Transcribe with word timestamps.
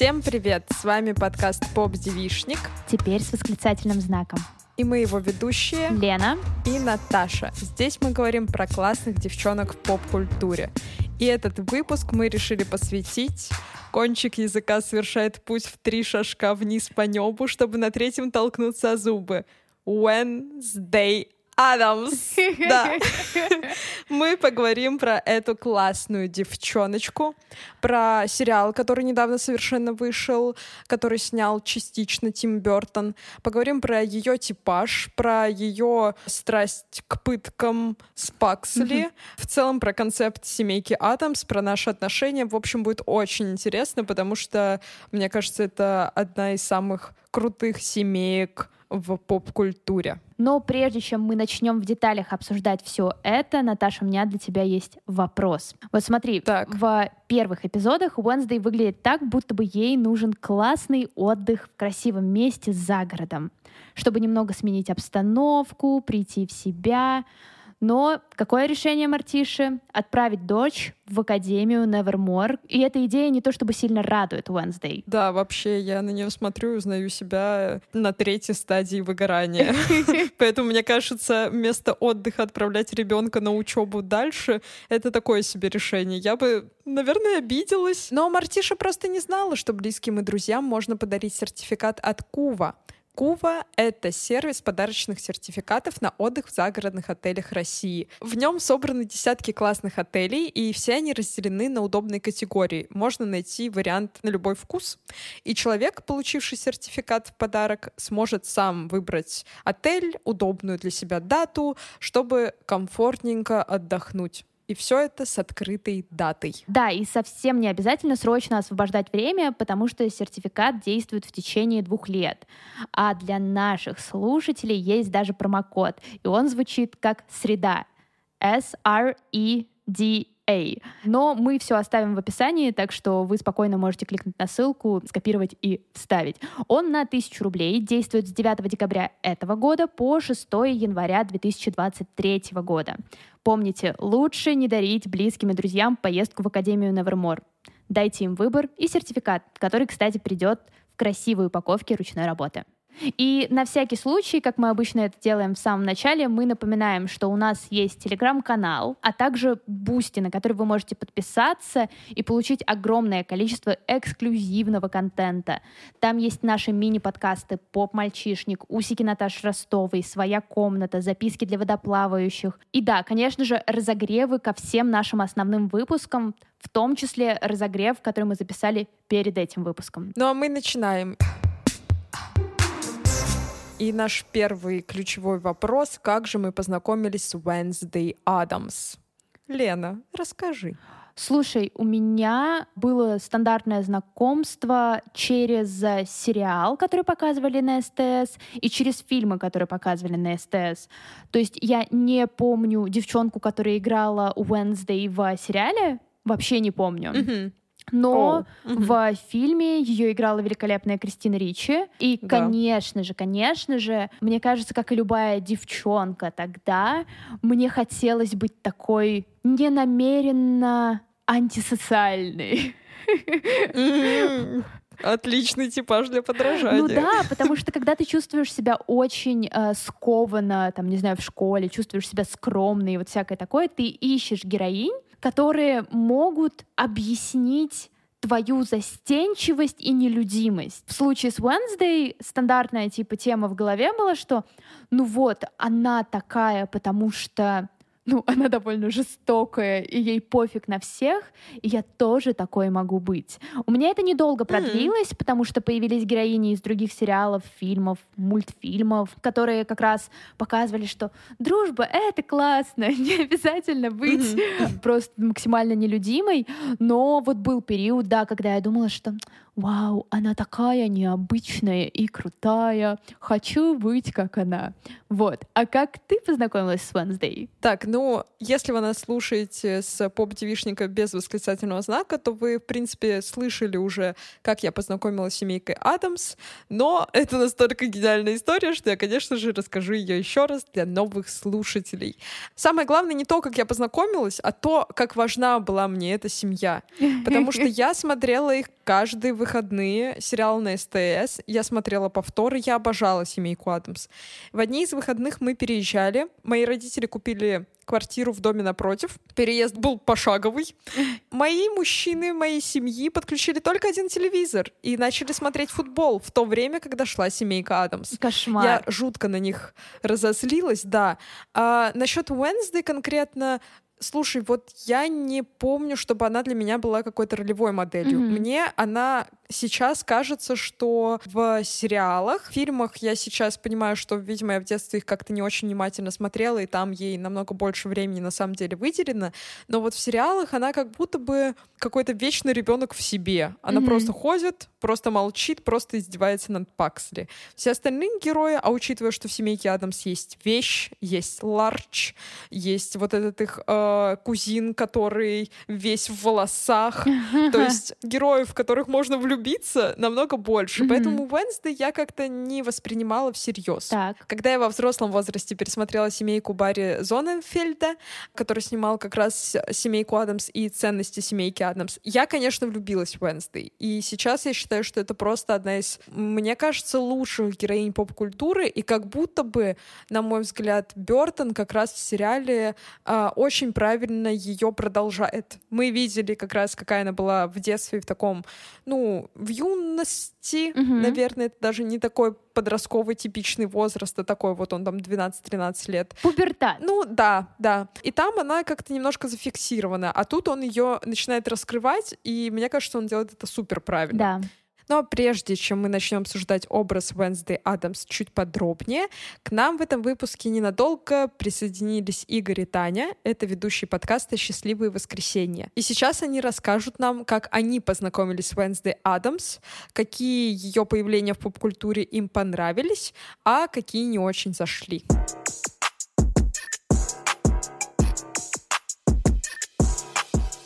Всем 0.00 0.22
привет! 0.22 0.64
С 0.70 0.84
вами 0.84 1.12
подкаст 1.12 1.62
«Поп 1.74 1.92
Девишник». 1.92 2.58
Теперь 2.90 3.20
с 3.20 3.32
восклицательным 3.32 4.00
знаком. 4.00 4.38
И 4.78 4.82
мы 4.82 5.00
его 5.00 5.18
ведущие 5.18 5.90
Лена 5.90 6.38
и 6.64 6.78
Наташа. 6.78 7.52
Здесь 7.54 7.98
мы 8.00 8.10
говорим 8.10 8.46
про 8.46 8.66
классных 8.66 9.16
девчонок 9.16 9.74
в 9.74 9.76
поп-культуре. 9.76 10.70
И 11.18 11.26
этот 11.26 11.58
выпуск 11.70 12.12
мы 12.12 12.30
решили 12.30 12.64
посвятить 12.64 13.50
Кончик 13.92 14.38
языка 14.38 14.80
совершает 14.80 15.44
путь 15.44 15.66
в 15.66 15.76
три 15.76 16.02
шажка 16.02 16.54
вниз 16.54 16.88
по 16.88 17.02
небу, 17.02 17.46
чтобы 17.46 17.76
на 17.76 17.90
третьем 17.90 18.30
толкнуться 18.30 18.92
о 18.92 18.96
зубы. 18.96 19.44
Wednesday 19.84 21.26
Адамс. 21.60 22.36
Да. 22.58 22.94
Мы 24.08 24.38
поговорим 24.38 24.98
про 24.98 25.18
эту 25.18 25.54
классную 25.54 26.26
девчоночку, 26.26 27.34
про 27.82 28.24
сериал, 28.28 28.72
который 28.72 29.04
недавно 29.04 29.36
совершенно 29.36 29.92
вышел, 29.92 30.56
который 30.86 31.18
снял 31.18 31.60
частично 31.60 32.32
Тим 32.32 32.60
Бертон. 32.60 33.14
Поговорим 33.42 33.82
про 33.82 34.00
ее 34.00 34.38
типаж, 34.38 35.10
про 35.14 35.48
ее 35.48 36.14
страсть 36.24 37.02
к 37.06 37.20
пыткам 37.20 37.98
с 38.14 38.30
Паксли. 38.30 39.10
В 39.36 39.46
целом 39.46 39.80
про 39.80 39.92
концепт 39.92 40.46
семейки 40.46 40.96
Адамс, 40.98 41.44
про 41.44 41.60
наши 41.60 41.90
отношения. 41.90 42.46
В 42.46 42.56
общем, 42.56 42.82
будет 42.82 43.02
очень 43.04 43.50
интересно, 43.50 44.02
потому 44.02 44.34
что, 44.34 44.80
мне 45.12 45.28
кажется, 45.28 45.64
это 45.64 46.08
одна 46.14 46.54
из 46.54 46.62
самых 46.62 47.12
крутых 47.30 47.82
семеек 47.82 48.70
в 48.90 49.16
поп-культуре. 49.16 50.20
Но 50.36 50.58
прежде 50.60 51.00
чем 51.00 51.22
мы 51.22 51.36
начнем 51.36 51.80
в 51.80 51.84
деталях 51.84 52.32
обсуждать 52.32 52.82
все 52.82 53.12
это, 53.22 53.62
Наташа, 53.62 54.04
у 54.04 54.08
меня 54.08 54.26
для 54.26 54.38
тебя 54.38 54.62
есть 54.62 54.98
вопрос. 55.06 55.74
Вот 55.92 56.02
смотри, 56.02 56.40
так. 56.40 56.68
в 56.74 57.10
первых 57.28 57.64
эпизодах 57.64 58.18
Уэнсдей 58.18 58.58
выглядит 58.58 59.02
так, 59.02 59.26
будто 59.26 59.54
бы 59.54 59.64
ей 59.72 59.96
нужен 59.96 60.32
классный 60.32 61.08
отдых 61.14 61.68
в 61.72 61.76
красивом 61.76 62.26
месте 62.26 62.72
за 62.72 63.04
городом, 63.04 63.52
чтобы 63.94 64.18
немного 64.18 64.52
сменить 64.52 64.90
обстановку, 64.90 66.00
прийти 66.00 66.46
в 66.46 66.52
себя. 66.52 67.24
Но 67.80 68.20
какое 68.34 68.66
решение 68.66 69.08
Мартиши? 69.08 69.80
Отправить 69.92 70.46
дочь 70.46 70.92
в 71.06 71.20
академию 71.20 71.84
Nevermore. 71.84 72.58
И 72.68 72.80
эта 72.80 73.04
идея 73.06 73.30
не 73.30 73.40
то 73.40 73.52
чтобы 73.52 73.72
сильно 73.72 74.02
радует 74.02 74.48
Wednesday. 74.48 75.02
Да, 75.06 75.32
вообще, 75.32 75.80
я 75.80 76.02
на 76.02 76.10
нее 76.10 76.30
смотрю 76.30 76.74
и 76.74 76.76
узнаю 76.76 77.08
себя 77.08 77.80
на 77.92 78.12
третьей 78.12 78.54
стадии 78.54 79.00
выгорания. 79.00 79.74
Поэтому, 80.38 80.68
мне 80.68 80.82
кажется, 80.82 81.48
вместо 81.50 81.94
отдыха 81.94 82.42
отправлять 82.42 82.92
ребенка 82.92 83.40
на 83.40 83.52
учебу 83.54 84.02
дальше— 84.02 84.60
это 84.88 85.10
такое 85.10 85.42
себе 85.42 85.70
решение. 85.70 86.18
Я 86.18 86.36
бы, 86.36 86.70
наверное, 86.84 87.38
обиделась. 87.38 88.08
Но 88.10 88.28
Мартиша 88.28 88.76
просто 88.76 89.08
не 89.08 89.20
знала, 89.20 89.56
что 89.56 89.72
близким 89.72 90.20
и 90.20 90.22
друзьям 90.22 90.64
можно 90.64 90.96
подарить 90.96 91.34
сертификат 91.34 91.98
от 92.00 92.22
Кува. 92.22 92.76
Кува— 93.14 93.64
это 93.76 94.12
сервис 94.12 94.62
подарочных 94.62 95.20
сертификатов 95.20 96.00
на 96.00 96.14
отдых 96.16 96.46
в 96.46 96.54
загородных 96.54 97.10
отелях 97.10 97.52
России. 97.52 98.08
В 98.20 98.36
нем 98.36 98.60
собраны 98.60 99.04
десятки 99.04 99.52
классных 99.52 99.98
отелей, 99.98 100.48
и 100.48 100.72
все 100.72 100.94
они 100.94 101.12
разделены 101.12 101.68
на 101.68 101.82
удобные 101.82 102.20
категории. 102.20 102.86
Можно 102.90 103.26
найти 103.26 103.68
вариант 103.68 104.18
на 104.22 104.30
любой 104.30 104.54
вкус. 104.54 104.98
И 105.44 105.54
человек, 105.54 106.04
получивший 106.04 106.56
сертификат 106.56 107.28
в 107.28 107.34
подарок, 107.34 107.92
сможет 107.96 108.46
сам 108.46 108.88
выбрать 108.88 109.44
отель, 109.64 110.18
удобную 110.24 110.78
для 110.78 110.90
себя 110.90 111.20
дату, 111.20 111.76
чтобы 111.98 112.54
комфортненько 112.64 113.62
отдохнуть. 113.62 114.44
И 114.70 114.74
все 114.74 115.00
это 115.00 115.26
с 115.26 115.36
открытой 115.36 116.06
датой. 116.10 116.54
Да, 116.68 116.90
и 116.90 117.04
совсем 117.04 117.60
не 117.60 117.66
обязательно 117.66 118.14
срочно 118.14 118.58
освобождать 118.58 119.12
время, 119.12 119.50
потому 119.50 119.88
что 119.88 120.08
сертификат 120.08 120.78
действует 120.78 121.24
в 121.24 121.32
течение 121.32 121.82
двух 121.82 122.08
лет. 122.08 122.46
А 122.92 123.14
для 123.14 123.40
наших 123.40 123.98
слушателей 123.98 124.76
есть 124.76 125.10
даже 125.10 125.32
промокод, 125.32 126.00
и 126.22 126.28
он 126.28 126.48
звучит 126.48 126.94
как 126.94 127.24
«Среда». 127.28 127.86
S-R-E-D 128.38 130.26
A. 130.50 130.76
Но 131.04 131.34
мы 131.34 131.58
все 131.58 131.76
оставим 131.76 132.14
в 132.14 132.18
описании, 132.18 132.72
так 132.72 132.92
что 132.92 133.24
вы 133.24 133.36
спокойно 133.36 133.78
можете 133.78 134.04
кликнуть 134.06 134.38
на 134.38 134.46
ссылку, 134.46 135.00
скопировать 135.06 135.54
и 135.62 135.84
вставить. 135.94 136.36
Он 136.66 136.90
на 136.90 137.02
1000 137.02 137.44
рублей, 137.44 137.80
действует 137.80 138.28
с 138.28 138.32
9 138.32 138.68
декабря 138.68 139.12
этого 139.22 139.54
года 139.54 139.86
по 139.86 140.20
6 140.20 140.48
января 140.52 141.24
2023 141.24 142.42
года. 142.54 142.96
Помните, 143.42 143.94
лучше 143.98 144.54
не 144.54 144.68
дарить 144.68 145.08
близким 145.08 145.50
и 145.50 145.54
друзьям 145.54 145.96
поездку 145.96 146.42
в 146.42 146.46
Академию 146.48 146.92
Nevermore. 146.92 147.42
Дайте 147.88 148.24
им 148.24 148.34
выбор 148.34 148.68
и 148.76 148.88
сертификат, 148.88 149.42
который, 149.54 149.86
кстати, 149.86 150.18
придет 150.18 150.60
в 150.92 150.96
красивой 150.96 151.46
упаковке 151.46 151.94
ручной 151.94 152.26
работы. 152.26 152.64
И 153.00 153.46
на 153.50 153.64
всякий 153.64 153.96
случай, 153.96 154.40
как 154.40 154.58
мы 154.58 154.70
обычно 154.70 155.00
это 155.00 155.16
делаем 155.20 155.54
в 155.54 155.58
самом 155.58 155.84
начале, 155.84 156.28
мы 156.28 156.46
напоминаем, 156.46 157.08
что 157.08 157.28
у 157.28 157.36
нас 157.36 157.66
есть 157.70 158.02
телеграм-канал, 158.02 158.96
а 159.00 159.12
также 159.12 159.60
Boosty, 159.66 160.20
на 160.20 160.30
который 160.30 160.52
вы 160.52 160.64
можете 160.64 160.94
подписаться 160.94 161.88
и 162.08 162.22
получить 162.22 162.62
огромное 162.66 163.24
количество 163.24 163.76
эксклюзивного 163.86 164.88
контента. 164.88 165.60
Там 165.98 166.18
есть 166.18 166.42
наши 166.42 166.72
мини-подкасты 166.72 167.58
«Поп-мальчишник», 167.72 168.64
«Усики 168.68 169.02
Наташи 169.02 169.46
Ростовой», 169.46 170.02
«Своя 170.02 170.40
комната», 170.40 171.00
«Записки 171.00 171.44
для 171.44 171.58
водоплавающих». 171.58 172.58
И 172.72 172.80
да, 172.80 173.02
конечно 173.02 173.44
же, 173.44 173.62
разогревы 173.66 174.38
ко 174.38 174.52
всем 174.52 174.90
нашим 174.90 175.20
основным 175.20 175.68
выпускам, 175.68 176.34
в 176.58 176.68
том 176.68 176.94
числе 176.96 177.38
разогрев, 177.40 178.00
который 178.02 178.26
мы 178.26 178.34
записали 178.34 178.88
перед 179.08 179.38
этим 179.38 179.64
выпуском. 179.64 180.12
Ну 180.16 180.26
а 180.26 180.34
мы 180.34 180.48
начинаем. 180.48 181.16
И 183.80 183.94
наш 183.94 184.26
первый 184.30 184.82
ключевой 184.82 185.38
вопрос, 185.38 185.98
как 186.02 186.26
же 186.26 186.38
мы 186.38 186.52
познакомились 186.52 187.24
с 187.24 187.34
Wednesday 187.34 188.14
Адамс? 188.26 188.96
Лена, 189.48 190.02
расскажи. 190.12 190.76
Слушай, 191.14 191.72
у 191.74 191.84
меня 191.84 192.66
было 192.76 193.16
стандартное 193.16 193.82
знакомство 193.82 195.00
через 195.14 195.80
сериал, 196.10 196.76
который 196.76 197.04
показывали 197.04 197.62
на 197.62 197.80
СТС, 197.80 198.36
и 198.54 198.68
через 198.68 198.98
фильмы, 198.98 199.38
которые 199.38 199.66
показывали 199.66 200.16
на 200.16 200.36
СТС. 200.36 200.90
То 201.30 201.38
есть 201.38 201.56
я 201.62 201.86
не 201.90 202.26
помню 202.26 202.86
девчонку, 202.86 203.40
которая 203.40 203.78
играла 203.78 204.34
Wednesday 204.36 205.08
в 205.08 205.38
сериале, 205.38 206.00
вообще 206.26 206.60
не 206.60 206.70
помню. 206.70 207.12
Mm-hmm. 207.12 207.52
Но 207.92 208.46
oh. 208.64 209.12
в 209.12 209.16
фильме 209.30 209.82
ее 209.82 210.12
играла 210.12 210.40
великолепная 210.40 210.98
Кристина 210.98 211.36
Ричи. 211.36 211.84
И, 211.98 212.18
да. 212.20 212.28
конечно 212.28 213.02
же, 213.02 213.14
конечно 213.14 213.78
же, 213.78 214.10
мне 214.20 214.40
кажется, 214.40 214.74
как 214.74 214.92
и 214.92 214.96
любая 214.96 215.40
девчонка 215.40 216.30
тогда, 216.30 217.04
мне 217.42 217.68
хотелось 217.68 218.34
быть 218.34 218.60
такой 218.62 219.26
ненамеренно 219.44 221.00
антисоциальной. 221.26 222.74
Отличный 225.02 225.70
типаж 225.70 226.08
для 226.08 226.22
подражания. 226.22 226.82
Ну 226.82 226.88
да, 226.88 227.22
потому 227.28 227.56
что 227.56 227.72
когда 227.72 227.94
ты 227.94 228.04
чувствуешь 228.04 228.52
себя 228.52 228.76
очень 228.86 229.48
э, 229.50 229.72
скованно, 229.74 230.72
там, 230.76 230.88
не 230.88 230.98
знаю, 230.98 231.16
в 231.16 231.22
школе, 231.22 231.68
чувствуешь 231.68 232.08
себя 232.08 232.24
скромной 232.24 232.94
и 232.94 232.98
вот 232.98 233.08
всякое 233.08 233.36
такое, 233.36 233.68
ты 233.68 233.84
ищешь 233.84 234.44
героинь, 234.44 234.92
которые 235.20 235.86
могут 235.90 236.64
объяснить 236.76 237.90
твою 238.20 238.64
застенчивость 238.64 239.76
и 239.78 239.92
нелюдимость. 239.92 240.84
В 240.86 240.92
случае 240.92 241.32
с 241.32 241.38
Wednesday 241.38 242.16
стандартная 242.20 242.90
типа 242.90 243.16
тема 243.16 243.48
в 243.48 243.54
голове 243.54 243.92
была, 243.94 244.14
что 244.14 244.44
ну 244.90 245.04
вот, 245.04 245.44
она 245.56 246.04
такая, 246.04 246.66
потому 246.66 247.10
что 247.10 247.70
ну, 248.10 248.24
она 248.26 248.48
довольно 248.48 248.90
жестокая, 248.90 249.82
и 249.82 250.00
ей 250.00 250.20
пофиг 250.20 250.68
на 250.68 250.78
всех, 250.78 251.24
и 251.62 251.68
я 251.68 251.82
тоже 251.82 252.34
такой 252.34 252.70
могу 252.70 252.98
быть. 252.98 253.38
У 253.66 253.70
меня 253.70 253.90
это 253.90 254.02
недолго 254.02 254.44
продлилось, 254.44 255.12
mm. 255.12 255.16
потому 255.16 255.44
что 255.44 255.60
появились 255.60 256.04
героини 256.04 256.52
из 256.52 256.60
других 256.60 256.92
сериалов, 256.92 257.42
фильмов, 257.58 257.98
мультфильмов, 258.16 259.10
которые 259.20 259.64
как 259.64 259.80
раз 259.80 260.10
показывали, 260.36 260.86
что 260.86 261.10
дружба— 261.38 261.84
это 261.92 262.22
классно, 262.22 262.88
не 262.92 263.22
обязательно 263.22 263.90
быть 263.90 264.34
mm-hmm. 264.34 264.80
просто 264.80 265.12
максимально 265.16 265.74
нелюдимой, 265.74 266.46
но 266.78 267.20
вот 267.20 267.36
был 267.36 267.62
период, 267.62 268.08
да, 268.08 268.26
когда 268.26 268.54
я 268.54 268.60
думала, 268.60 268.88
что 268.88 269.14
вау, 269.60 270.06
она 270.10 270.34
такая 270.34 270.88
необычная 270.88 271.84
и 271.84 272.06
крутая, 272.06 272.98
хочу 273.18 273.76
быть 273.78 274.12
как 274.12 274.38
она. 274.38 274.72
Вот. 275.08 275.44
А 275.54 275.66
как 275.66 275.98
ты 276.06 276.20
познакомилась 276.24 276.82
с 276.82 276.92
Wednesday? 276.92 277.48
Так, 277.60 277.84
ну, 277.86 278.24
если 278.38 278.72
вы 278.72 278.80
нас 278.80 278.98
слушаете 278.98 279.82
с 279.82 280.08
поп-девишника 280.10 280.88
без 280.88 281.12
восклицательного 281.12 281.82
знака, 281.82 282.18
то 282.18 282.32
вы, 282.32 282.58
в 282.58 282.64
принципе, 282.64 283.22
слышали 283.22 283.76
уже, 283.76 284.14
как 284.42 284.62
я 284.62 284.72
познакомилась 284.72 285.34
с 285.34 285.38
семейкой 285.38 285.76
Адамс, 285.80 286.36
но 286.68 287.08
это 287.12 287.38
настолько 287.38 287.86
гениальная 287.86 288.36
история, 288.36 288.74
что 288.74 288.90
я, 288.90 288.96
конечно 288.96 289.36
же, 289.36 289.52
расскажу 289.52 289.92
ее 289.94 290.18
еще 290.18 290.46
раз 290.46 290.64
для 290.72 290.86
новых 290.86 291.28
слушателей. 291.28 292.16
Самое 292.54 292.86
главное 292.86 293.14
не 293.14 293.24
то, 293.24 293.40
как 293.40 293.58
я 293.58 293.66
познакомилась, 293.66 294.40
а 294.40 294.52
то, 294.52 294.88
как 294.94 295.16
важна 295.16 295.60
была 295.60 295.88
мне 295.88 296.14
эта 296.14 296.28
семья. 296.28 296.82
Потому 297.24 297.52
что 297.52 297.64
я 297.64 297.94
смотрела 297.94 298.54
их 298.54 298.66
каждый 298.84 299.32
выходной 299.32 299.49
выходные 299.50 300.16
сериал 300.20 300.60
на 300.60 300.76
СТС. 300.76 301.40
Я 301.46 301.62
смотрела 301.64 302.08
повторы, 302.08 302.60
я 302.64 302.76
обожала 302.76 303.26
«Семейку 303.26 303.70
Адамс». 303.70 304.08
В 304.52 304.60
одни 304.60 304.84
из 304.84 304.92
выходных 304.92 305.40
мы 305.40 305.54
переезжали. 305.54 306.28
Мои 306.44 306.64
родители 306.64 307.06
купили 307.06 307.66
квартиру 307.84 308.32
в 308.32 308.38
доме 308.38 308.62
напротив. 308.62 309.18
Переезд 309.34 309.74
был 309.74 309.98
пошаговый. 309.98 310.76
Мои 311.32 311.68
мужчины 311.70 312.32
моей 312.32 312.60
семьи 312.60 313.08
подключили 313.08 313.58
только 313.58 313.88
один 313.88 314.08
телевизор 314.08 314.70
и 314.82 314.96
начали 314.96 315.32
смотреть 315.32 315.70
футбол 315.70 316.20
в 316.20 316.30
то 316.30 316.44
время, 316.44 316.78
когда 316.78 317.04
шла 317.04 317.28
семейка 317.30 317.82
Адамс. 317.82 318.16
Кошмар. 318.20 318.64
Я 318.64 318.82
жутко 318.86 319.26
на 319.26 319.40
них 319.40 319.74
разозлилась, 320.02 320.82
да. 320.84 321.18
А, 321.52 321.90
насчет 321.94 322.30
Wednesday 322.30 322.84
конкретно 322.84 323.60
Слушай, 324.02 324.40
вот 324.40 324.70
я 324.86 325.08
не 325.08 325.42
помню, 325.42 325.94
чтобы 325.94 326.24
она 326.24 326.42
для 326.42 326.54
меня 326.54 326.78
была 326.78 327.02
какой-то 327.02 327.36
ролевой 327.36 327.72
моделью. 327.72 328.18
Mm-hmm. 328.18 328.38
Мне 328.38 328.72
она 328.76 329.26
сейчас 329.50 330.02
кажется, 330.04 330.56
что 330.56 331.20
в 331.26 331.62
сериалах, 331.64 332.48
в 332.48 332.52
фильмах 332.52 332.96
я 332.98 333.14
сейчас 333.14 333.58
понимаю, 333.58 333.96
что, 333.96 334.16
видимо, 334.16 334.54
я 334.54 334.60
в 334.60 334.64
детстве 334.64 335.00
их 335.00 335.04
как-то 335.04 335.34
не 335.34 335.42
очень 335.42 335.68
внимательно 335.68 336.10
смотрела, 336.10 336.58
и 336.58 336.66
там 336.66 336.92
ей 336.92 337.18
намного 337.18 337.52
больше 337.52 337.88
времени 337.88 338.20
на 338.20 338.30
самом 338.30 338.54
деле 338.54 338.76
выделено. 338.76 339.32
Но 339.68 339.80
вот 339.80 339.92
в 339.92 339.98
сериалах 339.98 340.54
она 340.54 340.72
как 340.72 340.92
будто 340.92 341.18
бы 341.18 341.54
какой-то 341.78 342.12
вечный 342.12 342.54
ребенок 342.54 342.94
в 342.94 343.02
себе. 343.02 343.54
Она 343.60 343.80
mm-hmm. 343.80 343.86
просто 343.86 344.12
ходит, 344.12 344.68
просто 344.80 345.10
молчит, 345.10 345.62
просто 345.62 345.98
издевается 345.98 346.52
над 346.52 346.70
Паксли. 346.72 347.28
Все 347.54 347.72
остальные 347.72 348.20
герои, 348.22 348.58
а 348.60 348.70
учитывая, 348.70 349.10
что 349.10 349.28
в 349.28 349.32
семейке 349.32 349.70
Адамс 349.70 350.06
есть 350.06 350.38
вещь, 350.44 350.90
есть 351.00 351.42
Ларч, 351.42 352.14
есть 352.50 352.96
вот 352.96 353.12
этот 353.14 353.40
их 353.40 353.60
э, 353.66 353.89
кузин, 354.24 354.74
который 354.74 355.50
весь 355.68 356.08
в 356.10 356.22
волосах, 356.22 357.04
то 357.52 357.62
есть 357.62 357.94
героев, 358.02 358.50
в 358.50 358.54
которых 358.54 358.88
можно 358.88 359.18
влюбиться 359.18 359.94
намного 359.96 360.36
больше. 360.36 360.86
Поэтому 360.86 361.26
Wednesday 361.26 361.74
я 361.78 361.92
как-то 361.92 362.28
не 362.28 362.62
воспринимала 362.62 363.32
всерьез. 363.32 363.88
Так. 363.88 364.16
Когда 364.26 364.50
я 364.52 364.58
во 364.58 364.68
взрослом 364.68 365.10
возрасте 365.10 365.54
пересмотрела 365.54 366.10
семейку 366.10 366.52
Барри 366.52 366.98
Зоненфельда, 367.00 367.94
который 368.34 368.60
снимал 368.60 368.98
как 368.98 369.14
раз 369.14 369.56
семейку 369.70 370.16
Адамс 370.16 370.50
и 370.52 370.68
ценности 370.68 371.20
семейки 371.20 371.62
Адамс, 371.62 371.98
я, 372.04 372.26
конечно, 372.26 372.66
влюбилась 372.66 373.14
в 373.14 373.22
Wednesday. 373.22 373.72
И 373.78 374.00
сейчас 374.00 374.46
я 374.46 374.52
считаю, 374.52 374.84
что 374.84 375.00
это 375.00 375.14
просто 375.14 375.54
одна 375.54 375.78
из, 375.78 376.00
мне 376.06 376.56
кажется, 376.56 376.98
лучших 376.98 377.56
героинь 377.56 377.92
поп-культуры. 377.92 378.68
И 378.68 378.82
как 378.82 379.06
будто 379.06 379.42
бы, 379.42 379.76
на 380.08 380.22
мой 380.22 380.40
взгляд, 380.40 380.92
Бертон 380.94 381.54
как 381.54 381.72
раз 381.72 381.92
в 381.92 381.98
сериале 381.98 382.74
э, 383.04 383.28
очень 383.36 383.72
правильно 383.80 384.28
ее 384.28 384.72
продолжает. 384.72 385.56
Мы 385.70 385.88
видели 385.88 386.34
как 386.34 386.52
раз, 386.52 386.76
какая 386.76 387.00
она 387.00 387.12
была 387.12 387.46
в 387.46 387.58
детстве 387.60 387.98
в 388.00 388.04
таком, 388.04 388.44
ну, 388.84 389.30
в 389.34 389.48
юности, 389.48 390.72
угу. 390.78 390.96
наверное, 390.96 391.46
это 391.46 391.56
даже 391.62 391.82
не 391.82 391.98
такой 391.98 392.34
подростковый 392.34 393.14
типичный 393.14 393.64
возраст, 393.64 394.18
а 394.18 394.22
такой 394.24 394.54
вот 394.54 394.74
он 394.74 394.84
там 394.84 394.98
12-13 394.98 395.90
лет. 395.90 396.14
Пубертат. 396.20 396.76
Ну 396.80 397.04
да, 397.06 397.48
да. 397.58 397.88
И 398.02 398.10
там 398.10 398.38
она 398.38 398.64
как-то 398.64 398.92
немножко 398.92 399.28
зафиксирована, 399.28 400.12
а 400.12 400.24
тут 400.24 400.48
он 400.48 400.60
ее 400.60 401.00
начинает 401.06 401.48
раскрывать, 401.48 402.16
и 402.22 402.50
мне 402.52 402.68
кажется, 402.68 402.98
он 402.98 403.06
делает 403.06 403.32
это 403.32 403.46
супер 403.46 403.80
правильно. 403.80 404.18
Да. 404.18 404.40
Но 404.90 405.04
прежде 405.04 405.54
чем 405.54 405.82
мы 405.82 405.88
начнем 405.88 406.22
обсуждать 406.22 406.66
образ 406.68 407.12
Wednesday 407.12 407.60
Адамс 407.62 408.04
чуть 408.06 408.32
подробнее, 408.32 409.06
к 409.44 409.52
нам 409.52 409.78
в 409.78 409.82
этом 409.82 410.02
выпуске 410.02 410.50
ненадолго 410.50 411.28
присоединились 411.28 412.24
Игорь 412.26 412.62
и 412.62 412.64
Таня. 412.64 413.14
Это 413.22 413.46
ведущие 413.46 413.86
подкаста 413.86 414.36
«Счастливые 414.36 414.90
воскресенья». 414.90 415.70
И 415.76 415.82
сейчас 415.82 416.24
они 416.24 416.40
расскажут 416.40 416.98
нам, 416.98 417.24
как 417.24 417.46
они 417.52 417.78
познакомились 417.78 418.48
с 418.48 418.54
Wednesday 418.54 418.96
Адамс, 419.04 419.60
какие 419.92 420.52
ее 420.52 420.84
появления 420.84 421.34
в 421.34 421.38
поп-культуре 421.38 422.02
им 422.02 422.28
понравились, 422.28 423.14
а 423.44 423.68
какие 423.68 424.06
не 424.06 424.18
очень 424.18 424.54
зашли. 424.54 425.04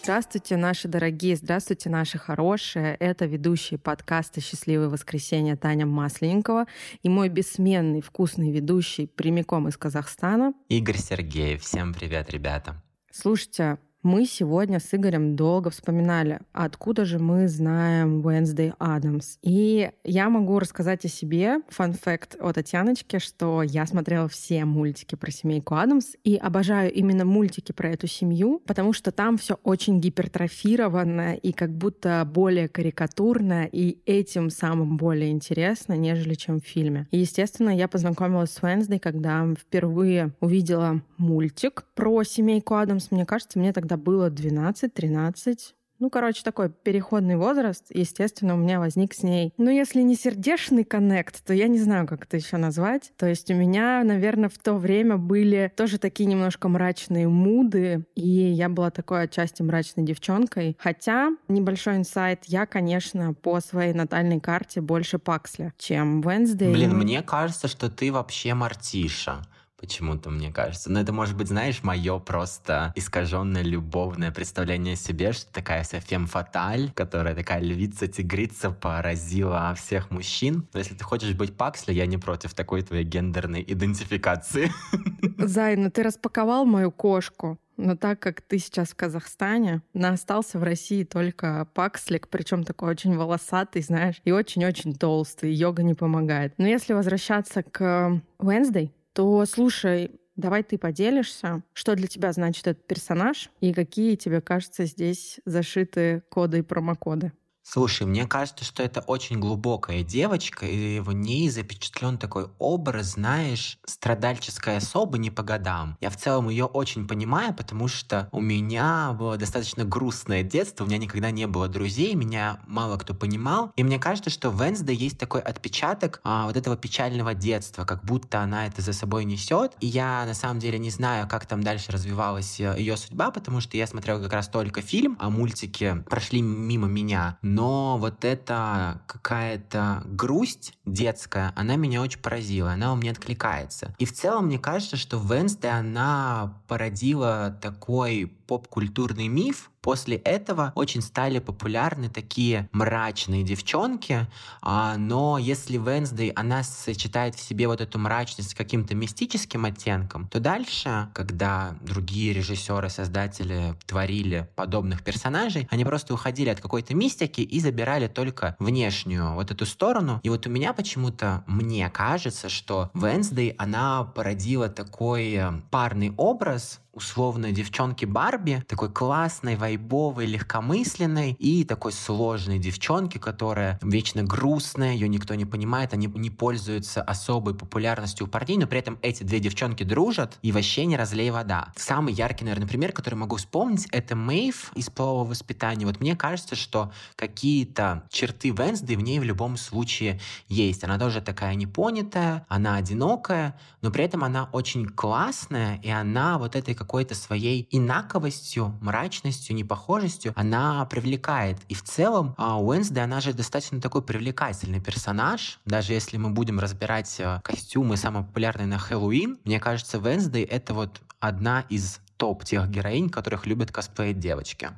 Здравствуйте, 0.05 0.59
наши 0.59 0.87
дорогие, 0.87 1.35
здравствуйте, 1.35 1.89
наши 1.89 2.19
хорошие. 2.19 2.95
Это 3.01 3.25
ведущий 3.25 3.79
подкаста 3.79 4.43
«Счастливое 4.43 4.91
воскресенье» 4.91 5.57
Таня 5.57 5.87
Масленникова 5.87 6.67
и 7.03 7.09
мой 7.09 7.31
бессменный 7.31 8.03
вкусный 8.03 8.53
ведущий 8.53 9.07
прямиком 9.07 9.67
из 9.67 9.79
Казахстана 9.79 10.53
Игорь 10.69 10.99
Сергеев. 10.99 11.63
Всем 11.63 11.95
привет, 11.95 12.29
ребята. 12.29 12.83
Слушайте, 13.11 13.79
мы 14.05 14.27
сегодня 14.27 14.81
с 14.81 14.95
Игорем 14.95 15.35
долго 15.35 15.71
вспоминали, 15.71 16.41
откуда 16.53 17.07
же 17.07 17.19
мы 17.19 17.49
знаем 17.49 18.21
Wednesday 18.21 18.75
Адамс. 18.79 19.39
И 19.43 19.91
я 20.05 20.29
могу 20.29 20.59
рассказать 20.59 21.07
о 21.07 21.09
себе, 21.09 21.61
фан 21.71 21.95
факт 21.95 22.37
о 22.39 22.53
Татьяночке, 22.53 23.19
что 23.19 23.63
я 23.63 23.87
смотрела 23.87 24.29
все 24.29 24.67
мультики 24.67 25.15
про 25.15 25.31
семейку 25.31 25.77
Адамс 25.77 26.17
и 26.23 26.37
обожаю 26.37 26.93
именно 26.93 27.25
мультики 27.25 27.73
про 27.73 27.89
эту 27.89 28.07
семью, 28.07 28.61
потому 28.67 28.93
что 28.93 29.11
там 29.11 29.39
все 29.39 29.59
очень 29.65 30.01
гипертрофировано 30.01 31.35
и 31.35 31.53
как 31.53 31.75
будто 31.75 32.29
более 32.31 32.69
карикатурно, 32.69 33.65
и 33.65 33.99
этим 34.05 34.51
самым 34.51 34.99
более 34.99 35.31
интересно, 35.31 35.95
нежели 35.95 36.35
чем 36.35 36.61
в 36.61 36.67
фильме. 36.67 37.09
И, 37.11 37.21
естественно, 37.21 37.71
я 37.71 37.89
познакомилась 37.89 38.51
с 38.51 38.61
Wednesday, 38.61 38.99
когда 38.99 39.47
впервые 39.59 40.35
увидела 40.41 41.01
мультик 41.17 41.87
про 41.95 42.23
семейку 42.23 42.75
Адамс. 42.75 43.11
Мне 43.11 43.25
кажется, 43.25 43.59
мне 43.59 43.73
тогда 43.73 43.94
было 43.97 44.31
12-13. 44.31 45.75
Ну, 46.01 46.11
короче, 46.11 46.43
такой 46.43 46.71
переходный 46.71 47.37
возраст, 47.37 47.87
естественно, 47.91 48.55
у 48.55 48.57
меня 48.57 48.81
возник 48.81 49.15
с 49.15 49.23
ней. 49.23 49.53
Но 49.57 49.71
если 49.71 50.03
не 50.03 50.17
сердечный 50.17 50.85
коннект, 50.85 51.45
то 51.45 51.55
я 51.55 51.69
не 51.69 51.79
знаю, 51.79 52.07
как 52.07 52.25
это 52.25 52.37
еще 52.37 52.57
назвать. 52.57 53.13
То 53.17 53.27
есть 53.27 53.51
у 53.51 53.55
меня, 53.55 54.03
наверное, 54.05 54.49
в 54.49 54.59
то 54.59 54.75
время 54.75 55.17
были 55.17 55.73
тоже 55.77 55.99
такие 55.99 56.27
немножко 56.27 56.69
мрачные 56.69 57.29
муды, 57.29 58.05
и 58.17 58.29
я 58.29 58.69
была 58.69 58.91
такой 58.91 59.23
отчасти 59.23 59.63
мрачной 59.63 60.05
девчонкой. 60.05 60.77
Хотя, 60.79 61.31
небольшой 61.49 61.97
инсайт, 61.97 62.45
я, 62.47 62.67
конечно, 62.67 63.33
по 63.33 63.61
своей 63.61 63.95
натальной 63.95 64.41
карте 64.41 64.81
больше 64.81 65.19
Паксли, 65.19 65.73
чем 65.79 66.21
Wednesday. 66.23 66.73
Блин, 66.73 66.99
мне 66.99 67.23
кажется, 67.23 67.69
что 67.69 67.89
ты 67.89 68.13
вообще 68.13 68.55
Мартиша 68.55 69.43
почему-то, 69.85 70.31
мне 70.31 70.51
кажется. 70.51 70.91
Но 70.91 71.01
это 71.01 71.13
может 71.13 71.37
быть, 71.37 71.49
знаешь, 71.49 71.83
мое 71.83 72.19
просто 72.19 72.93
искаженное 72.97 73.63
любовное 73.63 74.33
представление 74.33 74.95
о 74.95 74.97
себе, 74.97 75.33
что 75.33 75.53
такая 75.53 75.83
вся 75.85 76.01
фем-фаталь, 76.01 76.91
которая 76.95 77.35
такая 77.35 77.61
львица-тигрица 77.61 78.71
поразила 78.71 79.75
всех 79.75 80.11
мужчин. 80.11 80.67
Но 80.73 80.79
если 80.79 80.95
ты 80.95 81.05
хочешь 81.05 81.35
быть 81.35 81.55
Паксли, 81.57 81.93
я 81.93 82.07
не 82.07 82.17
против 82.17 82.55
такой 82.55 82.83
твоей 82.83 83.05
гендерной 83.05 83.63
идентификации. 83.67 84.73
Зай, 85.39 85.77
ну 85.77 85.91
ты 85.91 86.03
распаковал 86.03 86.65
мою 86.65 86.91
кошку. 86.91 87.59
Но 87.77 87.97
так 87.97 88.21
как 88.21 88.41
ты 88.41 88.59
сейчас 88.59 88.91
в 88.91 88.95
Казахстане, 88.95 89.83
на 89.95 90.11
остался 90.11 90.59
в 90.59 90.63
России 90.63 91.03
только 91.03 91.67
Пакслик, 91.75 92.29
причем 92.29 92.63
такой 92.63 92.91
очень 92.91 93.17
волосатый, 93.17 93.83
знаешь, 93.83 94.21
и 94.25 94.31
очень-очень 94.31 94.95
толстый. 94.95 95.53
Йога 95.53 95.83
не 95.83 95.95
помогает. 95.95 96.55
Но 96.57 96.69
если 96.69 96.93
возвращаться 96.93 97.63
к 97.63 98.23
Wednesday, 98.39 98.91
то 99.15 99.47
слушай, 99.47 100.21
давай 100.37 100.63
ты 100.63 100.77
поделишься, 100.77 101.63
что 101.73 101.95
для 101.95 102.09
тебя 102.09 102.33
значит 102.33 102.67
этот 102.67 102.87
персонаж 102.87 103.51
и 103.61 103.73
какие 103.73 104.17
тебе 104.17 104.41
кажется 104.41 104.85
здесь 104.85 105.41
зашиты 105.45 106.23
коды 106.29 106.59
и 106.59 106.63
промокоды. 106.63 107.33
Слушай, 107.67 108.07
мне 108.07 108.27
кажется, 108.27 108.63
что 108.63 108.83
это 108.83 109.01
очень 109.01 109.41
глубокая 109.41 110.03
девочка, 110.03 110.67
и 110.67 111.01
в 111.01 111.13
ней 111.13 111.49
запечатлен 111.49 112.19
такой 112.19 112.49
образ, 112.59 113.13
знаешь, 113.15 113.79
страдальческая 113.87 114.77
особа 114.77 115.17
не 115.17 115.31
по 115.31 115.43
годам. 115.43 115.97
Я 116.03 116.11
в 116.11 116.17
целом 116.17 116.51
ее 116.51 116.67
очень 116.67 117.09
понимаю, 117.09 117.55
потому 117.55 117.89
что 117.89 118.29
у 118.33 118.41
меня 118.43 119.13
было 119.19 119.39
достаточно 119.39 119.85
грустное 119.85 120.43
детство, 120.43 120.85
у 120.85 120.87
меня 120.87 120.99
никогда 120.99 121.31
не 121.31 121.47
было 121.47 121.67
друзей, 121.67 122.15
меня 122.15 122.61
мало 122.67 122.99
кто 122.99 123.15
понимал, 123.15 123.73
и 123.77 123.83
мне 123.83 123.99
кажется, 123.99 124.29
что 124.29 124.51
в 124.51 124.63
Венсде 124.63 124.93
есть 124.93 125.19
такой 125.19 125.41
отпечаток 125.41 126.21
а, 126.23 126.45
вот 126.45 126.59
этого 126.59 126.77
печального 126.77 127.33
детства, 127.33 127.87
как 127.87 128.05
будто 128.05 128.41
она 128.41 128.67
это 128.67 128.83
за 128.83 128.93
собой 128.93 129.25
несет, 129.25 129.73
и 129.81 129.87
я 129.87 130.27
на 130.27 130.35
самом 130.35 130.61
деле 130.61 130.79
не 130.79 130.91
знаю, 130.91 131.27
как 131.27 131.47
там 131.47 131.63
дальше 131.63 131.93
развивалась 131.93 132.61
э, 132.61 132.75
ее 132.77 132.99
судьба, 132.99 133.31
потому 133.31 133.63
что 133.63 133.79
я 133.79 133.87
смотрел 133.87 134.21
как 134.21 134.33
раз 134.35 134.49
только 134.49 134.83
фильм, 134.83 135.17
а 135.19 135.31
мультики 135.31 136.05
прошли 136.11 136.43
мимо 136.43 136.89
меня, 136.89 137.39
но 137.55 137.99
вот 137.99 138.25
эта 138.25 139.01
какая-то 139.07 140.03
грусть 140.07 140.74
детская, 140.85 141.53
она 141.57 141.77
меня 141.77 142.03
очень 142.03 142.21
поразила, 142.21 142.73
она 142.73 142.93
у 142.93 142.97
меня 142.97 143.13
откликается. 143.13 143.95
И 143.99 144.05
в 144.05 144.13
целом 144.13 144.47
мне 144.47 144.59
кажется, 144.59 144.97
что 144.97 145.19
Венсте, 145.19 145.69
она 145.69 146.61
породила 146.69 147.59
такой 147.61 148.33
поп-культурный 148.47 149.29
миф, 149.29 149.71
После 149.85 150.17
этого 150.17 150.73
очень 150.77 151.03
стали 151.03 151.41
популярны 151.41 152.09
такие 152.09 152.71
мрачные 152.73 153.43
девчонки, 153.43 154.27
а, 154.63 154.97
но 154.97 155.37
если 155.37 155.77
Венсдей, 155.77 156.31
она 156.31 156.63
сочетает 156.63 157.35
в 157.35 157.41
себе 157.41 157.69
вот 157.69 157.83
эту 157.83 157.99
мрачность 157.99 158.53
с 158.53 158.55
каким-то 158.55 158.95
мистическим 158.95 159.67
оттенком, 159.67 160.27
то 160.29 160.41
дальше, 160.41 161.11
когда 161.13 161.77
другие 161.83 162.33
режиссеры, 162.33 162.89
создатели 162.89 163.75
творили 163.85 164.49
подобных 164.57 165.05
персонажей, 165.05 165.69
они 165.71 165.85
просто 165.85 166.15
уходили 166.15 166.49
от 166.49 166.63
какой-то 166.63 166.95
мистики 166.95 167.43
и 167.43 167.61
забирали 167.61 168.09
только 168.09 168.57
внешнюю 168.59 169.35
вот 169.35 169.51
эту 169.51 169.67
сторону. 169.67 170.19
И 170.23 170.31
вот 170.31 170.47
у 170.47 170.51
меня 170.51 170.73
почему-то, 170.75 171.45
мне 171.47 171.89
кажется, 171.91 172.49
что 172.49 172.91
Венсдей, 172.95 173.51
она 173.59 174.05
породила 174.05 174.69
такой 174.69 175.33
э, 175.33 175.53
парный 175.71 176.13
образ, 176.17 176.81
условной 176.95 177.53
девчонки 177.53 178.05
Барби, 178.05 178.65
такой 178.69 178.91
классной, 178.91 179.57
вайбовой, 179.57 180.27
легкомысленной 180.27 181.33
и 181.33 181.65
такой 181.65 181.93
сложной 181.93 182.59
девчонки, 182.59 183.19
которая 183.19 183.79
вечно 183.83 184.23
грустная, 184.23 184.93
ее 184.93 185.09
никто 185.09 185.35
не 185.35 185.45
понимает, 185.45 185.93
они 185.93 186.07
не 186.07 186.31
пользуются 186.31 187.03
особой 187.03 187.55
популярностью 187.55 188.27
у 188.27 188.31
парней, 188.31 188.59
но 188.59 188.67
при 188.67 188.79
этом 188.79 188.99
эти 189.03 189.23
две 189.23 189.41
девчонки 189.41 189.83
дружат 189.83 190.39
и 190.43 190.53
вообще 190.53 190.87
не 190.87 190.97
разлей 190.97 191.31
вода. 191.31 191.73
Самый 191.77 192.15
яркий, 192.15 192.45
наверное, 192.45 192.69
пример, 192.69 192.93
который 192.93 193.17
могу 193.17 193.37
вспомнить, 193.37 193.87
это 193.91 194.15
Мэйв 194.17 194.73
из 194.75 194.91
полового 194.91 195.31
воспитания. 195.31 195.87
Вот 195.87 196.01
мне 196.01 196.17
кажется, 196.17 196.55
что 196.55 196.93
какие-то 197.17 198.05
черты 198.11 198.51
Венсды 198.51 198.97
в 198.97 199.01
ней 199.01 199.19
в 199.19 199.25
любом 199.25 199.57
случае 199.57 200.21
есть. 200.49 200.85
Она 200.85 200.99
тоже 200.99 201.21
такая 201.21 201.55
непонятая, 201.55 202.47
она 202.49 202.77
одинокая, 202.77 203.59
но 203.83 203.91
при 203.91 204.05
этом 204.05 204.25
она 204.25 204.49
очень 204.53 204.87
классная, 204.87 205.81
и 205.83 205.91
она 205.91 206.39
вот 206.39 206.57
этой 206.57 206.75
какой-то 206.85 207.15
своей 207.15 207.67
инаковостью, 207.71 208.77
мрачностью, 208.83 209.57
непохожестью, 209.57 210.33
она 210.37 210.85
привлекает. 210.85 211.57
И 211.69 211.75
в 211.75 211.83
целом 211.83 212.35
а, 212.37 212.61
Уэнсдей, 212.61 213.03
она 213.03 213.21
же 213.21 213.33
достаточно 213.33 213.81
такой 213.81 214.03
привлекательный 214.03 214.81
персонаж. 214.81 215.61
Даже 215.65 215.95
если 215.95 216.19
мы 216.19 216.31
будем 216.31 216.61
разбирать 216.61 217.21
а, 217.21 217.41
костюмы 217.43 217.97
самые 217.97 218.25
популярные 218.25 218.67
на 218.67 218.79
Хэллоуин, 218.79 219.39
мне 219.45 219.61
кажется, 219.61 219.99
Уэнсдей— 219.99 220.45
это 220.45 220.75
вот 220.75 221.01
одна 221.21 221.65
из 221.71 222.01
топ 222.19 222.45
тех 222.45 222.69
героинь, 222.69 223.09
которых 223.09 223.47
любят 223.47 223.73
косплеить 223.73 224.19
девочки. 224.19 224.69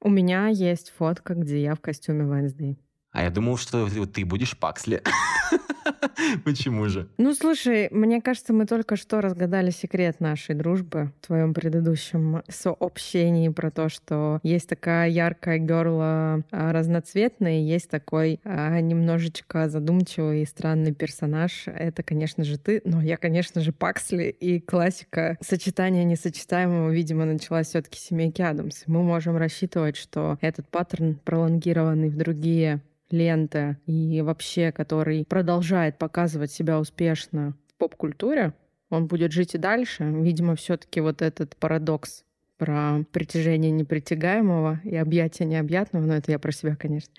У 0.00 0.08
меня 0.08 0.46
есть 0.46 0.92
фотка, 0.96 1.34
где 1.34 1.60
я 1.60 1.74
в 1.74 1.80
костюме 1.80 2.24
Уэнсдей. 2.24 2.78
А 3.12 3.22
я 3.22 3.30
думал, 3.30 3.56
что 3.56 3.88
ты 4.06 4.24
будешь 4.24 4.56
Паксли. 4.58 5.02
Почему 6.44 6.88
же? 6.88 7.08
Ну, 7.18 7.34
слушай, 7.34 7.88
мне 7.90 8.20
кажется, 8.20 8.52
мы 8.52 8.66
только 8.66 8.96
что 8.96 9.20
разгадали 9.20 9.70
секрет 9.70 10.20
нашей 10.20 10.54
дружбы 10.54 11.12
в 11.20 11.26
твоем 11.26 11.54
предыдущем 11.54 12.42
сообщении 12.48 13.48
про 13.48 13.70
то, 13.70 13.88
что 13.88 14.40
есть 14.42 14.68
такая 14.68 15.08
яркая 15.08 15.58
герла 15.58 16.42
а, 16.50 16.72
разноцветная, 16.72 17.60
есть 17.60 17.88
такой 17.88 18.40
а, 18.44 18.80
немножечко 18.80 19.68
задумчивый 19.68 20.42
и 20.42 20.46
странный 20.46 20.92
персонаж. 20.92 21.64
Это, 21.66 22.02
конечно 22.02 22.44
же, 22.44 22.58
ты, 22.58 22.82
но 22.84 23.00
я, 23.00 23.16
конечно 23.16 23.60
же, 23.60 23.72
Паксли, 23.72 24.24
и 24.24 24.60
классика 24.60 25.38
сочетания 25.40 26.04
несочетаемого, 26.04 26.90
видимо, 26.90 27.24
началась 27.24 27.68
все 27.68 27.82
таки 27.82 27.98
семейки 27.98 28.42
Адамс. 28.42 28.84
Мы 28.86 29.02
можем 29.02 29.36
рассчитывать, 29.36 29.96
что 29.96 30.38
этот 30.40 30.68
паттерн 30.68 31.18
пролонгированный 31.24 32.10
в 32.10 32.16
другие 32.16 32.82
ленты 33.10 33.78
и 33.86 34.20
вообще, 34.22 34.72
который 34.72 35.24
продолжает 35.24 35.98
показывать 35.98 36.50
себя 36.50 36.78
успешно 36.78 37.54
в 37.68 37.78
поп-культуре, 37.78 38.52
он 38.90 39.06
будет 39.06 39.32
жить 39.32 39.54
и 39.54 39.58
дальше. 39.58 40.04
Видимо, 40.04 40.56
все-таки 40.56 41.00
вот 41.00 41.22
этот 41.22 41.56
парадокс 41.56 42.24
про 42.56 43.04
притяжение 43.12 43.70
непритягаемого 43.70 44.80
и 44.84 44.96
объятие 44.96 45.46
необъятного, 45.46 46.04
но 46.04 46.14
это 46.14 46.32
я 46.32 46.38
про 46.38 46.50
себя, 46.52 46.76
конечно, 46.76 47.12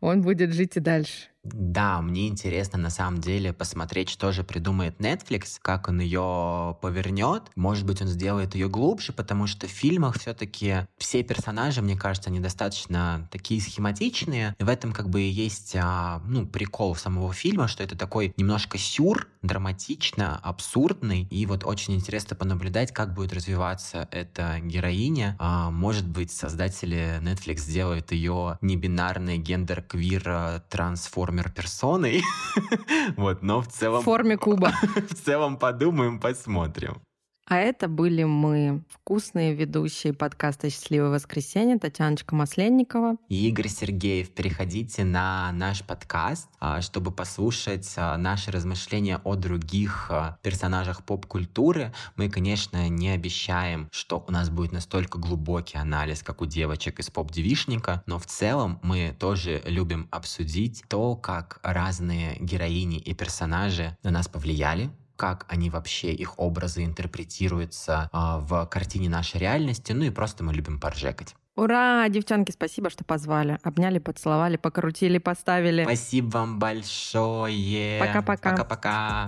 он 0.00 0.20
будет 0.20 0.52
жить 0.52 0.76
и 0.76 0.80
дальше. 0.80 1.31
Да, 1.44 2.00
мне 2.02 2.28
интересно 2.28 2.78
на 2.78 2.90
самом 2.90 3.20
деле 3.20 3.52
посмотреть, 3.52 4.08
что 4.08 4.30
же 4.30 4.44
придумает 4.44 5.00
Netflix, 5.00 5.56
как 5.60 5.88
он 5.88 5.98
ее 5.98 6.76
повернет. 6.80 7.50
Может 7.56 7.84
быть, 7.84 8.00
он 8.00 8.06
сделает 8.06 8.54
ее 8.54 8.68
глубже, 8.68 9.12
потому 9.12 9.48
что 9.48 9.66
в 9.66 9.70
фильмах 9.70 10.20
все-таки 10.20 10.86
все 10.98 11.24
персонажи, 11.24 11.82
мне 11.82 11.96
кажется, 11.96 12.30
они 12.30 12.38
достаточно 12.38 13.28
такие 13.32 13.60
схематичные. 13.60 14.54
И 14.60 14.62
в 14.62 14.68
этом 14.68 14.92
как 14.92 15.10
бы 15.10 15.20
есть 15.22 15.74
а, 15.74 16.22
ну, 16.26 16.46
прикол 16.46 16.94
самого 16.94 17.32
фильма, 17.32 17.66
что 17.66 17.82
это 17.82 17.98
такой 17.98 18.32
немножко 18.36 18.78
сюр, 18.78 19.26
драматично, 19.42 20.38
абсурдный. 20.44 21.26
И 21.28 21.44
вот 21.46 21.64
очень 21.64 21.94
интересно 21.94 22.36
понаблюдать, 22.36 22.92
как 22.92 23.14
будет 23.14 23.32
развиваться 23.32 24.06
эта 24.12 24.60
героиня. 24.60 25.34
А, 25.40 25.72
может 25.72 26.06
быть, 26.06 26.30
создатели 26.30 27.18
Netflix 27.20 27.62
сделают 27.62 28.12
ее 28.12 28.58
небинарной 28.60 29.38
гендер-квир 29.38 30.62
трансформ 30.68 31.31
трансформер 31.32 31.50
персоной. 31.50 32.22
вот, 33.16 33.42
но 33.42 33.60
в 33.60 33.68
целом... 33.68 34.02
В 34.02 34.04
форме 34.04 34.36
куба. 34.36 34.72
в 35.08 35.14
целом 35.14 35.56
подумаем, 35.56 36.20
посмотрим. 36.20 37.02
А 37.52 37.58
это 37.58 37.86
были 37.86 38.24
мы, 38.24 38.82
вкусные 38.88 39.52
ведущие 39.52 40.14
подкаста 40.14 40.70
«Счастливое 40.70 41.10
воскресенье» 41.10 41.78
Татьяночка 41.78 42.34
Масленникова 42.34 43.16
и 43.28 43.46
Игорь 43.46 43.68
Сергеев. 43.68 44.30
Переходите 44.30 45.04
на 45.04 45.52
наш 45.52 45.84
подкаст, 45.84 46.48
а, 46.60 46.80
чтобы 46.80 47.10
послушать 47.10 47.92
а, 47.98 48.16
наши 48.16 48.50
размышления 48.50 49.20
о 49.22 49.34
других 49.34 50.06
а, 50.08 50.38
персонажах 50.40 51.04
поп-культуры. 51.04 51.92
Мы, 52.16 52.30
конечно, 52.30 52.88
не 52.88 53.10
обещаем, 53.10 53.90
что 53.92 54.24
у 54.26 54.32
нас 54.32 54.48
будет 54.48 54.72
настолько 54.72 55.18
глубокий 55.18 55.76
анализ, 55.76 56.22
как 56.22 56.40
у 56.40 56.46
девочек 56.46 57.00
из 57.00 57.10
поп-девишника, 57.10 58.02
но 58.06 58.18
в 58.18 58.24
целом 58.24 58.80
мы 58.82 59.14
тоже 59.18 59.60
любим 59.66 60.08
обсудить 60.10 60.84
то, 60.88 61.16
как 61.16 61.60
разные 61.62 62.34
героини 62.40 62.96
и 62.96 63.12
персонажи 63.12 63.94
на 64.02 64.10
нас 64.10 64.26
повлияли, 64.26 64.88
как 65.22 65.46
они 65.48 65.70
вообще, 65.70 66.12
их 66.12 66.40
образы 66.40 66.84
интерпретируются 66.84 68.10
э, 68.12 68.16
в 68.40 68.66
картине 68.66 69.08
нашей 69.08 69.38
реальности, 69.38 69.92
ну 69.92 70.02
и 70.02 70.10
просто 70.10 70.42
мы 70.42 70.52
любим 70.52 70.80
поржекать. 70.80 71.36
Ура, 71.54 72.08
девчонки, 72.08 72.50
спасибо, 72.50 72.90
что 72.90 73.04
позвали. 73.04 73.56
Обняли, 73.62 74.00
поцеловали, 74.00 74.56
покрутили, 74.56 75.18
поставили. 75.18 75.84
Спасибо 75.84 76.38
вам 76.38 76.58
большое. 76.58 78.00
Пока-пока. 78.00 78.50
Пока-пока. 78.50 79.26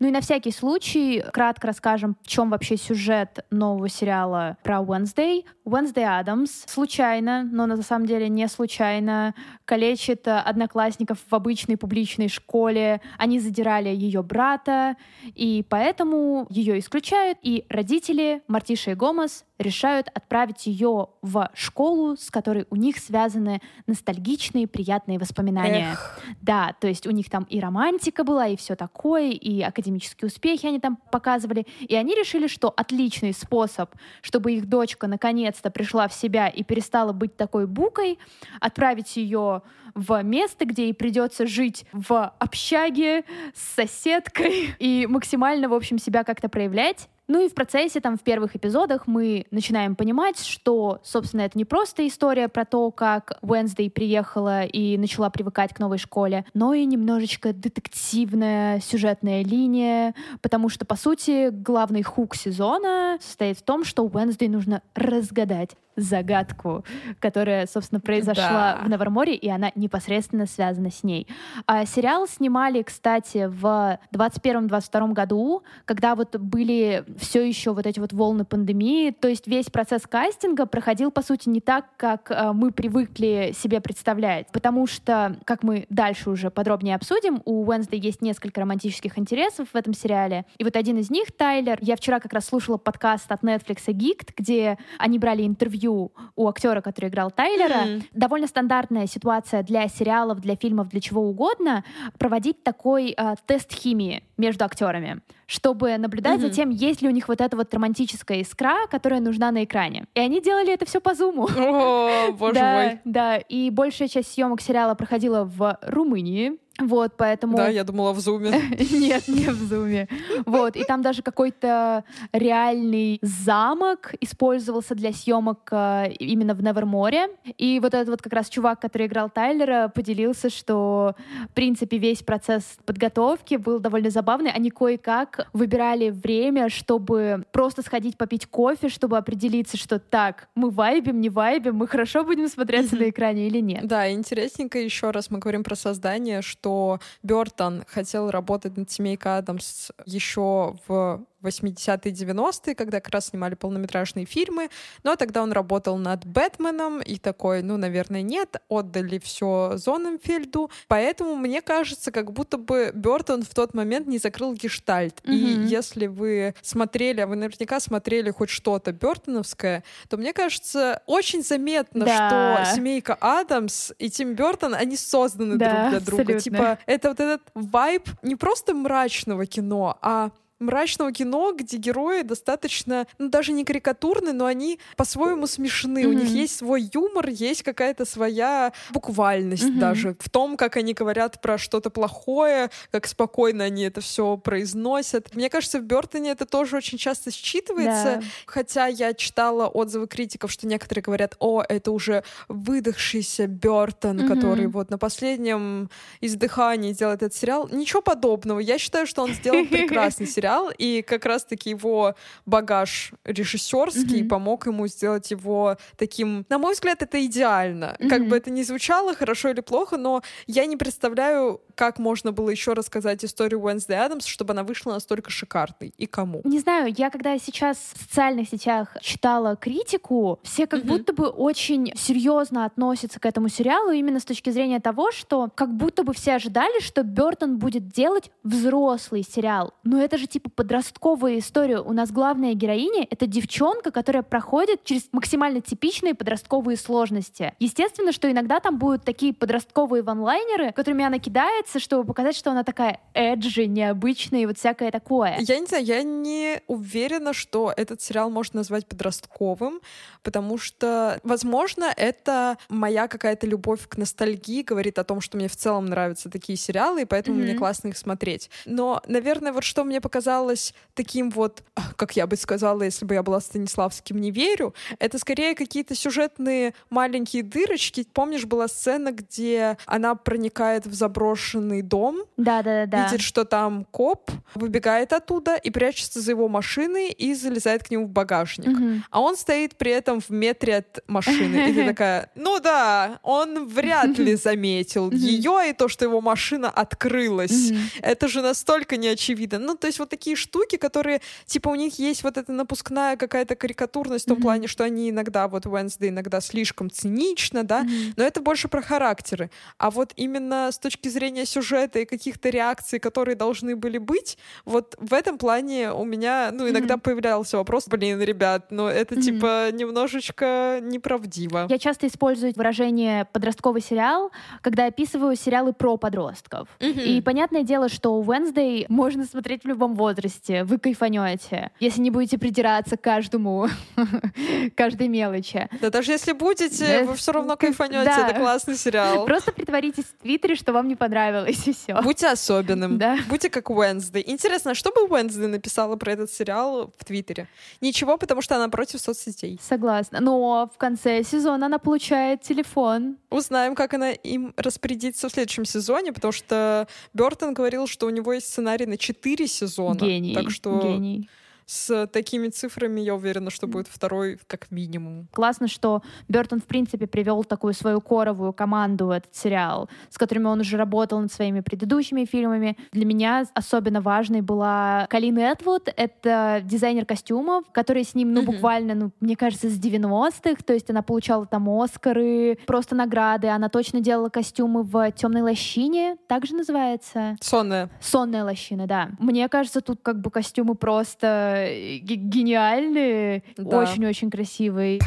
Ну 0.00 0.08
и 0.08 0.10
на 0.10 0.22
всякий 0.22 0.50
случай 0.50 1.22
кратко 1.30 1.66
расскажем, 1.66 2.16
в 2.22 2.26
чем 2.26 2.48
вообще 2.48 2.78
сюжет 2.78 3.44
нового 3.50 3.90
сериала 3.90 4.56
про 4.62 4.78
Wednesday. 4.78 5.44
Wednesday 5.66 6.04
Адамс 6.04 6.64
случайно, 6.66 7.44
но 7.44 7.66
на 7.66 7.82
самом 7.82 8.06
деле 8.06 8.30
не 8.30 8.48
случайно, 8.48 9.34
калечит 9.70 10.26
одноклассников 10.26 11.18
в 11.30 11.32
обычной 11.32 11.76
публичной 11.76 12.26
школе. 12.26 13.00
Они 13.18 13.38
задирали 13.38 13.88
ее 13.88 14.20
брата, 14.20 14.96
и 15.36 15.64
поэтому 15.68 16.48
ее 16.50 16.80
исключают, 16.80 17.38
и 17.40 17.66
родители 17.68 18.42
Мартиша 18.48 18.90
и 18.90 18.94
Гомес 18.94 19.44
решают 19.60 20.08
отправить 20.12 20.66
ее 20.66 21.08
в 21.22 21.50
школу, 21.54 22.16
с 22.16 22.30
которой 22.30 22.66
у 22.70 22.76
них 22.76 22.98
связаны 22.98 23.60
ностальгичные, 23.86 24.66
приятные 24.66 25.18
воспоминания. 25.18 25.90
Эх. 25.92 26.18
Да, 26.40 26.74
то 26.80 26.88
есть 26.88 27.06
у 27.06 27.10
них 27.10 27.30
там 27.30 27.44
и 27.44 27.60
романтика 27.60 28.24
была, 28.24 28.48
и 28.48 28.56
все 28.56 28.74
такое, 28.74 29.30
и 29.30 29.60
академические 29.60 30.28
успехи 30.28 30.66
они 30.66 30.80
там 30.80 30.96
показывали. 31.12 31.66
И 31.80 31.94
они 31.94 32.14
решили, 32.14 32.46
что 32.48 32.72
отличный 32.74 33.34
способ, 33.34 33.94
чтобы 34.22 34.52
их 34.52 34.66
дочка 34.66 35.06
наконец-то 35.06 35.70
пришла 35.70 36.08
в 36.08 36.14
себя 36.14 36.48
и 36.48 36.64
перестала 36.64 37.12
быть 37.12 37.36
такой 37.36 37.66
букой, 37.66 38.18
отправить 38.60 39.16
ее 39.16 39.59
в 39.94 40.22
место, 40.22 40.64
где 40.64 40.84
ей 40.84 40.94
придется 40.94 41.46
жить 41.46 41.84
в 41.92 42.32
общаге 42.38 43.24
с 43.54 43.76
соседкой 43.76 44.74
и 44.78 45.06
максимально, 45.08 45.68
в 45.68 45.74
общем, 45.74 45.98
себя 45.98 46.24
как-то 46.24 46.48
проявлять. 46.48 47.08
Ну 47.30 47.40
и 47.40 47.48
в 47.48 47.54
процессе, 47.54 48.00
там, 48.00 48.18
в 48.18 48.22
первых 48.22 48.56
эпизодах 48.56 49.06
мы 49.06 49.46
начинаем 49.52 49.94
понимать, 49.94 50.40
что, 50.44 50.98
собственно, 51.04 51.42
это 51.42 51.56
не 51.56 51.64
просто 51.64 52.04
история 52.08 52.48
про 52.48 52.64
то, 52.64 52.90
как 52.90 53.38
Уэнсдей 53.42 53.88
приехала 53.88 54.64
и 54.64 54.98
начала 54.98 55.30
привыкать 55.30 55.72
к 55.72 55.78
новой 55.78 55.98
школе, 55.98 56.44
но 56.54 56.74
и 56.74 56.84
немножечко 56.84 57.52
детективная 57.52 58.80
сюжетная 58.80 59.44
линия, 59.44 60.16
потому 60.42 60.68
что, 60.68 60.84
по 60.84 60.96
сути, 60.96 61.50
главный 61.50 62.02
хук 62.02 62.34
сезона 62.34 63.18
состоит 63.20 63.58
в 63.58 63.62
том, 63.62 63.84
что 63.84 64.02
Уэнсдей 64.02 64.48
нужно 64.48 64.82
разгадать 64.96 65.76
загадку, 65.96 66.84
которая, 67.18 67.66
собственно, 67.66 68.00
произошла 68.00 68.78
Да. 68.78 68.80
в 68.84 68.88
Новорморе, 68.88 69.34
и 69.34 69.48
она 69.48 69.70
непосредственно 69.74 70.46
связана 70.46 70.90
с 70.90 71.02
ней. 71.04 71.26
А 71.66 71.84
сериал 71.84 72.26
снимали, 72.26 72.82
кстати, 72.82 73.46
в 73.48 73.98
21-22 74.12 75.12
году, 75.12 75.62
когда 75.84 76.14
вот 76.14 76.36
были 76.36 77.04
все 77.20 77.46
еще 77.46 77.72
вот 77.72 77.86
эти 77.86 78.00
вот 78.00 78.12
волны 78.12 78.44
пандемии. 78.44 79.10
То 79.10 79.28
есть 79.28 79.46
весь 79.46 79.66
процесс 79.66 80.02
кастинга 80.06 80.66
проходил, 80.66 81.10
по 81.10 81.22
сути, 81.22 81.48
не 81.48 81.60
так, 81.60 81.86
как 81.96 82.30
э, 82.30 82.52
мы 82.52 82.72
привыкли 82.72 83.54
себе 83.56 83.80
представлять. 83.80 84.48
Потому 84.52 84.86
что, 84.86 85.36
как 85.44 85.62
мы 85.62 85.86
дальше 85.90 86.30
уже 86.30 86.50
подробнее 86.50 86.96
обсудим, 86.96 87.42
у 87.44 87.64
Уэнсдей 87.66 88.00
есть 88.00 88.22
несколько 88.22 88.60
романтических 88.60 89.18
интересов 89.18 89.68
в 89.72 89.76
этом 89.76 89.94
сериале. 89.94 90.46
И 90.58 90.64
вот 90.64 90.76
один 90.76 90.98
из 90.98 91.10
них, 91.10 91.32
Тайлер, 91.32 91.78
я 91.82 91.96
вчера 91.96 92.20
как 92.20 92.32
раз 92.32 92.46
слушала 92.46 92.78
подкаст 92.78 93.30
от 93.30 93.42
Netflix 93.42 93.86
Geeked, 93.86 94.30
где 94.36 94.78
они 94.98 95.18
брали 95.18 95.46
интервью 95.46 96.12
у 96.36 96.48
актера, 96.48 96.80
который 96.80 97.10
играл 97.10 97.30
Тайлера. 97.30 97.86
Mm-hmm. 97.86 98.04
Довольно 98.12 98.46
стандартная 98.46 99.06
ситуация 99.06 99.62
для 99.62 99.86
сериалов, 99.88 100.40
для 100.40 100.56
фильмов, 100.56 100.88
для 100.88 101.00
чего 101.00 101.22
угодно, 101.22 101.84
проводить 102.18 102.62
такой 102.62 103.14
э, 103.16 103.34
тест 103.46 103.72
химии 103.72 104.24
между 104.36 104.64
актерами, 104.64 105.20
чтобы 105.50 105.98
наблюдать 105.98 106.38
mm-hmm. 106.38 106.42
за 106.42 106.50
тем, 106.50 106.70
есть 106.70 107.02
ли 107.02 107.08
у 107.08 107.10
них 107.10 107.26
вот 107.26 107.40
эта 107.40 107.56
вот 107.56 107.74
романтическая 107.74 108.40
искра, 108.42 108.86
которая 108.88 109.18
нужна 109.18 109.50
на 109.50 109.64
экране. 109.64 110.04
И 110.14 110.20
они 110.20 110.40
делали 110.40 110.72
это 110.72 110.86
все 110.86 111.00
по 111.00 111.12
зуму. 111.12 111.48
О, 111.56 112.30
боже 112.30 112.54
да, 112.54 112.74
мой. 112.74 113.00
Да, 113.04 113.36
и 113.36 113.68
большая 113.70 114.06
часть 114.06 114.32
съемок 114.32 114.60
сериала 114.60 114.94
проходила 114.94 115.42
в 115.42 115.76
Румынии. 115.82 116.52
Вот, 116.80 117.12
поэтому... 117.16 117.56
Да, 117.56 117.68
я 117.68 117.84
думала 117.84 118.12
в 118.12 118.20
зуме. 118.20 118.50
Нет, 118.90 119.28
не 119.28 119.46
в 119.46 119.62
зуме. 119.68 120.08
Вот, 120.46 120.76
и 120.76 120.84
там 120.84 121.02
даже 121.02 121.22
какой-то 121.22 122.04
реальный 122.32 123.18
замок 123.22 124.14
использовался 124.20 124.94
для 124.94 125.12
съемок 125.12 125.68
э, 125.70 126.12
именно 126.18 126.54
в 126.54 126.62
Неверморе. 126.62 127.28
И 127.58 127.80
вот 127.80 127.94
этот 127.94 128.08
вот 128.08 128.22
как 128.22 128.32
раз 128.32 128.48
чувак, 128.48 128.80
который 128.80 129.06
играл 129.06 129.30
Тайлера, 129.30 129.88
поделился, 129.94 130.50
что, 130.50 131.14
в 131.50 131.54
принципе, 131.54 131.98
весь 131.98 132.22
процесс 132.22 132.78
подготовки 132.84 133.56
был 133.56 133.78
довольно 133.80 134.10
забавный. 134.10 134.50
Они 134.50 134.70
кое-как 134.70 135.48
выбирали 135.52 136.10
время, 136.10 136.68
чтобы 136.68 137.44
просто 137.52 137.82
сходить 137.82 138.16
попить 138.16 138.46
кофе, 138.46 138.88
чтобы 138.88 139.18
определиться, 139.18 139.76
что 139.76 139.98
так, 139.98 140.48
мы 140.54 140.70
вайбим, 140.70 141.20
не 141.20 141.28
вайбим, 141.28 141.76
мы 141.76 141.86
хорошо 141.86 142.24
будем 142.24 142.48
смотреться 142.48 142.96
на 142.96 143.10
экране 143.10 143.46
или 143.46 143.60
нет. 143.60 143.86
Да, 143.86 144.10
интересненько 144.10 144.78
еще 144.78 145.10
раз 145.10 145.30
мы 145.30 145.38
говорим 145.38 145.64
про 145.64 145.74
создание, 145.74 146.42
что 146.42 146.69
что 146.70 147.00
Бертон 147.22 147.84
хотел 147.88 148.30
работать 148.30 148.76
над 148.76 148.90
«Семейкой 148.90 149.38
Адамс» 149.38 149.90
еще 150.06 150.76
в 150.86 151.24
80-е 151.42 152.12
90-е, 152.12 152.74
когда 152.74 153.00
как 153.00 153.12
раз 153.12 153.28
снимали 153.28 153.54
полнометражные 153.54 154.26
фильмы, 154.26 154.70
но 155.02 155.16
тогда 155.16 155.42
он 155.42 155.52
работал 155.52 155.96
над 155.98 156.24
Бэтменом 156.24 157.00
и 157.00 157.16
такой, 157.18 157.62
ну, 157.62 157.76
наверное, 157.76 158.22
нет, 158.22 158.56
отдали 158.68 159.18
все 159.18 159.72
Зоненфельду, 159.74 160.70
поэтому 160.88 161.36
мне 161.36 161.62
кажется, 161.62 162.12
как 162.12 162.32
будто 162.32 162.58
бы 162.58 162.90
Бертон 162.94 163.42
в 163.42 163.54
тот 163.54 163.74
момент 163.74 164.06
не 164.06 164.18
закрыл 164.18 164.54
гештальт. 164.54 165.20
Mm-hmm. 165.20 165.32
И 165.32 165.66
если 165.66 166.06
вы 166.06 166.54
смотрели, 166.62 167.20
а 167.20 167.26
вы 167.26 167.36
наверняка 167.36 167.80
смотрели 167.80 168.30
хоть 168.30 168.50
что-то 168.50 168.92
Бертоновское, 168.92 169.84
то 170.08 170.16
мне 170.16 170.32
кажется, 170.32 171.02
очень 171.06 171.42
заметно, 171.42 172.04
да. 172.04 172.64
что 172.64 172.74
семейка 172.76 173.16
Адамс 173.20 173.92
и 173.98 174.10
Тим 174.10 174.34
Бертон, 174.34 174.74
они 174.74 174.96
созданы 174.96 175.56
да, 175.56 175.70
друг 175.70 175.90
для 175.90 176.00
друга. 176.00 176.22
Абсолютно. 176.22 176.40
Типа, 176.40 176.78
это 176.86 177.08
вот 177.08 177.20
этот 177.20 177.42
вайб 177.54 178.08
не 178.22 178.36
просто 178.36 178.74
мрачного 178.74 179.46
кино, 179.46 179.98
а 180.02 180.30
мрачного 180.60 181.10
кино, 181.12 181.52
где 181.52 181.78
герои 181.78 182.22
достаточно, 182.22 183.06
ну 183.18 183.28
даже 183.28 183.52
не 183.52 183.64
карикатурны, 183.64 184.32
но 184.32 184.46
они 184.46 184.78
по-своему 184.96 185.46
смешны. 185.46 186.02
Mm-hmm. 186.02 186.06
У 186.06 186.12
них 186.12 186.28
есть 186.28 186.56
свой 186.56 186.88
юмор, 186.92 187.28
есть 187.30 187.62
какая-то 187.62 188.04
своя 188.04 188.72
буквальность 188.92 189.64
mm-hmm. 189.64 189.78
даже 189.78 190.16
в 190.20 190.28
том, 190.28 190.56
как 190.56 190.76
они 190.76 190.92
говорят 190.92 191.40
про 191.40 191.58
что-то 191.58 191.90
плохое, 191.90 192.70
как 192.90 193.06
спокойно 193.06 193.64
они 193.64 193.84
это 193.84 194.00
все 194.00 194.36
произносят. 194.36 195.34
Мне 195.34 195.48
кажется, 195.48 195.80
в 195.80 195.84
Бертоне 195.84 196.30
это 196.32 196.44
тоже 196.44 196.76
очень 196.76 196.98
часто 196.98 197.30
считывается, 197.30 198.16
да. 198.16 198.22
хотя 198.46 198.86
я 198.86 199.14
читала 199.14 199.66
отзывы 199.66 200.06
критиков, 200.06 200.52
что 200.52 200.66
некоторые 200.66 201.02
говорят, 201.02 201.36
о, 201.38 201.62
это 201.62 201.90
уже 201.90 202.22
выдохшийся 202.48 203.46
Бертон, 203.46 204.20
mm-hmm. 204.20 204.28
который 204.28 204.66
вот 204.66 204.90
на 204.90 204.98
последнем 204.98 205.88
издыхании 206.20 206.92
делает 206.92 207.22
этот 207.22 207.34
сериал. 207.34 207.68
Ничего 207.72 208.02
подобного. 208.02 208.58
Я 208.60 208.78
считаю, 208.78 209.06
что 209.06 209.22
он 209.22 209.32
сделал 209.32 209.64
прекрасный 209.70 210.26
сериал 210.26 210.49
сериал, 210.50 210.70
и 210.76 211.02
как 211.02 211.26
раз-таки 211.26 211.70
его 211.70 212.14
багаж 212.46 213.12
режиссерский 213.24 214.22
mm-hmm. 214.22 214.28
помог 214.28 214.66
ему 214.66 214.86
сделать 214.86 215.30
его 215.30 215.76
таким... 215.96 216.44
На 216.48 216.58
мой 216.58 216.74
взгляд, 216.74 217.02
это 217.02 217.24
идеально. 217.24 217.96
Mm-hmm. 217.98 218.08
Как 218.08 218.26
бы 218.26 218.36
это 218.36 218.50
ни 218.50 218.62
звучало, 218.62 219.14
хорошо 219.14 219.50
или 219.50 219.60
плохо, 219.60 219.96
но 219.96 220.22
я 220.46 220.66
не 220.66 220.76
представляю, 220.76 221.60
как 221.74 221.98
можно 221.98 222.32
было 222.32 222.50
еще 222.50 222.72
рассказать 222.72 223.24
историю 223.24 223.60
Уэнсдей 223.60 223.98
Адамс, 223.98 224.26
чтобы 224.26 224.52
она 224.52 224.62
вышла 224.62 224.92
настолько 224.92 225.30
шикарной. 225.30 225.92
И 225.96 226.06
кому? 226.06 226.40
Не 226.44 226.58
знаю, 226.58 226.92
я 226.96 227.10
когда 227.10 227.38
сейчас 227.38 227.76
в 227.94 228.02
социальных 228.02 228.48
сетях 228.48 228.96
читала 229.00 229.56
критику, 229.56 230.38
все 230.42 230.66
как 230.66 230.80
mm-hmm. 230.80 230.88
будто 230.88 231.12
бы 231.12 231.26
очень 231.28 231.92
серьезно 231.96 232.64
относятся 232.64 233.20
к 233.20 233.26
этому 233.26 233.48
сериалу 233.48 233.92
именно 233.92 234.18
с 234.18 234.24
точки 234.24 234.50
зрения 234.50 234.80
того, 234.80 235.12
что 235.12 235.48
как 235.54 235.74
будто 235.74 236.02
бы 236.02 236.12
все 236.12 236.34
ожидали, 236.34 236.80
что 236.80 237.02
Бертон 237.02 237.58
будет 237.58 237.88
делать 237.88 238.30
взрослый 238.42 239.22
сериал. 239.22 239.74
Но 239.84 240.02
это 240.02 240.18
же 240.18 240.26
типа 240.26 240.39
типа 240.40 240.50
подростковая 240.50 241.38
история. 241.38 241.80
У 241.80 241.92
нас 241.92 242.10
главная 242.10 242.54
героиня— 242.54 243.06
это 243.10 243.26
девчонка, 243.26 243.90
которая 243.90 244.22
проходит 244.22 244.84
через 244.84 245.08
максимально 245.12 245.60
типичные 245.60 246.14
подростковые 246.14 246.76
сложности. 246.76 247.54
Естественно, 247.58 248.12
что 248.12 248.30
иногда 248.30 248.60
там 248.60 248.78
будут 248.78 249.04
такие 249.04 249.34
подростковые 249.34 250.02
ванлайнеры, 250.02 250.72
которыми 250.72 251.04
она 251.04 251.18
кидается, 251.18 251.78
чтобы 251.78 252.04
показать, 252.04 252.36
что 252.36 252.50
она 252.50 252.64
такая 252.64 253.00
эджи, 253.14 253.66
необычная 253.66 254.40
и 254.40 254.46
вот 254.46 254.58
всякое 254.58 254.90
такое. 254.90 255.36
Я 255.40 255.58
не 255.58 255.66
знаю, 255.66 255.84
я 255.84 256.02
не 256.02 256.62
уверена, 256.66 257.32
что 257.32 257.72
этот 257.76 258.00
сериал 258.00 258.30
можно 258.30 258.58
назвать 258.58 258.86
подростковым, 258.86 259.80
потому 260.22 260.58
что, 260.58 261.20
возможно, 261.22 261.92
это 261.96 262.56
моя 262.68 263.08
какая-то 263.08 263.46
любовь 263.46 263.86
к 263.88 263.96
ностальгии 263.96 264.62
говорит 264.62 264.98
о 264.98 265.04
том, 265.04 265.20
что 265.20 265.36
мне 265.36 265.48
в 265.48 265.56
целом 265.56 265.86
нравятся 265.86 266.30
такие 266.30 266.56
сериалы, 266.56 267.02
и 267.02 267.04
поэтому 267.04 267.38
mm-hmm. 267.38 267.42
мне 267.42 267.54
классно 267.54 267.88
их 267.88 267.96
смотреть. 267.96 268.50
Но, 268.64 269.02
наверное, 269.06 269.52
вот 269.52 269.64
что 269.64 269.84
мне 269.84 270.00
показалось 270.00 270.29
казалось 270.30 270.74
таким 271.00 271.30
вот, 271.30 271.62
как 271.96 272.16
я 272.16 272.26
бы 272.26 272.36
сказала, 272.36 272.82
если 272.82 273.06
бы 273.06 273.14
я 273.14 273.22
была 273.22 273.40
Станиславским, 273.40 274.18
не 274.18 274.30
верю. 274.30 274.74
Это 274.98 275.18
скорее 275.18 275.54
какие-то 275.54 275.94
сюжетные 275.94 276.74
маленькие 276.90 277.42
дырочки. 277.42 278.06
Помнишь, 278.12 278.44
была 278.44 278.68
сцена, 278.68 279.10
где 279.10 279.78
она 279.86 280.14
проникает 280.14 280.86
в 280.86 280.92
заброшенный 280.92 281.80
дом, 281.80 282.18
да, 282.36 282.62
да, 282.62 282.84
да, 282.86 283.06
видит, 283.06 283.22
что 283.22 283.44
там 283.44 283.86
коп, 283.90 284.30
выбегает 284.54 285.14
оттуда 285.14 285.54
и 285.54 285.70
прячется 285.70 286.20
за 286.20 286.32
его 286.32 286.48
машиной 286.48 287.10
и 287.10 287.34
залезает 287.34 287.84
к 287.84 287.90
нему 287.90 288.06
в 288.06 288.10
багажник. 288.10 288.68
Угу. 288.68 289.02
А 289.10 289.20
он 289.20 289.36
стоит 289.36 289.76
при 289.76 289.92
этом 289.92 290.20
в 290.20 290.28
метре 290.30 290.76
от 290.76 291.02
машины. 291.06 291.70
И 291.70 291.72
ты 291.72 291.86
такая, 291.94 292.30
ну 292.34 292.60
да, 292.60 293.20
он 293.22 293.66
вряд 293.68 294.18
ли 294.18 294.34
заметил 294.36 295.10
ее 295.10 295.70
и 295.70 295.72
то, 295.72 295.88
что 295.88 296.04
его 296.04 296.20
машина 296.20 296.68
открылась. 296.68 297.72
Это 298.02 298.28
же 298.28 298.42
настолько 298.42 298.98
неочевидно. 298.98 299.58
Ну, 299.58 299.76
то 299.76 299.86
есть 299.86 299.98
вот 299.98 300.10
такие 300.10 300.19
штуки, 300.34 300.76
которые, 300.76 301.20
типа, 301.46 301.68
у 301.68 301.74
них 301.74 301.98
есть 301.98 302.22
вот 302.22 302.36
эта 302.36 302.52
напускная 302.52 303.16
какая-то 303.16 303.56
карикатурность 303.56 304.24
в 304.24 304.28
том 304.28 304.38
mm-hmm. 304.38 304.42
плане, 304.42 304.68
что 304.68 304.84
они 304.84 305.10
иногда, 305.10 305.48
вот 305.48 305.66
Wednesday 305.66 306.08
иногда 306.08 306.40
слишком 306.40 306.90
цинично, 306.90 307.64
да, 307.64 307.82
mm-hmm. 307.82 308.14
но 308.16 308.24
это 308.24 308.40
больше 308.40 308.68
про 308.68 308.82
характеры. 308.82 309.50
А 309.78 309.90
вот 309.90 310.12
именно 310.16 310.70
с 310.72 310.78
точки 310.78 311.08
зрения 311.08 311.46
сюжета 311.46 312.00
и 312.00 312.04
каких-то 312.04 312.48
реакций, 312.50 312.98
которые 312.98 313.34
должны 313.34 313.76
были 313.76 313.98
быть, 313.98 314.38
вот 314.64 314.96
в 314.98 315.14
этом 315.14 315.38
плане 315.38 315.92
у 315.92 316.04
меня, 316.04 316.50
ну, 316.52 316.68
иногда 316.68 316.94
mm-hmm. 316.94 317.00
появлялся 317.00 317.56
вопрос, 317.56 317.88
блин, 317.88 318.20
ребят, 318.20 318.66
ну, 318.70 318.86
это, 318.86 319.14
mm-hmm. 319.14 319.22
типа, 319.22 319.70
немножечко 319.72 320.80
неправдиво. 320.82 321.66
Я 321.68 321.78
часто 321.78 322.06
использую 322.06 322.52
выражение 322.56 323.26
«подростковый 323.26 323.82
сериал», 323.82 324.30
когда 324.60 324.86
описываю 324.86 325.36
сериалы 325.36 325.72
про 325.72 325.96
подростков. 325.96 326.68
Mm-hmm. 326.80 327.04
И 327.04 327.22
понятное 327.22 327.62
дело, 327.62 327.88
что 327.88 328.20
Wednesday 328.20 328.84
можно 328.88 329.24
смотреть 329.24 329.64
в 329.64 329.68
любом 329.68 329.94
возрасте, 330.00 330.64
вы 330.64 330.78
кайфанете, 330.78 331.70
если 331.78 332.00
не 332.00 332.10
будете 332.10 332.38
придираться 332.38 332.96
к 332.96 333.02
каждому, 333.02 333.68
каждой 334.74 335.08
мелочи. 335.08 335.68
Да 335.80 335.90
даже 335.90 336.12
если 336.12 336.32
будете, 336.32 337.04
вы 337.04 337.14
все 337.14 337.32
равно 337.32 337.56
кайфанете, 337.56 338.04
да. 338.04 338.28
это 338.28 338.38
классный 338.38 338.76
сериал. 338.76 339.26
Просто 339.26 339.52
притворитесь 339.52 340.04
в 340.04 340.22
Твиттере, 340.22 340.56
что 340.56 340.72
вам 340.72 340.88
не 340.88 340.96
понравилось, 340.96 341.66
и 341.68 341.72
все. 341.72 342.00
Будьте 342.02 342.28
особенным, 342.28 342.98
да. 342.98 343.18
будьте 343.28 343.50
как 343.50 343.70
Уэнсдей. 343.70 344.24
Интересно, 344.26 344.74
что 344.74 344.90
бы 344.90 345.04
Уэнсдей 345.04 345.46
написала 345.46 345.96
про 345.96 346.12
этот 346.12 346.32
сериал 346.32 346.92
в 346.98 347.04
Твиттере? 347.04 347.46
Ничего, 347.80 348.16
потому 348.16 348.42
что 348.42 348.56
она 348.56 348.68
против 348.68 349.00
соцсетей. 349.00 349.60
Согласна. 349.62 350.20
Но 350.20 350.70
в 350.74 350.78
конце 350.78 351.22
сезона 351.22 351.66
она 351.66 351.78
получает 351.78 352.42
телефон. 352.42 353.18
Узнаем, 353.30 353.74
как 353.74 353.94
она 353.94 354.12
им 354.12 354.54
распорядится 354.56 355.28
в 355.28 355.32
следующем 355.32 355.64
сезоне, 355.64 356.12
потому 356.12 356.32
что 356.32 356.88
Бертон 357.12 357.54
говорил, 357.54 357.86
что 357.86 358.06
у 358.06 358.10
него 358.10 358.32
есть 358.32 358.48
сценарий 358.48 358.86
на 358.86 358.96
4 358.96 359.46
сезона 359.46 359.89
сезона. 359.94 360.12
Гений. 360.12 360.34
Так 360.34 360.50
что 360.50 360.80
гений. 360.80 361.28
С 361.70 362.06
такими 362.08 362.48
цифрами, 362.48 363.00
я 363.00 363.14
уверена, 363.14 363.50
что 363.50 363.68
будет 363.68 363.86
второй 363.86 364.40
как 364.48 364.72
минимум. 364.72 365.28
Классно, 365.32 365.68
что 365.68 366.02
Бертон, 366.26 366.60
в 366.60 366.64
принципе, 366.64 367.06
привел 367.06 367.44
такую 367.44 367.74
свою 367.74 368.00
коровую 368.00 368.52
команду, 368.52 369.10
этот 369.10 369.36
сериал, 369.36 369.88
с 370.08 370.18
которыми 370.18 370.46
он 370.46 370.60
уже 370.60 370.76
работал 370.76 371.20
над 371.20 371.32
своими 371.32 371.60
предыдущими 371.60 372.24
фильмами. 372.24 372.76
Для 372.90 373.04
меня 373.04 373.46
особенно 373.54 374.00
важной 374.00 374.40
была 374.40 375.06
Калин 375.10 375.38
Этвуд. 375.38 375.88
Это 375.96 376.60
дизайнер 376.64 377.06
костюмов, 377.06 377.64
который 377.70 378.02
с 378.02 378.16
ним, 378.16 378.34
ну, 378.34 378.42
буквально, 378.42 378.94
ну, 378.96 379.12
мне 379.20 379.36
кажется, 379.36 379.70
с 379.70 379.78
90-х. 379.78 380.64
То 380.66 380.72
есть 380.72 380.90
она 380.90 381.02
получала 381.02 381.46
там 381.46 381.68
Оскары, 381.68 382.58
просто 382.66 382.96
награды. 382.96 383.46
Она 383.46 383.68
точно 383.68 384.00
делала 384.00 384.28
костюмы 384.28 384.82
в 384.82 385.12
темной 385.12 385.42
лощине, 385.42 386.16
также 386.26 386.56
называется. 386.56 387.36
Сонная. 387.40 387.90
Сонная 388.00 388.42
лощина, 388.42 388.88
да. 388.88 389.10
Мне 389.20 389.48
кажется, 389.48 389.80
тут 389.80 390.00
как 390.02 390.20
бы 390.20 390.32
костюмы 390.32 390.74
просто 390.74 391.59
гениальные, 391.68 393.42
очень-очень 393.56 394.30
да. 394.30 394.36
красивые. 394.36 395.00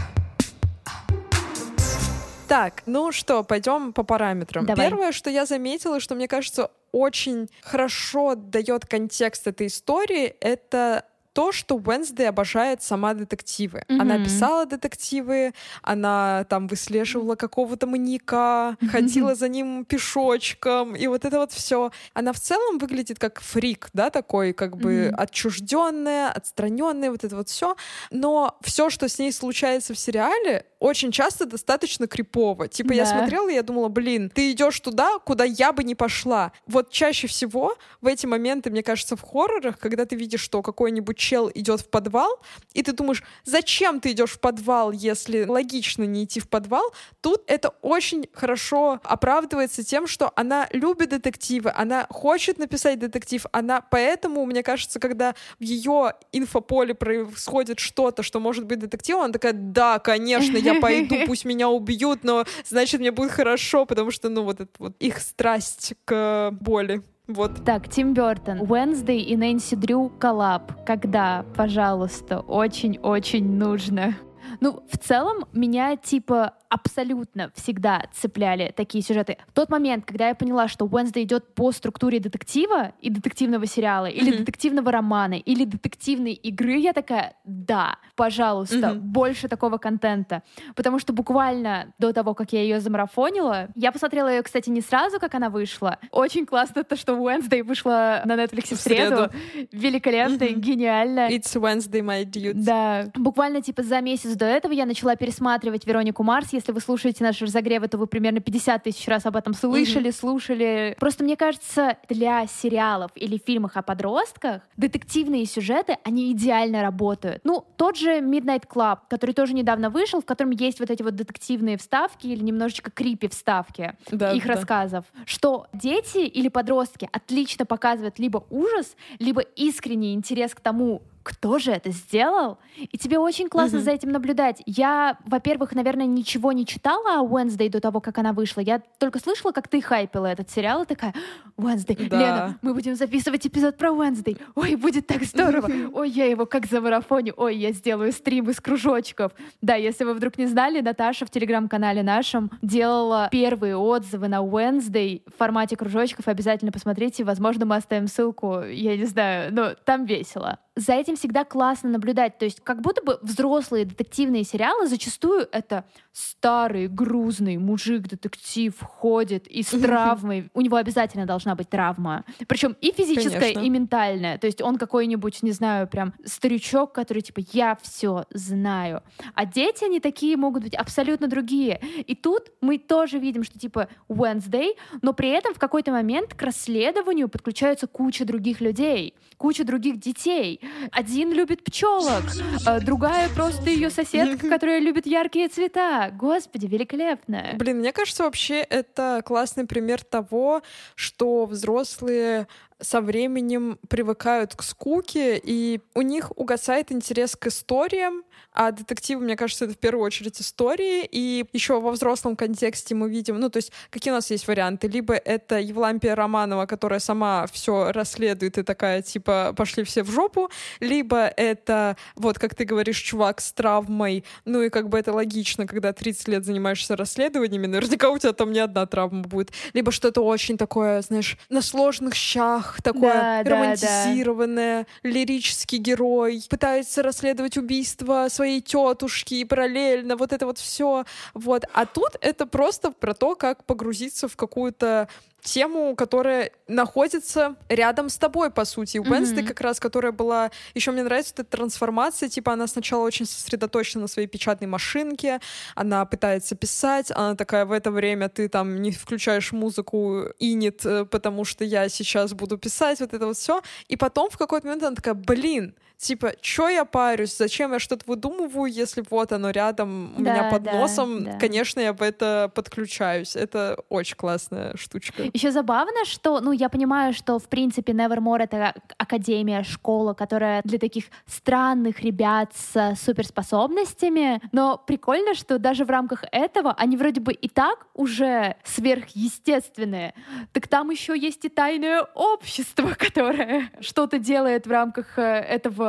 Так, 2.48 2.84
ну 2.86 3.12
что, 3.12 3.44
пойдем 3.44 3.94
по 3.94 4.04
параметрам. 4.04 4.66
Давай. 4.66 4.90
Первое, 4.90 5.12
что 5.12 5.30
я 5.30 5.46
заметила, 5.46 6.00
что 6.00 6.14
мне 6.14 6.28
кажется 6.28 6.70
очень 6.92 7.50
хорошо 7.62 8.36
дает 8.36 8.86
контекст 8.86 9.48
этой 9.48 9.68
истории, 9.68 10.36
это 10.40 11.06
то, 11.34 11.52
что 11.52 11.76
Уэнсдей 11.76 12.30
обожает 12.30 12.84
сама 12.84 13.14
детективы. 13.14 13.84
Mm-hmm. 13.88 14.02
Она 14.02 14.24
писала 14.24 14.66
детективы, 14.66 15.54
она 15.82 16.46
там 16.50 16.68
выслеживала 16.68 17.36
какого-то 17.36 17.88
маньяка, 17.88 18.78
mm-hmm. 18.80 18.88
ходила 18.88 19.36
за 19.36 19.50
ним 19.50 19.84
пешочком, 19.86 20.96
и 20.96 21.08
вот 21.08 21.26
это 21.26 21.40
вот 21.40 21.52
все. 21.52 21.92
Она 22.14 22.34
в 22.34 22.40
целом 22.40 22.78
выглядит 22.78 23.20
как 23.20 23.42
фрик, 23.42 23.90
да, 23.94 24.10
такой 24.10 24.54
как 24.54 24.78
бы 24.78 24.94
mm-hmm. 24.94 25.16
отчужденная, 25.16 26.30
отстраненная, 26.30 27.10
вот 27.12 27.24
это 27.24 27.36
вот 27.36 27.50
все. 27.50 27.76
Но 28.12 28.58
все, 28.62 28.90
что 28.90 29.10
с 29.10 29.20
ней 29.20 29.32
случается 29.32 29.94
в 29.94 30.00
сериале, 30.00 30.66
очень 30.84 31.14
часто 31.14 31.46
достаточно 31.46 32.08
крипово. 32.08 32.68
Типа 32.68 32.90
да. 32.90 32.96
я 32.96 33.06
смотрела, 33.06 33.50
и 33.50 33.54
я 33.54 33.64
думала, 33.64 33.88
блин, 33.88 34.30
ты 34.30 34.52
идешь 34.52 34.78
туда, 34.82 35.18
куда 35.20 35.46
я 35.46 35.72
бы 35.72 35.82
не 35.86 35.96
пошла. 35.96 36.52
Вот 36.68 36.92
чаще 36.92 37.28
всего 37.28 37.78
в 38.02 38.08
эти 38.08 38.26
моменты, 38.26 38.70
мне 38.70 38.84
кажется, 38.84 39.16
в 39.16 39.22
хоррорах, 39.22 39.80
когда 39.80 40.06
ты 40.06 40.18
видишь, 40.18 40.42
что 40.42 40.62
какой-нибудь 40.62 41.16
чел 41.16 41.50
идет 41.56 41.80
в 41.80 41.90
подвал, 41.90 42.38
и 42.74 42.84
ты 42.84 42.92
думаешь, 42.92 43.24
зачем 43.46 44.02
ты 44.02 44.12
идешь 44.12 44.32
в 44.32 44.40
подвал, 44.42 44.92
если 44.92 45.46
логично 45.46 46.04
не 46.04 46.26
идти 46.26 46.42
в 46.42 46.50
подвал, 46.50 46.94
тут 47.22 47.44
это 47.48 47.70
очень 47.82 48.28
хорошо 48.34 49.00
оправдывается 49.06 49.86
тем, 49.86 50.06
что 50.06 50.34
она 50.36 50.68
любит 50.74 51.10
детективы, 51.10 51.72
она 51.74 52.08
хочет 52.10 52.58
написать 52.58 53.00
детектив, 53.00 53.46
она 53.54 53.80
поэтому, 53.80 54.46
мне 54.46 54.64
кажется, 54.64 55.00
когда 55.00 55.34
в 55.60 55.64
ее 55.64 56.12
инфополе 56.34 56.94
происходит 56.94 57.80
что-то, 57.80 58.22
что 58.22 58.42
может 58.42 58.66
быть 58.66 58.80
детективом, 58.80 59.22
она 59.22 59.34
такая, 59.34 59.54
да, 59.54 60.00
конечно, 60.00 60.58
я 60.58 60.73
пойду, 60.80 61.16
пусть 61.28 61.46
меня 61.46 61.70
убьют, 61.70 62.24
но 62.24 62.46
значит 62.66 63.00
мне 63.00 63.12
будет 63.12 63.32
хорошо, 63.32 63.86
потому 63.86 64.12
что, 64.12 64.30
ну, 64.30 64.44
вот 64.44 64.62
это 64.62 64.72
вот 64.80 64.96
их 65.00 65.20
страсть 65.20 65.94
к 66.06 66.52
боли. 66.52 67.02
Вот. 67.28 67.64
Так, 67.64 67.88
Тим 67.88 68.14
Бертон, 68.14 68.64
Wednesday 68.64 69.18
и 69.18 69.38
Нэнси 69.38 69.76
Дрю 69.78 70.10
коллаб. 70.20 70.86
Когда, 70.86 71.46
пожалуйста, 71.56 72.42
очень-очень 72.42 73.50
нужно. 73.58 74.18
Ну, 74.60 74.84
в 74.90 74.98
целом, 74.98 75.46
меня, 75.54 75.96
типа, 75.96 76.54
абсолютно 76.74 77.52
всегда 77.54 78.04
цепляли 78.14 78.74
такие 78.76 79.04
сюжеты. 79.04 79.38
В 79.48 79.54
тот 79.54 79.70
момент, 79.70 80.06
когда 80.06 80.30
я 80.30 80.36
поняла, 80.36 80.68
что 80.68 80.86
Уэнсдей 80.86 81.24
идет 81.24 81.54
по 81.54 81.72
структуре 81.72 82.20
детектива 82.20 82.94
и 83.00 83.12
детективного 83.12 83.68
сериала, 83.68 84.08
или 84.08 84.34
mm-hmm. 84.34 84.38
детективного 84.40 84.92
романа, 84.92 85.36
или 85.36 85.66
детективной 85.66 86.34
игры, 86.34 86.78
я 86.78 86.94
такая, 86.94 87.36
да, 87.44 87.98
пожалуйста, 88.16 88.76
mm-hmm. 88.76 89.00
больше 89.00 89.48
такого 89.48 89.78
контента. 89.78 90.42
Потому 90.76 90.98
что 90.98 91.14
буквально 91.14 91.94
до 92.00 92.12
того, 92.12 92.34
как 92.34 92.54
я 92.54 92.62
ее 92.64 92.80
замарафонила, 92.80 93.68
я 93.76 93.92
посмотрела 93.92 94.30
ее, 94.30 94.42
кстати, 94.42 94.72
не 94.72 94.82
сразу, 94.82 95.20
как 95.20 95.36
она 95.36 95.52
вышла. 95.52 96.00
Очень 96.10 96.48
классно 96.48 96.84
то, 96.84 96.96
что 96.96 97.14
Уэнсдей 97.14 97.62
вышла 97.62 98.24
на 98.26 98.34
Netflix 98.34 98.76
в 98.76 98.80
среду. 98.80 99.30
Великолепно, 99.72 100.44
mm-hmm. 100.44 100.60
гениально. 100.60 101.30
It's 101.30 101.54
Wednesday, 101.56 102.02
my 102.02 102.26
dude. 102.26 102.54
Да. 102.56 103.12
Буквально 103.14 103.62
типа 103.62 103.84
за 103.84 104.02
месяц 104.02 104.36
до 104.44 104.50
этого 104.50 104.74
я 104.74 104.86
начала 104.86 105.16
пересматривать 105.16 105.88
Веронику 105.88 106.22
Марс, 106.22 106.52
если 106.52 106.74
вы 106.74 106.82
слушаете 106.82 107.24
наши 107.24 107.46
разогревы, 107.46 107.88
то 107.88 107.98
вы 107.98 108.08
примерно 108.08 108.42
50 108.42 108.84
тысяч 108.84 109.08
раз 109.08 109.26
об 109.26 109.38
этом 109.38 109.54
слышали, 109.54 110.10
mm-hmm. 110.10 110.20
слушали. 110.20 110.98
Просто 111.00 111.24
мне 111.24 111.38
кажется, 111.38 111.96
для 112.10 112.46
сериалов 112.48 113.12
или 113.16 113.38
фильмов 113.38 113.78
о 113.78 113.82
подростках 113.82 114.62
детективные 114.76 115.46
сюжеты, 115.46 115.98
они 116.04 116.30
идеально 116.34 116.82
работают. 116.82 117.40
Ну, 117.46 117.64
тот 117.78 117.96
же 117.96 118.20
Midnight 118.20 118.68
Club, 118.68 119.00
который 119.10 119.34
тоже 119.34 119.54
недавно 119.54 119.90
вышел, 119.90 120.22
в 120.22 120.26
котором 120.26 120.52
есть 120.52 120.82
вот 120.82 120.90
эти 120.90 121.02
вот 121.04 121.16
детективные 121.16 121.78
вставки 121.78 122.28
или 122.28 122.44
немножечко 122.44 122.92
крипи 122.92 123.30
вставки 123.30 123.96
да, 124.12 124.34
их 124.34 124.46
да. 124.46 124.56
рассказов, 124.56 125.06
что 125.26 125.68
дети 125.72 126.18
или 126.18 126.50
подростки 126.50 127.08
отлично 127.14 127.66
показывают 127.66 128.20
либо 128.20 128.44
ужас, 128.50 128.98
либо 129.20 129.40
искренний 129.40 130.14
интерес 130.14 130.54
к 130.54 130.60
тому, 130.60 131.02
кто 131.24 131.58
же 131.60 131.72
это 131.72 131.90
сделал? 131.92 132.60
И 132.78 132.98
тебе 132.98 133.18
очень 133.18 133.48
классно 133.48 133.78
mm-hmm. 133.78 133.82
за 133.82 133.92
этим 133.92 134.10
наблюдать. 134.10 134.62
Я, 134.66 135.18
во-первых, 135.26 135.74
наверное, 135.74 136.06
ничего 136.06 136.52
не 136.52 136.66
читала 136.66 137.20
о 137.20 137.26
Wednesday 137.26 137.70
до 137.70 137.80
того, 137.80 138.02
как 138.02 138.18
она 138.18 138.34
вышла. 138.34 138.62
Я 138.62 138.82
только 139.00 139.20
слышала, 139.20 139.52
как 139.52 139.68
ты 139.68 139.82
хайпила 139.82 140.28
этот 140.28 140.50
сериал, 140.50 140.84
и 140.84 140.86
такая, 140.86 141.14
Wednesday, 141.58 142.08
да. 142.08 142.20
Лена, 142.20 142.60
мы 142.62 142.74
будем 142.74 142.96
записывать 142.96 143.48
эпизод 143.48 143.78
про 143.78 143.90
Wednesday. 143.90 144.40
Ой, 144.56 144.76
будет 144.76 145.08
так 145.08 145.24
здорово. 145.24 145.70
Ой, 145.94 146.10
я 146.10 146.26
его 146.26 146.46
как 146.46 146.66
за 146.66 146.82
марафоне. 146.82 147.34
Ой, 147.34 147.56
я 147.56 147.72
сделаю 147.72 148.12
стрим 148.12 148.50
из 148.50 148.60
кружочков. 148.60 149.32
Да, 149.62 149.76
если 149.76 150.04
вы 150.04 150.14
вдруг 150.14 150.38
не 150.38 150.48
знали, 150.48 150.82
Наташа 150.82 151.26
в 151.26 151.30
телеграм-канале 151.30 152.04
нашем 152.04 152.52
делала 152.62 153.30
первые 153.32 153.78
отзывы 153.78 154.28
на 154.28 154.42
Wednesday 154.42 155.22
в 155.28 155.38
формате 155.38 155.78
кружочков. 155.78 156.28
Обязательно 156.28 156.72
посмотрите. 156.72 157.24
Возможно, 157.24 157.66
мы 157.66 157.76
оставим 157.76 158.08
ссылку. 158.08 158.62
Я 158.64 158.98
не 158.98 159.06
знаю, 159.06 159.54
но 159.54 159.74
там 159.86 160.06
весело 160.06 160.60
за 160.76 160.94
этим 160.94 161.16
всегда 161.16 161.44
классно 161.44 161.90
наблюдать. 161.90 162.38
То 162.38 162.46
есть 162.46 162.62
как 162.64 162.82
будто 162.82 163.04
бы 163.04 163.20
взрослые 163.22 163.86
детективные 163.86 164.44
сериалы 164.44 164.88
зачастую 164.88 165.48
это 165.52 165.86
старый, 166.12 166.88
грузный 166.88 167.58
мужик-детектив 167.58 168.74
ходит 168.82 169.48
и 169.48 169.64
с 169.64 169.70
травмой. 169.70 170.50
У 170.54 170.62
него 170.62 170.78
обязательно 170.78 171.26
должна 171.26 171.56
быть 171.56 171.70
травма. 171.70 172.24
Причем 172.48 172.76
и 172.82 172.92
физическая, 172.92 173.40
Конечно. 173.40 173.60
и 173.62 173.70
ментальная. 173.70 174.38
То 174.38 174.48
есть 174.48 174.62
он 174.62 174.78
какой-нибудь, 174.78 175.44
не 175.44 175.52
знаю, 175.52 175.88
прям 175.88 176.14
старичок, 176.26 176.94
который 176.94 177.22
типа 177.22 177.42
«я 177.52 177.78
все 177.82 178.26
знаю». 178.32 179.04
А 179.36 179.46
дети, 179.46 179.86
они 179.86 180.00
такие 180.00 180.38
могут 180.38 180.64
быть 180.64 180.76
абсолютно 180.76 181.28
другие. 181.28 181.82
И 182.06 182.16
тут 182.16 182.52
мы 182.62 182.78
тоже 182.78 183.20
видим, 183.20 183.44
что 183.44 183.60
типа 183.60 183.90
Wednesday, 184.10 184.76
но 185.02 185.14
при 185.14 185.30
этом 185.30 185.54
в 185.54 185.60
какой-то 185.60 185.92
момент 185.92 186.34
к 186.34 186.42
расследованию 186.42 187.30
подключаются 187.30 187.88
куча 187.88 188.26
других 188.26 188.62
людей, 188.62 189.16
куча 189.38 189.64
других 189.64 190.00
детей. 190.00 190.60
Один 190.92 191.32
любит 191.32 191.64
пчелок, 191.64 192.24
а 192.66 192.80
другая 192.80 193.30
просто 193.30 193.70
ее 193.70 193.90
соседка, 193.90 194.48
которая 194.50 194.80
любит 194.80 195.06
яркие 195.06 195.48
цвета. 195.48 196.12
Господи, 196.14 196.66
великолепно. 196.66 197.52
Блин, 197.56 197.80
мне 197.80 197.92
кажется, 197.92 198.24
вообще 198.24 198.60
это 198.60 199.22
классный 199.26 199.66
пример 199.66 200.04
того, 200.04 200.62
что 200.96 201.46
взрослые 201.46 202.48
со 202.84 203.02
временем 203.02 203.80
привыкают 203.88 204.56
к 204.56 204.62
скуке, 204.64 205.40
и 205.44 205.82
у 205.94 206.02
них 206.02 206.32
угасает 206.38 206.92
интерес 206.92 207.36
к 207.36 207.48
историям, 207.48 208.24
а 208.52 208.72
детективы, 208.72 209.24
мне 209.24 209.36
кажется, 209.36 209.66
это 209.66 209.74
в 209.74 209.78
первую 209.78 210.06
очередь 210.06 210.40
истории, 210.40 211.08
и 211.10 211.46
еще 211.54 211.80
во 211.80 211.92
взрослом 211.92 212.36
контексте 212.36 212.94
мы 212.94 213.10
видим, 213.10 213.40
ну, 213.40 213.50
то 213.50 213.58
есть 213.58 213.72
какие 213.90 214.12
у 214.12 214.16
нас 214.16 214.30
есть 214.30 214.48
варианты? 214.48 214.88
Либо 214.88 215.16
это 215.16 215.60
Евлампия 215.60 216.16
Романова, 216.16 216.66
которая 216.66 217.00
сама 217.00 217.48
все 217.52 217.92
расследует 217.92 218.58
и 218.58 218.64
такая, 218.64 219.02
типа, 219.02 219.54
пошли 219.56 219.84
все 219.84 220.04
в 220.04 220.12
жопу, 220.12 220.50
либо 220.80 221.26
это, 221.26 221.98
вот, 222.16 222.38
как 222.38 222.54
ты 222.56 222.66
говоришь, 222.66 223.00
чувак 223.00 223.42
с 223.42 223.52
травмой, 223.54 224.24
ну, 224.46 224.62
и 224.62 224.70
как 224.70 224.90
бы 224.90 225.00
это 225.00 225.14
логично, 225.14 225.66
когда 225.66 225.94
30 225.94 226.28
лет 226.28 226.46
занимаешься 226.46 226.96
расследованиями, 226.96 227.68
наверняка 227.68 228.10
у 228.10 228.18
тебя 228.18 228.34
там 228.34 228.52
не 228.52 228.60
одна 228.60 228.86
травма 228.86 229.22
будет, 229.22 229.52
либо 229.74 229.92
что-то 229.92 230.22
очень 230.22 230.58
такое, 230.58 231.02
знаешь, 231.02 231.38
на 231.50 231.62
сложных 231.62 232.14
щах, 232.16 232.73
такое 232.82 233.44
да, 233.44 233.44
романтизированное, 233.44 234.84
да, 234.84 234.88
да. 235.04 235.10
лирический 235.10 235.78
герой, 235.78 236.44
пытается 236.50 237.04
расследовать 237.04 237.58
убийство 237.58 238.28
своей 238.30 238.62
тетушки 238.62 239.36
и 239.36 239.46
параллельно 239.46 240.16
вот 240.16 240.34
это 240.34 240.46
вот 240.46 240.58
все. 240.58 241.06
Вот. 241.34 241.66
А 241.74 241.86
тут 241.86 242.16
это 242.22 242.46
просто 242.46 242.92
про 242.92 243.14
то, 243.14 243.36
как 243.36 243.66
погрузиться 243.66 244.28
в 244.28 244.36
какую-то 244.36 245.08
тему, 245.44 245.96
которая 245.96 246.52
находится 246.68 247.56
рядом 247.70 248.10
с 248.10 248.18
тобой, 248.18 248.50
по 248.50 248.66
сути. 248.66 248.98
У 248.98 249.04
mm-hmm. 249.04 249.44
как 249.44 249.62
раз, 249.62 249.80
которая 249.80 250.12
была... 250.12 250.52
Еще 250.74 250.92
мне 250.92 251.04
нравится 251.04 251.34
эта 251.34 251.44
трансформация, 251.44 252.30
типа 252.30 252.54
она 252.54 252.68
сначала 252.68 253.04
очень 253.04 253.26
сосредоточена 253.26 254.04
на 254.04 254.08
своей 254.08 254.28
печатной 254.28 254.68
машинке, 254.68 255.40
она 255.76 256.06
пытается 256.06 256.56
писать, 256.56 257.12
она 257.12 257.36
такая, 257.36 257.66
в 257.66 257.72
это 257.72 257.92
время 257.92 258.30
ты 258.30 258.48
там 258.48 258.82
не 258.82 258.92
включаешь 258.92 259.52
музыку 259.52 260.26
инит, 260.40 260.86
э, 260.86 261.06
потому 261.06 261.46
что 261.46 261.64
я 261.66 261.90
сейчас 261.90 262.34
буду 262.34 262.58
писать, 262.58 263.00
вот 263.00 263.14
это 263.14 263.28
вот 263.28 263.38
все. 263.38 263.62
И 263.88 263.98
потом 263.98 264.30
в 264.30 264.38
какой-то 264.38 264.68
момент 264.68 264.84
она 264.84 264.96
такая, 264.96 265.14
блин, 265.14 265.76
типа, 266.04 266.34
чё 266.42 266.68
я 266.70 266.86
парюсь, 266.86 267.36
зачем 267.38 267.74
я 267.74 267.80
что-то 267.80 268.04
выдумываю, 268.08 268.72
если 268.72 269.04
вот 269.10 269.32
оно 269.32 269.50
рядом 269.52 270.14
у 270.18 270.22
Да, 270.22 270.34
меня 270.34 270.50
под 270.52 270.64
да, 270.64 270.74
носом, 270.74 271.24
да. 271.24 271.38
конечно, 271.40 271.80
я 271.80 271.94
в 271.94 272.02
это 272.02 272.52
подключаюсь. 272.54 273.36
Это 273.36 273.78
очень 273.90 274.16
классная 274.18 274.76
штучка. 274.78 275.24
Еще 275.34 275.52
забавно, 275.52 276.06
что, 276.06 276.40
ну, 276.42 276.52
я 276.52 276.70
понимаю, 276.70 277.14
что, 277.14 277.40
в 277.40 277.48
принципе, 277.48 277.94
Nevermore— 277.94 278.40
это 278.44 278.74
академия, 278.98 279.64
школа, 279.64 280.14
которая 280.14 280.62
для 280.64 280.78
таких 280.78 281.06
странных 281.26 282.02
ребят 282.02 282.52
с 282.56 282.96
суперспособностями, 283.02 284.42
но 284.52 284.78
прикольно, 284.78 285.34
что 285.36 285.58
даже 285.58 285.86
в 285.86 285.90
рамках 285.90 286.24
этого 286.32 286.74
они 286.78 286.98
вроде 286.98 287.22
бы 287.22 287.32
и 287.34 287.48
так 287.48 287.88
уже 287.94 288.56
сверхъестественные, 288.64 290.14
так 290.52 290.68
там 290.68 290.90
еще 290.90 291.18
есть 291.18 291.46
и 291.46 291.50
тайное 291.50 292.02
общество, 292.16 292.90
которое 292.98 293.72
что-то 293.80 294.20
делает 294.20 294.68
в 294.68 294.72
рамках 294.72 295.18
э, 295.18 295.22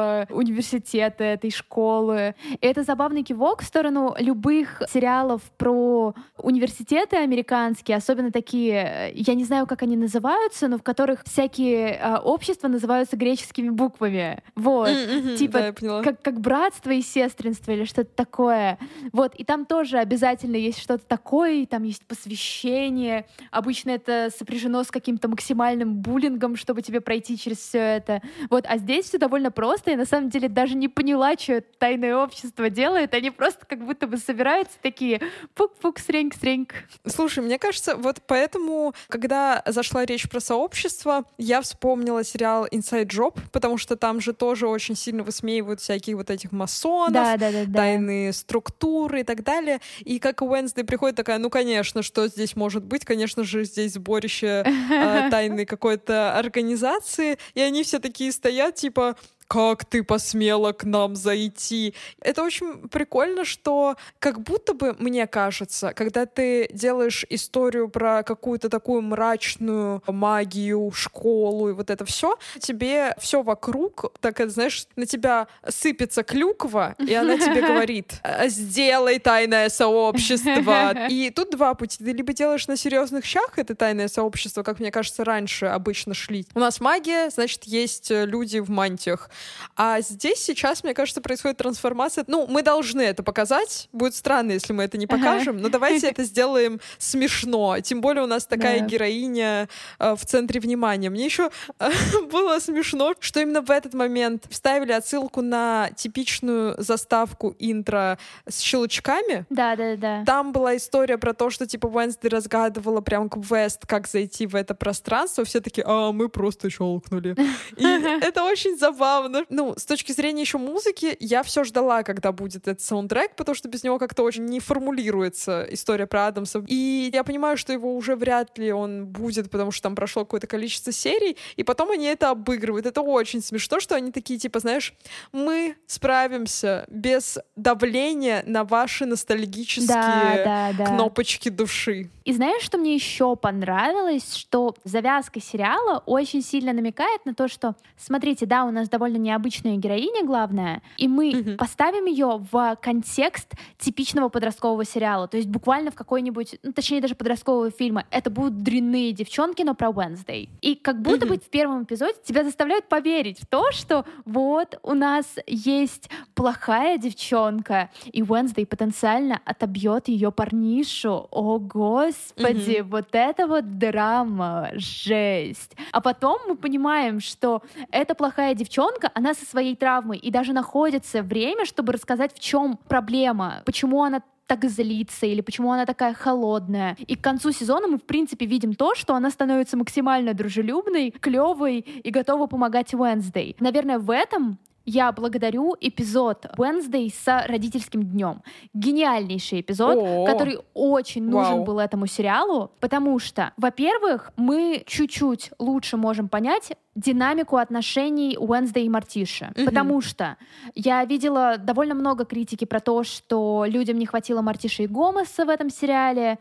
этого 0.05 0.27
университета, 0.31 1.25
этой 1.25 1.51
школы. 1.51 2.35
И 2.61 2.67
это 2.67 2.83
забавный 2.83 3.23
кивок 3.23 3.63
в 3.63 3.65
сторону 3.67 4.15
любых 4.19 4.83
сериалов 4.91 5.43
про 5.57 6.15
университеты 6.39 7.17
американские, 7.17 7.97
особенно 7.97 8.31
такие, 8.31 9.11
э, 9.11 9.13
я 9.15 9.35
не 9.35 9.45
знаю, 9.45 9.67
как 9.67 9.83
они 9.83 9.97
называются, 9.97 10.69
но 10.69 10.79
в 10.79 10.83
которых 10.83 11.23
всякие 11.25 11.99
э, 12.01 12.17
общества 12.19 12.69
называются 12.69 13.17
греческими 13.17 13.71
буквами. 13.71 14.43
Вот. 14.55 14.89
М, 14.89 15.37
Типа, 15.37 15.75
да. 15.81 16.03
Как, 16.03 16.23
как 16.23 16.41
братство 16.41 16.91
и 16.91 17.01
сестринство 17.03 17.73
или 17.73 17.85
что-то 17.85 18.11
такое. 18.15 18.79
Вот, 19.13 19.35
и 19.35 19.45
там 19.45 19.65
тоже 19.67 19.99
обязательно 19.99 20.57
есть 20.57 20.79
что-то 20.79 21.05
такое, 21.07 21.53
и 21.55 21.67
там 21.67 21.83
есть 21.85 22.05
посвящение. 22.07 23.27
Обычно 23.51 23.91
это 23.91 24.31
сопряжено 24.37 24.83
с 24.85 24.91
каким-то 24.91 25.29
максимальным 25.29 25.95
буллингом, 25.97 26.57
чтобы 26.57 26.83
тебе 26.83 27.01
пройти 27.01 27.39
через 27.39 27.59
все 27.59 27.79
это. 27.79 28.23
Вот, 28.51 28.65
а 28.69 28.79
здесь 28.79 29.07
все 29.07 29.19
довольно 29.19 29.51
просто. 29.51 29.94
Я 29.95 29.99
на 29.99 30.07
самом 30.07 30.29
деле 30.29 30.49
даже 30.49 30.75
не 30.75 30.89
поняла, 30.89 31.35
что 31.39 31.53
это 31.53 31.69
тайное 31.79 32.17
общество 32.17 32.69
делает. 32.69 33.15
Они 33.15 33.31
просто 33.31 33.65
как 33.65 33.87
будто 33.87 34.09
бы 34.09 34.17
собираются 34.17 34.77
такие 34.83 35.21
пук-пук, 35.55 36.01
среньк-среньк. 36.01 36.75
Слушай, 37.07 37.45
мне 37.45 37.61
кажется, 37.61 37.95
вот 37.95 38.21
поэтому, 38.27 38.93
когда 39.07 39.63
зашла 39.67 40.05
речь 40.05 40.29
про 40.29 40.41
сообщество, 40.41 41.23
я 41.39 41.61
вспомнила 41.61 42.25
сериал 42.25 42.67
Inside 42.67 43.07
Job, 43.07 43.39
потому 43.53 43.79
что 43.79 43.95
там 43.95 44.21
же 44.21 44.33
тоже 44.33 44.67
очень 44.67 44.97
сильно 44.97 45.23
высмеивают 45.23 45.81
всяких 45.81 46.17
вот 46.17 46.29
этих 46.29 46.51
масонов, 46.51 47.13
да, 47.13 47.37
да, 47.37 47.53
да. 47.53 47.73
тайные 47.73 48.33
структуры 48.33 49.21
и 49.21 49.25
так 49.25 49.45
далее. 49.45 49.81
И 50.01 50.19
как 50.19 50.43
Уэнсдей 50.43 50.83
приходит 50.83 51.15
такая, 51.15 51.39
ну, 51.39 51.51
конечно, 51.51 52.03
что 52.03 52.27
здесь 52.27 52.57
может 52.57 52.83
быть? 52.83 53.05
Конечно 53.05 53.45
же, 53.45 53.63
здесь 53.63 53.93
сборище 53.93 54.65
э, 54.67 55.29
тайной 55.31 55.67
какой-то 55.67 56.37
организации. 56.37 57.39
И 57.55 57.61
они 57.61 57.85
все 57.85 58.01
такие 58.01 58.33
стоят, 58.33 58.75
типа, 58.75 59.15
как 59.49 59.85
ты 59.85 60.03
посмела 60.03 60.73
к 60.73 60.85
нам 60.85 61.17
зайти? 61.17 61.95
Это 62.21 62.43
очень 62.43 62.89
прикольно, 62.89 63.45
что 63.45 63.97
как 64.19 64.41
будто 64.41 64.75
бы, 64.75 64.95
мне 64.99 65.27
кажется, 65.27 65.93
когда 65.95 66.27
ты 66.27 66.69
делаешь 66.73 67.25
историю 67.31 67.89
про 67.89 68.23
какую-то 68.23 68.69
такую 68.69 69.03
мрачную 69.03 70.03
магию, 70.07 70.91
школу 70.93 71.71
и 71.71 71.73
вот 71.73 71.91
это 71.91 72.05
все, 72.05 72.39
тебе 72.59 73.15
все 73.19 73.43
вокруг, 73.43 74.13
так 74.21 74.41
это, 74.41 74.51
знаешь, 74.51 74.87
на 74.97 75.07
тебя 75.07 75.49
сыпется 75.69 76.23
клюква, 76.23 76.95
и 76.99 77.15
она 77.15 77.37
тебе 77.39 77.63
говорит, 77.67 78.21
«Э, 78.23 78.49
сделай 78.49 79.19
тайное 79.19 79.69
сообщество. 79.69 81.07
И 81.09 81.31
тут 81.31 81.51
два 81.51 81.75
пути. 81.75 82.05
Ты 82.05 82.13
либо 82.13 82.33
делаешь 82.33 82.67
на 82.69 82.77
серьезных 82.77 83.25
щах 83.25 83.59
это 83.59 83.75
тайное 83.75 84.09
сообщество, 84.09 84.63
как 84.63 84.81
мне 84.81 84.91
кажется, 84.91 85.25
раньше 85.25 85.67
обычно 85.67 86.15
шли. 86.15 86.47
У 86.55 86.61
нас 86.61 86.81
магия, 86.81 87.31
значит, 87.31 87.65
есть 87.65 88.11
люди 88.11 88.59
в 88.59 88.71
мантиях. 88.71 89.31
А 89.77 90.01
здесь 90.01 90.43
сейчас, 90.43 90.85
мне 90.85 90.95
кажется, 90.95 91.21
происходит 91.21 91.59
трансформация. 91.59 92.25
Ну, 92.27 92.47
мы 92.47 92.63
должны 92.63 93.03
это 93.03 93.23
показать. 93.23 93.89
Будет 93.93 94.15
странно, 94.15 94.53
если 94.53 94.73
мы 94.73 94.85
это 94.85 94.99
не 94.99 95.07
покажем, 95.07 95.59
но 95.59 95.69
давайте 95.69 96.09
это 96.09 96.25
сделаем 96.25 96.81
смешно. 96.99 97.81
Тем 97.81 98.01
более 98.01 98.25
у 98.25 98.27
нас 98.27 98.47
такая 98.47 98.81
героиня 98.81 99.69
э, 99.99 100.15
в 100.17 100.25
центре 100.25 100.61
внимания. 100.61 101.11
Мне 101.11 101.25
еще 101.25 101.51
было 102.31 102.59
смешно, 102.59 103.15
что 103.21 103.41
именно 103.41 103.61
в 103.61 103.71
этот 103.71 103.95
момент 103.95 104.47
вставили 104.51 104.93
отсылку 104.93 105.43
на 105.43 105.91
типичную 105.97 106.75
заставку 106.79 107.55
интро 107.59 108.19
с 108.49 108.61
щелчками. 108.61 109.47
Да, 109.51 109.77
да, 109.77 109.97
да. 109.97 110.25
Там 110.25 110.53
была 110.53 110.77
история 110.77 111.19
про 111.19 111.33
то, 111.35 111.51
что 111.51 111.67
типа 111.67 111.87
Уэнсдей 111.87 112.29
разгадывала 112.31 113.01
прям 113.01 113.29
квест, 113.29 113.87
как 113.87 114.07
зайти 114.07 114.47
в 114.47 114.55
это 114.55 114.75
пространство. 114.75 115.45
Все 115.45 115.61
такие, 115.61 115.85
а 115.87 116.13
мы 116.13 116.29
просто 116.29 116.71
щелкнули. 116.71 117.37
И 117.77 117.85
это 118.23 118.45
очень 118.45 118.77
забавно. 119.25 119.47
Ну, 119.49 119.75
с 119.77 119.85
точки 119.85 120.13
зрения 120.13 120.43
еще 120.43 120.59
музыки, 120.59 121.17
я 121.21 121.43
все 121.43 121.65
ждала, 121.65 122.03
когда 122.03 122.33
будет 122.33 122.69
этот 122.69 122.81
саундтрек, 122.81 123.37
потому 123.37 123.55
что 123.55 123.69
без 123.69 123.83
него 123.83 123.99
как-то 123.99 124.23
очень 124.23 124.45
не 124.45 124.61
формулируется 124.61 125.67
история 125.71 126.07
про 126.07 126.27
Адамса. 126.27 126.63
И 126.67 127.11
я 127.13 127.25
понимаю, 127.25 127.57
что 127.57 127.73
его 127.73 127.95
уже 127.97 128.17
вряд 128.17 128.57
ли 128.59 128.73
он 128.73 129.07
будет, 129.07 129.51
потому 129.51 129.71
что 129.71 129.85
там 129.85 129.95
прошло 129.95 130.25
какое-то 130.25 130.47
количество 130.47 130.93
серий, 130.93 131.37
и 131.57 131.65
потом 131.65 131.91
они 131.91 132.07
это 132.07 132.31
обыгрывают. 132.31 132.87
Это 132.87 133.01
очень 133.01 133.43
смешно, 133.43 133.81
что 133.81 133.95
они 133.95 134.13
такие, 134.13 134.39
типа, 134.39 134.61
знаешь, 134.61 134.95
мы 135.33 135.77
справимся 135.87 136.85
без 136.89 137.39
давления 137.57 138.43
на 138.47 138.65
ваши 138.65 139.07
ностальгические 139.07 139.87
Да, 139.87 140.43
да, 140.45 140.73
да. 140.79 140.87
кнопочки 140.87 141.49
души. 141.49 142.11
И 142.25 142.33
знаешь, 142.33 142.63
что 142.63 142.79
мне 142.79 142.95
еще 142.95 143.37
понравилось, 143.37 144.35
что 144.35 144.75
завязка 144.85 145.41
сериала 145.41 146.03
очень 146.07 146.43
сильно 146.43 146.73
намекает 146.73 147.27
на 147.27 147.35
то, 147.35 147.49
что, 147.49 147.75
смотрите, 147.99 148.47
да, 148.47 148.65
у 148.65 148.71
нас 148.71 148.89
довольно 148.89 149.14
необычная 149.17 149.77
героиня 149.77 150.25
главная, 150.25 150.83
и 150.97 151.09
мы 151.09 151.33
Мгм. 151.35 151.57
поставим 151.57 152.07
ее 152.07 152.41
в 152.53 152.77
контекст 152.81 153.53
типичного 153.79 154.29
подросткового 154.29 154.85
сериала, 154.85 155.29
то 155.29 155.37
есть 155.37 155.49
буквально 155.49 155.91
в 155.91 155.95
какой-нибудь, 155.95 156.57
ну, 156.63 156.73
точнее 156.73 157.01
даже 157.01 157.15
подросткового 157.15 157.71
фильма. 157.71 158.05
Это 158.11 158.31
будут 158.31 158.63
дрянные 158.63 159.13
девчонки, 159.13 159.63
но 159.63 159.75
про 159.75 159.89
Wednesday. 159.91 160.49
И 160.61 160.75
как 160.75 161.01
будто 161.03 161.27
бы 161.27 161.37
в 161.37 161.49
первом 161.51 161.85
эпизоде 161.85 162.15
тебя 162.25 162.45
заставляют 162.45 162.89
поверить 162.89 163.41
в 163.41 163.47
то, 163.47 163.73
что 163.73 164.05
вот 164.25 164.79
у 164.83 164.95
нас 164.95 165.27
есть 165.47 166.11
плохая 166.35 166.99
девчонка, 166.99 167.91
и 168.07 168.23
Wednesday 168.23 168.67
потенциально 168.67 169.41
отобьет 169.45 170.09
ее 170.09 170.31
парнишу. 170.33 171.29
О, 171.31 171.59
господи, 171.59 172.81
вот 172.87 173.09
это 173.13 173.47
вот 173.47 173.79
драма, 173.79 174.71
жесть. 174.75 175.77
А 175.93 176.01
потом 176.01 176.39
мы 176.49 176.57
понимаем, 176.57 177.21
что 177.21 177.63
эта 177.91 178.15
плохая 178.15 178.55
девчонка, 178.55 179.04
она 179.15 179.35
со 179.35 179.45
своей 179.45 179.77
травмой, 179.77 180.19
и 180.19 180.31
даже 180.31 180.53
находится 180.53 181.23
время, 181.23 181.65
чтобы 181.65 181.93
рассказать, 181.93 182.35
в 182.35 182.39
чем 182.39 182.79
проблема, 182.89 183.63
почему 183.65 184.03
она 184.03 184.23
так 184.47 184.65
злится, 184.65 185.27
или 185.27 185.41
почему 185.41 185.73
она 185.73 185.87
такая 185.87 186.15
холодная. 186.15 186.97
И 186.99 187.17
к 187.17 187.23
концу 187.23 187.53
сезона 187.53 187.89
мы, 187.89 187.99
в 187.99 188.05
принципе, 188.05 188.47
видим 188.47 188.75
то, 188.75 188.95
что 188.95 189.15
она 189.15 189.31
становится 189.31 189.77
максимально 189.77 190.35
дружелюбной, 190.35 191.11
клевой 191.11 191.79
и 191.79 192.11
готова 192.11 192.47
помогать 192.47 192.93
Уэнсдей. 192.95 193.57
Наверное, 193.61 193.99
в 193.99 194.11
этом 194.11 194.59
я 194.85 195.13
благодарю 195.13 195.75
эпизод 195.81 196.47
Wednesday 196.59 197.11
с 197.11 197.47
родительским 197.47 198.03
днем. 198.03 198.43
Гениальнейший 198.75 199.63
эпизод, 199.63 199.97
О. 199.99 200.27
который 200.27 200.59
очень 200.75 201.25
нужен 201.25 201.57
Вау. 201.57 201.65
был 201.65 201.79
этому 201.79 202.07
сериалу, 202.07 202.71
потому 202.81 203.19
что, 203.19 203.53
во-первых, 203.57 204.33
мы 204.37 204.85
чуть-чуть 204.87 205.53
лучше 205.59 205.97
можем 205.97 206.29
понять 206.29 206.73
динамику 206.95 207.57
отношений 207.57 208.37
Уэнсдей 208.39 208.87
и 208.87 208.89
Мортиши. 208.89 209.53
Мгм. 209.57 209.67
Потому 209.67 210.01
что 210.01 210.37
я 210.75 211.05
видела 211.05 211.57
довольно 211.59 211.95
много 211.95 212.25
критики 212.25 212.65
про 212.65 212.81
то, 212.81 213.03
что 213.05 213.65
людям 213.67 213.99
не 213.99 214.07
хватило 214.07 214.43
Мортиши 214.43 214.85
и 214.85 214.87
Гомеса 214.87 215.45
в 215.45 215.49
этом 215.49 215.71
сериале. 215.71 216.39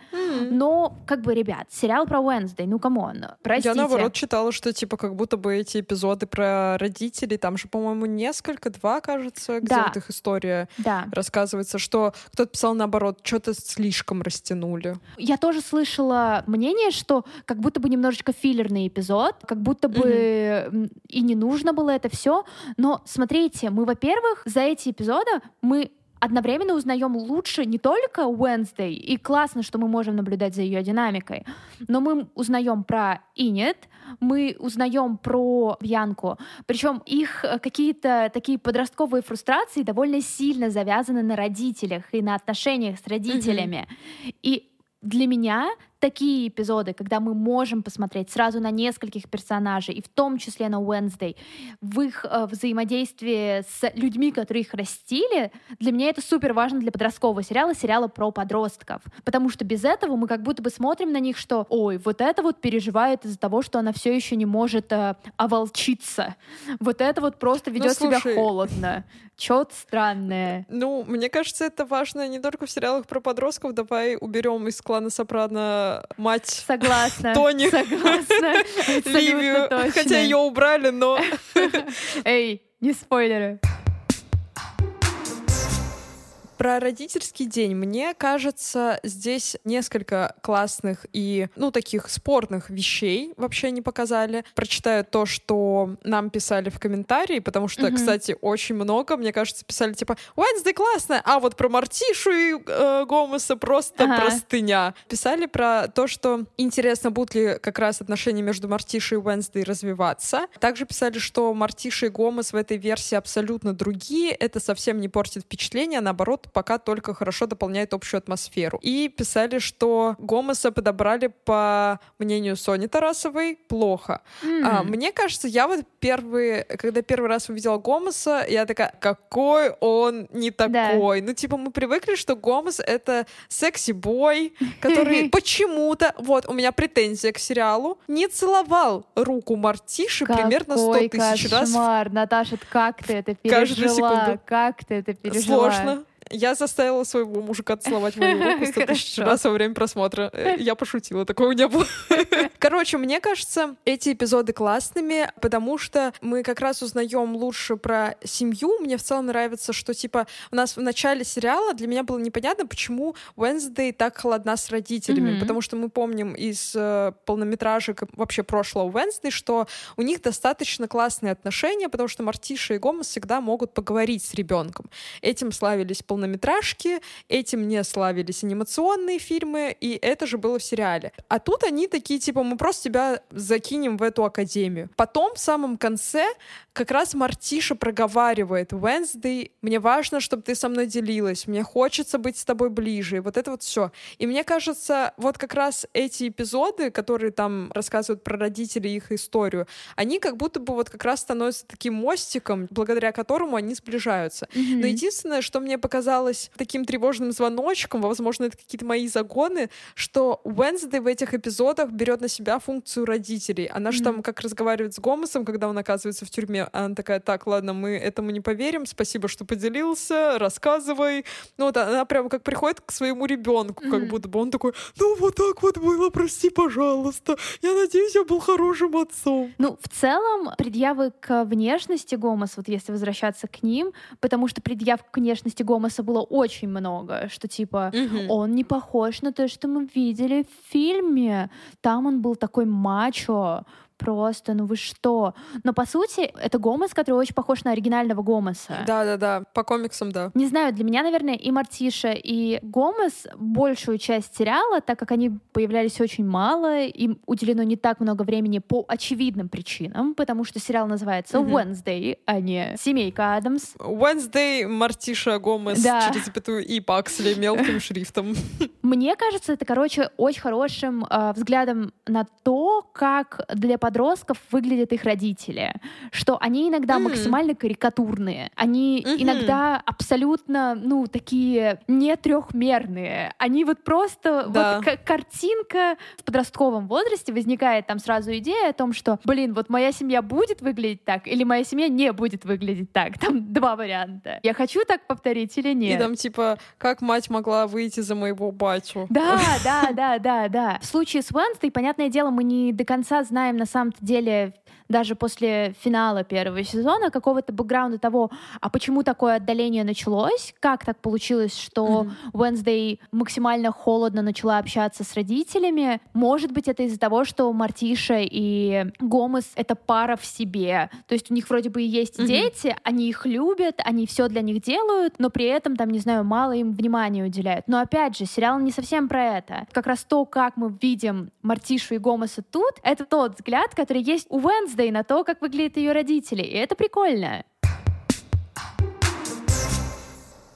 Но, 0.52 0.98
как 1.06 1.22
бы, 1.22 1.34
ребят, 1.34 1.68
сериал 1.72 2.06
про 2.06 2.20
Уэнсдей, 2.20 2.66
ну, 2.68 2.80
come 2.80 3.06
on, 3.06 3.26
простите. 3.42 3.70
Я 3.70 3.76
наоборот 3.76 4.14
читала, 4.14 4.52
что 4.52 4.72
типа 4.74 4.98
как 4.98 5.16
будто 5.16 5.38
бы 5.38 5.56
эти 5.56 5.80
эпизоды 5.80 6.26
про 6.28 6.78
родителей, 6.78 7.38
там 7.38 7.58
же, 7.58 7.68
по-моему, 7.68 8.06
несколько, 8.06 8.70
два, 8.70 9.02
кажется, 9.02 9.60
где 9.60 9.68
Да. 9.76 9.84
вот 9.88 9.98
их 9.98 10.10
история 10.10 10.68
Да. 10.78 11.06
рассказывается, 11.12 11.80
что 11.80 12.14
кто-то 12.34 12.50
писал 12.52 12.76
наоборот, 12.76 13.20
что-то 13.24 13.54
слишком 13.54 14.22
растянули. 14.22 14.96
Я 15.18 15.38
тоже 15.38 15.62
слышала 15.62 16.44
мнение, 16.48 16.92
что 16.92 17.26
как 17.46 17.60
будто 17.60 17.80
бы 17.80 17.90
немножечко 17.90 18.34
филлерный 18.34 18.88
эпизод, 18.88 19.36
как 19.48 19.62
будто 19.62 19.88
бы 19.90 20.43
м, 20.44 20.90
и 21.08 21.22
не 21.22 21.36
нужно 21.36 21.74
было 21.74 21.92
это 21.92 22.10
все. 22.10 22.46
Но 22.78 23.02
смотрите, 23.06 23.70
мы, 23.70 23.86
во-первых, 23.86 24.44
за 24.46 24.62
эти 24.62 24.90
эпизоды 24.90 25.32
мы 25.62 25.92
одновременно 26.24 26.74
узнаем 26.74 27.18
лучше 27.18 27.66
не 27.66 27.78
только 27.78 28.28
Уэнсдей, 28.28 28.94
и 28.94 29.18
классно, 29.18 29.62
что 29.62 29.78
мы 29.78 29.90
можем 29.90 30.16
наблюдать 30.16 30.56
за 30.56 30.62
ее 30.62 30.82
динамикой, 30.82 31.46
но 31.90 32.00
мы 32.00 32.30
узнаем 32.34 32.86
про 32.86 33.22
Инет, 33.36 33.90
мы 34.22 34.56
узнаем 34.60 35.18
про 35.18 35.78
Бьянку, 35.82 36.38
причем 36.66 37.02
их 37.06 37.44
э, 37.44 37.60
какие-то 37.60 38.32
такие 38.34 38.58
подростковые 38.58 39.22
фрустрации 39.22 39.82
довольно 39.82 40.22
сильно 40.22 40.70
завязаны 40.70 41.24
на 41.24 41.36
родителях 41.36 42.06
и 42.14 42.22
на 42.22 42.36
отношениях 42.36 43.00
с 43.00 43.08
родителями. 43.08 43.88
И 44.42 44.72
для 45.02 45.28
меня 45.28 45.70
такие 46.04 46.50
эпизоды, 46.50 46.94
когда 46.94 47.22
мы 47.22 47.34
можем 47.34 47.82
посмотреть 47.82 48.30
сразу 48.30 48.60
на 48.60 48.72
нескольких 48.72 49.30
персонажей, 49.30 49.96
и 49.96 50.02
в 50.02 50.10
том 50.10 50.38
числе 50.38 50.68
на 50.68 50.82
Wednesday, 50.82 51.38
в 51.80 52.02
их 52.02 52.26
э, 52.26 52.46
взаимодействии 52.46 53.62
с 53.62 53.90
людьми, 53.96 54.34
которые 54.34 54.64
их 54.64 54.74
растили, 54.74 55.50
для 55.80 55.94
меня 55.94 56.10
это 56.10 56.22
супер 56.22 56.52
важно 56.52 56.82
для 56.82 56.92
подросткового 56.92 57.42
сериала, 57.42 57.74
сериала 57.74 58.10
про 58.10 58.32
подростков. 58.32 59.02
Потому 59.24 59.50
что 59.50 59.64
без 59.64 59.86
этого 59.86 60.18
мы 60.18 60.28
как 60.28 60.44
будто 60.44 60.62
бы 60.62 60.70
смотрим 60.70 61.14
на 61.14 61.22
них, 61.22 61.38
что, 61.38 61.66
ой, 61.70 61.98
вот 62.00 62.20
это 62.20 62.42
вот 62.42 62.60
переживает 62.60 63.24
из-за 63.24 63.40
того, 63.40 63.62
что 63.62 63.80
она 63.80 63.94
все 63.94 64.14
еще 64.14 64.36
не 64.36 64.46
может 64.46 64.92
э, 64.92 65.16
оволчиться. 65.38 66.36
Вот 66.82 67.00
это 67.00 67.22
вот 67.22 67.40
просто 67.40 67.72
ведет 67.72 67.96
Ну, 68.02 68.08
себя 68.08 68.20
холодно. 68.20 69.06
Чё-то 69.36 69.74
странное. 69.74 70.66
Ну, 70.70 71.04
мне 71.08 71.28
кажется, 71.28 71.66
это 71.66 71.86
важно 71.86 72.28
не 72.28 72.40
только 72.40 72.66
в 72.66 72.72
сериалах 72.72 73.08
про 73.08 73.20
подростков. 73.20 73.74
Давай 73.74 74.16
уберем 74.20 74.68
из 74.68 74.80
клана 74.82 75.10
Сопрано 75.10 75.93
мать 76.18 76.64
Согласна. 76.68 77.34
Тони. 77.34 77.70
Согласна. 77.70 78.64
Ливию. 79.06 79.68
точно. 79.70 79.92
Хотя 79.92 80.20
ее 80.20 80.38
убрали, 80.38 80.90
но... 80.90 81.20
Эй, 82.26 82.62
не 82.80 82.94
спойлеры. 82.94 83.60
Про 86.64 86.80
родительский 86.80 87.46
день, 87.46 87.76
мне 87.76 88.14
кажется, 88.14 88.98
здесь 89.04 89.58
несколько 89.66 90.34
классных 90.42 91.06
и, 91.12 91.50
ну, 91.58 91.72
таких 91.72 92.10
спорных 92.10 92.70
вещей 92.70 93.34
вообще 93.36 93.70
не 93.70 93.82
показали. 93.82 94.46
Прочитаю 94.56 95.04
то, 95.04 95.26
что 95.26 95.98
нам 96.06 96.30
писали 96.30 96.70
в 96.70 96.80
комментарии, 96.80 97.40
потому 97.40 97.68
что, 97.68 97.88
Мгм. 97.88 97.96
кстати, 97.98 98.38
очень 98.40 98.76
много, 98.76 99.18
мне 99.18 99.34
кажется, 99.34 99.66
писали 99.66 99.92
типа 99.92 100.16
«Wednesday 100.38 100.72
классная», 100.74 101.22
а 101.26 101.42
вот 101.42 101.58
про 101.58 101.68
Мартишу 101.68 102.32
и 102.32 102.54
э, 102.66 103.06
Гомеса 103.10 103.58
просто 103.58 104.06
Ага. 104.06 104.16
простыня. 104.22 104.94
Писали 105.10 105.48
про 105.48 105.90
то, 105.90 106.08
что 106.08 106.46
интересно, 106.56 107.12
будут 107.12 107.36
ли 107.36 107.60
как 107.62 107.78
раз 107.78 108.00
отношения 108.00 108.42
между 108.42 108.70
Мартишей 108.70 109.18
и 109.18 109.22
Wednesday 109.22 109.66
развиваться. 109.66 110.48
Также 110.62 110.86
писали, 110.86 111.20
что 111.20 111.54
Мартиша 111.54 112.06
и 112.06 112.10
Гомес 112.10 112.54
в 112.54 112.56
этой 112.56 112.78
версии 112.78 113.16
абсолютно 113.16 113.74
другие, 113.74 114.32
это 114.32 114.62
совсем 114.62 115.02
не 115.02 115.10
портит 115.10 115.44
впечатление, 115.44 116.00
а 116.00 116.02
наоборот, 116.02 116.48
пока 116.54 116.78
только 116.78 117.14
хорошо 117.14 117.46
дополняет 117.48 117.94
общую 117.94 118.20
атмосферу. 118.20 118.80
И 118.82 119.10
писали, 119.10 119.60
что 119.60 120.16
Гомеса 120.20 120.72
подобрали, 120.72 121.28
по 121.28 122.00
мнению 122.20 122.56
Сони 122.56 122.88
Тарасовой, 122.88 123.58
плохо. 123.68 124.22
А, 124.44 124.82
М. 124.82 124.88
мне 124.88 125.12
кажется, 125.12 125.48
я 125.48 125.68
вот 125.68 125.86
первый, 126.00 126.64
когда 126.64 127.02
первый 127.02 127.28
раз 127.28 127.50
увидела 127.50 127.78
Гомеса, 127.78 128.46
я 128.48 128.66
такая, 128.66 128.94
какой 129.00 129.72
он 129.80 130.28
не 130.32 130.52
такой. 130.52 131.22
Ну, 131.22 131.34
типа, 131.34 131.58
мы 131.58 131.72
привыкли, 131.72 132.16
что 132.16 132.36
Гомес— 132.36 132.80
это 132.86 133.26
секси-бой, 133.50 134.54
который 134.82 135.30
почему-то, 135.30 136.14
вот, 136.20 136.48
у 136.48 136.54
меня 136.54 136.72
претензия 136.72 137.32
к 137.32 137.40
сериалу, 137.40 137.98
не 138.08 138.28
целовал 138.28 139.06
руку 139.16 139.56
Мартиши 139.56 140.26
примерно 140.26 140.78
100 140.78 140.94
Какой 140.94 141.10
тысяч 141.10 141.52
раз 141.52 141.70
кошмар, 141.70 142.12
Наташа, 142.12 142.58
как 142.70 143.04
ты 143.04 143.14
это 143.14 143.36
каждую 143.50 143.90
пережила? 143.90 144.10
секунду. 144.26 144.42
Как 144.46 144.86
ты 144.86 144.96
это 144.96 145.14
пережила? 145.14 145.72
Сложно. 145.72 146.04
Я 146.30 146.56
заставила 146.56 147.04
своего 147.04 147.42
мужика 147.42 147.76
целовать 147.78 148.16
мою 148.18 148.42
руку 148.44 148.66
100 148.72 148.86
тысяч 148.86 149.18
раз 149.18 149.44
во 149.44 149.52
время 149.52 149.74
просмотра. 149.74 150.30
Э, 150.34 150.56
Я 150.58 150.76
пошутила, 150.76 151.26
такого 151.26 151.52
не 151.52 151.68
было. 151.68 151.86
Короче, 152.60 152.98
мне 152.98 153.20
кажется, 153.20 153.76
эти 153.86 154.14
эпизоды 154.14 154.54
классными, 154.54 155.30
потому 155.42 155.78
что 155.78 156.14
мы 156.22 156.44
как 156.44 156.60
раз 156.60 156.82
узнаем 156.82 157.36
лучше 157.36 157.76
про 157.76 158.16
семью. 158.24 158.80
Мне 158.80 158.98
в 158.98 159.04
целом 159.04 159.26
нравится, 159.28 159.74
что 159.74 159.94
типа 159.94 160.28
у 160.52 160.56
нас 160.56 160.78
в 160.78 160.82
начале 160.82 161.24
сериала 161.26 161.74
для 161.74 161.88
меня 161.88 162.04
было 162.04 162.18
непонятно, 162.20 162.66
почему 162.66 163.16
Уэнсдей 163.36 163.92
так 163.92 164.18
холодна 164.18 164.58
с 164.58 164.70
родителями, 164.70 165.32
Мгм. 165.32 165.40
потому 165.42 165.62
что 165.62 165.76
мы 165.76 165.90
помним 165.90 166.34
из 166.34 166.74
э, 166.76 167.12
полнометражек 167.26 168.04
вообще 168.16 168.44
прошлого 168.44 168.90
Уэнсдей, 168.98 169.32
что 169.32 169.68
у 169.98 170.02
них 170.02 170.22
достаточно 170.22 170.88
классные 170.88 171.32
отношения, 171.34 171.90
потому 171.90 172.08
что 172.08 172.24
Мартиша 172.24 172.76
и 172.76 172.78
Гомес 172.78 173.08
всегда 173.08 173.42
могут 173.42 173.74
поговорить 173.74 174.24
с 174.24 174.34
ребенком. 174.34 174.90
Этим 175.22 175.52
славились 175.52 176.02
полнометражки, 176.14 177.00
этим 177.28 177.68
не 177.68 177.84
славились 177.84 178.44
анимационные 178.44 179.18
фильмы, 179.18 179.76
и 179.82 179.98
это 180.00 180.28
же 180.28 180.38
было 180.38 180.60
в 180.60 180.64
сериале. 180.64 181.12
А 181.28 181.40
тут 181.40 181.64
они 181.64 181.88
такие, 181.88 182.20
типа, 182.20 182.44
мы 182.44 182.56
просто 182.56 182.84
тебя 182.84 183.22
закинем 183.32 183.98
в 183.98 184.04
эту 184.04 184.24
академию. 184.24 184.90
Потом, 184.96 185.34
в 185.34 185.40
самом 185.40 185.78
конце, 185.78 186.26
как 186.72 186.92
раз 186.92 187.16
Мартиша 187.16 187.74
проговаривает, 187.74 188.74
Wednesday, 188.74 189.50
мне 189.64 189.80
важно, 189.80 190.20
чтобы 190.20 190.44
ты 190.44 190.54
со 190.54 190.70
мной 190.70 190.86
делилась, 190.86 191.48
мне 191.48 191.64
хочется 191.64 192.20
быть 192.20 192.38
с 192.38 192.46
тобой 192.46 192.70
ближе, 192.70 193.18
и 193.18 193.20
вот 193.20 193.38
это 193.38 193.50
вот 193.50 193.64
все. 193.64 193.92
И 194.20 194.28
мне 194.28 194.44
кажется, 194.44 195.14
вот 195.18 195.40
как 195.40 195.56
раз 195.56 195.88
эти 195.94 196.28
эпизоды, 196.28 196.92
которые 196.92 197.32
там 197.32 197.72
рассказывают 197.74 198.24
про 198.24 198.38
родителей 198.38 198.92
и 198.92 198.98
их 198.98 199.12
историю, 199.12 199.66
они 199.96 200.20
как 200.20 200.38
будто 200.38 200.60
бы 200.60 200.76
вот 200.76 200.92
как 200.92 201.04
раз 201.06 201.22
становятся 201.22 201.66
таким 201.66 201.96
мостиком, 201.96 202.68
благодаря 202.70 203.12
которому 203.12 203.56
они 203.56 203.74
сближаются. 203.74 204.48
Мгм. 204.54 204.82
Но 204.82 204.86
единственное, 204.86 205.42
что 205.42 205.60
мне 205.60 205.80
показалось 205.80 206.03
таким 206.58 206.86
тревожным 206.86 207.32
звоночком, 207.32 208.02
возможно, 208.02 208.46
это 208.46 208.58
какие-то 208.58 208.86
мои 208.86 209.08
загоны, 209.08 209.70
что 209.96 210.42
Уэнсдей 210.44 211.00
в 211.00 211.08
этих 211.08 211.34
эпизодах 211.34 211.92
берет 211.92 212.22
на 212.22 212.28
себя 212.28 212.60
функцию 212.60 213.06
родителей. 213.06 213.66
Она 213.66 213.92
же 213.92 214.04
там 214.04 214.22
как 214.24 214.40
разговаривает 214.42 214.94
с 214.94 215.00
Гомесом, 215.00 215.46
когда 215.46 215.68
он 215.68 215.78
оказывается 215.78 216.26
в 216.26 216.30
тюрьме. 216.30 216.64
а 216.72 216.86
Она 216.86 216.96
такая, 216.96 217.20
так, 217.20 217.48
ладно, 217.48 217.74
мы 217.74 217.92
этому 217.98 218.32
не 218.32 218.42
поверим, 218.42 218.86
спасибо, 218.86 219.28
что 219.28 219.46
поделился, 219.46 220.38
рассказывай. 220.40 221.26
Ну 221.58 221.66
вот 221.66 221.78
она 221.78 222.06
прям 222.06 222.30
как 222.30 222.44
приходит 222.44 222.82
к 222.82 222.92
своему 222.92 223.26
ребенку, 223.26 223.82
как 223.84 224.02
Мгм. 224.02 224.08
будто 224.10 224.28
бы 224.30 224.40
он 224.40 224.52
такой, 224.52 224.74
ну 225.00 225.16
вот 225.18 225.36
так 225.36 225.62
вот 225.64 225.78
было, 225.78 226.10
прости, 226.10 226.50
пожалуйста. 226.50 227.38
Я 227.62 227.74
надеюсь, 227.74 228.16
я 228.16 228.24
был 228.24 228.40
хорошим 228.40 228.96
отцом. 228.98 229.54
Ну, 229.58 229.78
в 229.82 229.90
целом, 229.90 230.50
предъявы 230.58 231.12
к 231.20 231.44
внешности 231.46 232.16
Гомоса, 232.16 232.56
вот 232.58 232.68
если 232.68 232.92
возвращаться 232.92 233.48
к 233.48 233.64
ним, 233.64 233.94
потому 234.20 234.48
что 234.48 234.62
предъяв 234.62 235.00
к 235.10 235.18
внешности 235.18 235.64
Гомоса 235.94 236.04
было 236.04 236.22
очень 236.22 236.70
много, 236.70 237.30
что 237.30 237.48
типа 237.48 237.92
он 238.30 238.56
не 238.56 238.64
похож 238.64 239.22
на 239.22 239.32
то, 239.32 239.48
что 239.48 239.68
мы 239.68 239.88
видели 239.96 240.44
в 240.44 240.72
фильме. 240.72 241.50
Там 241.82 242.06
он 242.06 242.22
был 242.22 242.36
такой 242.36 242.66
мачо. 242.66 243.64
Просто, 243.98 244.54
ну 244.54 244.66
вы 244.66 244.76
что? 244.76 245.34
Но 245.64 245.74
по 245.74 245.86
сути, 245.86 246.22
это 246.22 246.58
Гомес, 246.60 246.94
который 246.94 247.16
очень 247.16 247.36
похож 247.36 247.64
на 247.64 247.72
оригинального 247.72 248.22
Гомеса. 248.22 248.80
Да-да-да, 248.88 249.44
по 249.54 249.64
комиксам, 249.64 250.12
да. 250.12 250.32
Не 250.34 250.48
знаю, 250.48 250.74
для 250.74 250.84
меня, 250.84 251.04
наверное, 251.04 251.36
и 251.36 251.52
Мартиша, 251.52 252.12
и 252.14 252.60
Гомес 252.62 253.28
большую 253.38 253.98
часть 253.98 254.36
сериала, 254.38 254.82
так 254.82 255.00
как 255.00 255.12
они 255.12 255.32
появлялись 255.54 256.02
очень 256.02 256.26
мало, 256.26 256.82
им 256.84 257.20
уделено 257.26 257.64
не 257.64 257.76
так 257.76 258.00
много 258.00 258.24
времени 258.24 258.60
по 258.60 258.84
очевидным 258.88 259.48
причинам, 259.50 260.16
потому 260.16 260.44
что 260.44 260.60
сериал 260.60 260.88
называется 260.88 261.40
Мгм. 261.40 261.56
Wednesday, 261.56 262.18
а 262.26 262.40
не 262.40 262.76
Семейка 262.80 263.36
Адамс. 263.36 263.76
Wednesday, 263.80 264.68
Мартиша 264.68 265.40
Гомес 265.40 265.82
Да. 265.82 266.10
через 266.12 266.26
запятую 266.26 266.66
и 266.66 266.80
Паксли 266.80 267.34
мелким 267.36 267.80
шрифтом. 267.80 268.34
Мне 268.84 269.16
кажется, 269.16 269.54
это, 269.54 269.64
короче, 269.66 270.10
очень 270.18 270.42
хорошим 270.42 271.06
э, 271.10 271.32
взглядом 271.36 271.94
на 272.06 272.26
то, 272.44 272.82
как 272.94 273.40
для 273.54 273.78
подростков 273.78 274.38
выглядят 274.52 274.92
их 274.92 275.04
родители. 275.06 275.74
Что 276.12 276.38
они 276.42 276.68
иногда 276.70 276.96
М. 276.98 277.04
максимально 277.04 277.56
карикатурные. 277.56 278.52
Они 278.56 279.02
Мгм. 279.06 279.24
иногда 279.24 279.82
абсолютно, 279.86 280.76
ну, 280.76 281.08
такие 281.08 281.80
не 281.88 282.16
трехмерные. 282.18 283.34
Они 283.38 283.64
вот 283.66 283.84
просто... 283.84 284.48
Да. 284.50 284.82
Вот 284.86 285.00
картинка 285.06 285.96
в 286.18 286.24
подростковом 286.24 286.88
возрасте 286.88 287.32
возникает 287.34 287.88
там 287.88 288.00
сразу 288.00 288.36
идея 288.38 288.70
о 288.70 288.74
том, 288.74 288.94
что, 288.94 289.20
блин, 289.24 289.54
вот 289.54 289.70
моя 289.70 289.92
семья 289.92 290.22
будет 290.22 290.62
выглядеть 290.62 291.06
так, 291.06 291.28
или 291.28 291.44
моя 291.44 291.64
семья 291.64 291.88
не 291.88 292.12
будет 292.12 292.46
выглядеть 292.46 292.92
так. 292.92 293.18
Там 293.18 293.54
два 293.54 293.76
варианта. 293.76 294.40
Я 294.44 294.54
хочу 294.54 294.82
так 294.86 295.08
повторить 295.08 295.58
или 295.58 295.70
И 295.70 295.76
нет? 295.76 296.00
там 296.00 296.16
типа, 296.16 296.58
как 296.78 297.02
мать 297.02 297.30
могла 297.30 297.66
выйти 297.68 298.02
за 298.02 298.16
моего 298.16 298.52
батю? 298.74 299.08
Да, 299.10 299.40
да, 299.64 299.92
да, 299.92 300.20
да, 300.20 300.48
да. 300.50 300.80
В 300.82 300.86
случае 300.86 301.22
с 301.22 301.32
Wednesday, 301.32 301.72
понятное 301.72 302.10
дело, 302.10 302.30
мы 302.30 302.44
не 302.44 302.74
до 302.74 302.86
конца 302.86 303.24
знаем 303.24 303.58
на 303.58 303.66
самом-то 303.66 304.04
деле 304.06 304.54
даже 304.90 305.16
после 305.16 305.74
финала 305.82 306.24
первого 306.24 306.64
сезона 306.64 307.10
какого-то 307.10 307.54
бэкграунда 307.54 307.98
того, 307.98 308.32
а 308.62 308.70
почему 308.70 309.04
такое 309.04 309.36
отдаление 309.36 309.84
началось, 309.84 310.54
как 310.60 310.86
так 310.86 310.98
получилось, 311.00 311.58
что 311.58 312.04
Мгм. 312.04 312.14
Wednesday 312.34 313.00
максимально 313.12 313.72
холодно 313.72 314.22
начала 314.22 314.58
общаться 314.58 315.04
с 315.04 315.14
родителями. 315.16 316.02
Может 316.14 316.52
быть, 316.52 316.68
это 316.68 316.84
из-за 316.84 317.00
того, 317.00 317.24
что 317.26 317.52
Мартиша 317.54 318.20
и 318.22 318.86
Гомес— 319.00 319.52
это 319.56 319.76
пара 319.76 320.16
в 320.16 320.26
себе. 320.26 320.90
То 321.08 321.14
есть 321.14 321.32
у 321.32 321.34
них 321.34 321.50
вроде 321.50 321.70
бы 321.70 321.82
и 321.82 321.86
есть 321.86 322.18
Мгм. 322.20 322.28
дети, 322.28 322.76
они 322.84 323.10
их 323.10 323.26
любят, 323.26 323.80
они 323.84 324.06
все 324.06 324.28
для 324.28 324.42
них 324.42 324.62
делают, 324.62 325.16
но 325.20 325.30
при 325.30 325.46
этом, 325.46 325.76
там, 325.76 325.90
не 325.90 326.00
знаю, 326.00 326.24
мало 326.24 326.52
им 326.54 326.74
внимания 326.74 327.24
уделяют. 327.24 327.68
Но 327.68 327.80
опять 327.80 328.18
же, 328.18 328.26
сериал 328.26 328.60
не 328.60 328.72
совсем 328.72 329.08
про 329.08 329.38
это. 329.38 329.68
Как 329.72 329.88
раз 329.88 330.04
то, 330.04 330.26
как 330.26 330.58
мы 330.58 330.76
видим 330.82 331.32
Мартишу 331.42 331.96
и 331.96 331.98
Гомеса 331.98 332.42
тут, 332.42 332.74
это 332.84 333.06
тот 333.06 333.36
взгляд, 333.36 333.74
который 333.76 334.02
есть 334.02 334.28
у 334.30 334.40
Wednesday 334.40 334.73
на 334.92 335.04
то, 335.04 335.24
как 335.24 335.42
выглядят 335.42 335.78
ее 335.78 335.92
родители. 335.92 336.42
И 336.42 336.56
это 336.56 336.76
прикольно. 336.76 337.44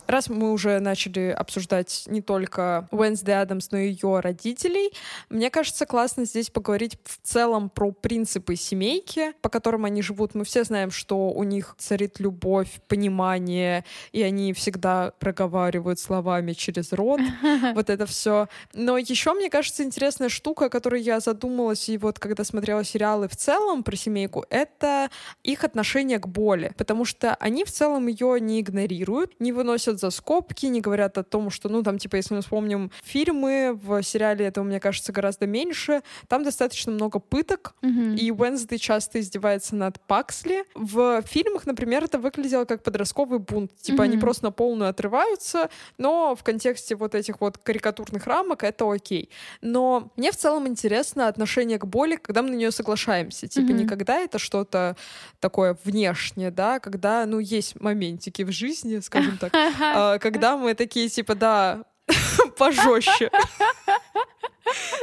Раз 0.08 0.30
мы 0.30 0.52
уже 0.52 0.80
начали 0.80 1.30
обсуждать 1.30 2.04
не 2.08 2.22
только 2.22 2.88
Уэнсди 2.92 3.32
Адамс, 3.32 3.72
но 3.72 3.78
и 3.78 3.90
ее 3.90 4.20
родителей, 4.20 4.92
мне 5.30 5.50
кажется, 5.50 5.86
классно 5.86 6.26
здесь 6.26 6.50
поговорить 6.50 6.98
в 7.04 7.20
целом 7.24 7.70
про 7.70 7.92
принципы 7.92 8.56
семейки, 8.56 9.34
по 9.42 9.50
которым 9.50 9.86
они 9.86 10.02
живут. 10.02 10.36
Мы 10.36 10.46
все 10.46 10.64
знаем, 10.64 10.92
что 10.92 11.30
у 11.30 11.44
них 11.44 11.76
царит 11.78 12.20
любовь, 12.20 12.70
понимание, 12.88 13.84
и 14.12 14.22
они 14.22 14.54
всегда 14.54 15.12
проговаривают 15.20 16.00
словами 16.00 16.54
через 16.54 16.94
рот. 16.94 17.22
Вот 17.74 17.90
это 17.90 18.06
все. 18.06 18.48
Но 18.74 18.98
еще, 18.98 19.34
мне 19.34 19.50
кажется, 19.50 19.84
интересная 19.84 20.30
штука, 20.30 20.66
о 20.66 20.70
которой 20.70 21.02
я 21.02 21.20
задумалась, 21.20 21.90
и 21.90 21.98
вот 21.98 22.20
когда 22.20 22.44
смотрела 22.44 22.84
сериалы 22.84 23.28
в 23.28 23.36
целом 23.36 23.84
про 23.84 23.96
семейку, 23.96 24.46
это 24.50 25.10
их 25.44 25.64
отношение 25.64 26.20
к 26.20 26.28
боли. 26.28 26.72
Потому 26.78 27.06
что 27.06 27.36
они 27.36 27.66
в 27.66 27.72
целом 27.72 28.08
ее 28.08 28.40
не 28.40 28.62
игнорируют, 28.62 29.40
не 29.40 29.52
выносят 29.52 29.97
за 30.00 30.10
скобки, 30.10 30.66
не 30.68 30.82
говорят 30.82 31.18
о 31.18 31.24
том, 31.24 31.50
что, 31.50 31.70
ну, 31.70 31.84
там, 31.84 31.98
типа, 31.98 32.16
если 32.18 32.34
мы 32.36 32.42
вспомним 32.42 32.92
фильмы, 33.04 33.78
в 33.82 34.02
сериале 34.04 34.46
этого, 34.46 34.64
мне 34.66 34.80
кажется, 34.80 35.12
гораздо 35.12 35.48
меньше, 35.48 36.02
там 36.28 36.44
достаточно 36.44 36.92
много 36.92 37.20
пыток, 37.20 37.74
Мгм. 37.82 38.16
и 38.16 38.32
Уэнсдей 38.32 38.80
часто 38.80 39.20
издевается 39.20 39.76
над 39.76 40.00
Паксли. 40.02 40.64
В 40.76 41.22
фильмах, 41.24 41.66
например, 41.66 42.04
это 42.04 42.20
выглядело 42.20 42.66
как 42.66 42.84
подростковый 42.84 43.40
бунт. 43.40 43.76
Типа 43.78 44.04
они 44.04 44.16
Мгм. 44.18 44.22
просто 44.22 44.46
на 44.46 44.52
полную 44.52 44.90
отрываются, 44.90 45.70
но 45.98 46.36
в 46.36 46.44
контексте 46.44 46.96
вот 46.96 47.16
этих 47.16 47.42
вот 47.42 47.58
карикатурных 47.58 48.26
рамок 48.28 48.64
это 48.64 48.92
окей. 48.92 49.30
Но 49.62 50.12
мне 50.16 50.32
в 50.32 50.38
целом 50.38 50.68
интересно 50.68 51.28
отношение 51.28 51.78
к 51.80 51.86
боли, 51.86 52.16
когда 52.18 52.42
мы 52.42 52.50
на 52.52 52.56
нее 52.56 52.72
соглашаемся. 52.72 53.48
Типа 53.48 53.68
Мгм. 53.72 53.78
не 53.78 53.86
когда 53.86 54.18
это 54.20 54.40
что-то 54.40 54.96
такое 55.40 55.78
внешнее, 55.84 56.52
да, 56.52 56.80
когда, 56.80 57.26
ну, 57.26 57.40
есть 57.40 57.80
моментики 57.80 58.44
в 58.44 58.52
жизни, 58.52 59.00
скажем 59.00 59.38
так, 59.38 59.52
когда 60.20 60.58
мы 60.58 60.74
такие, 60.74 61.10
типа, 61.10 61.36
да, 61.36 61.84
пожестче. 62.58 63.32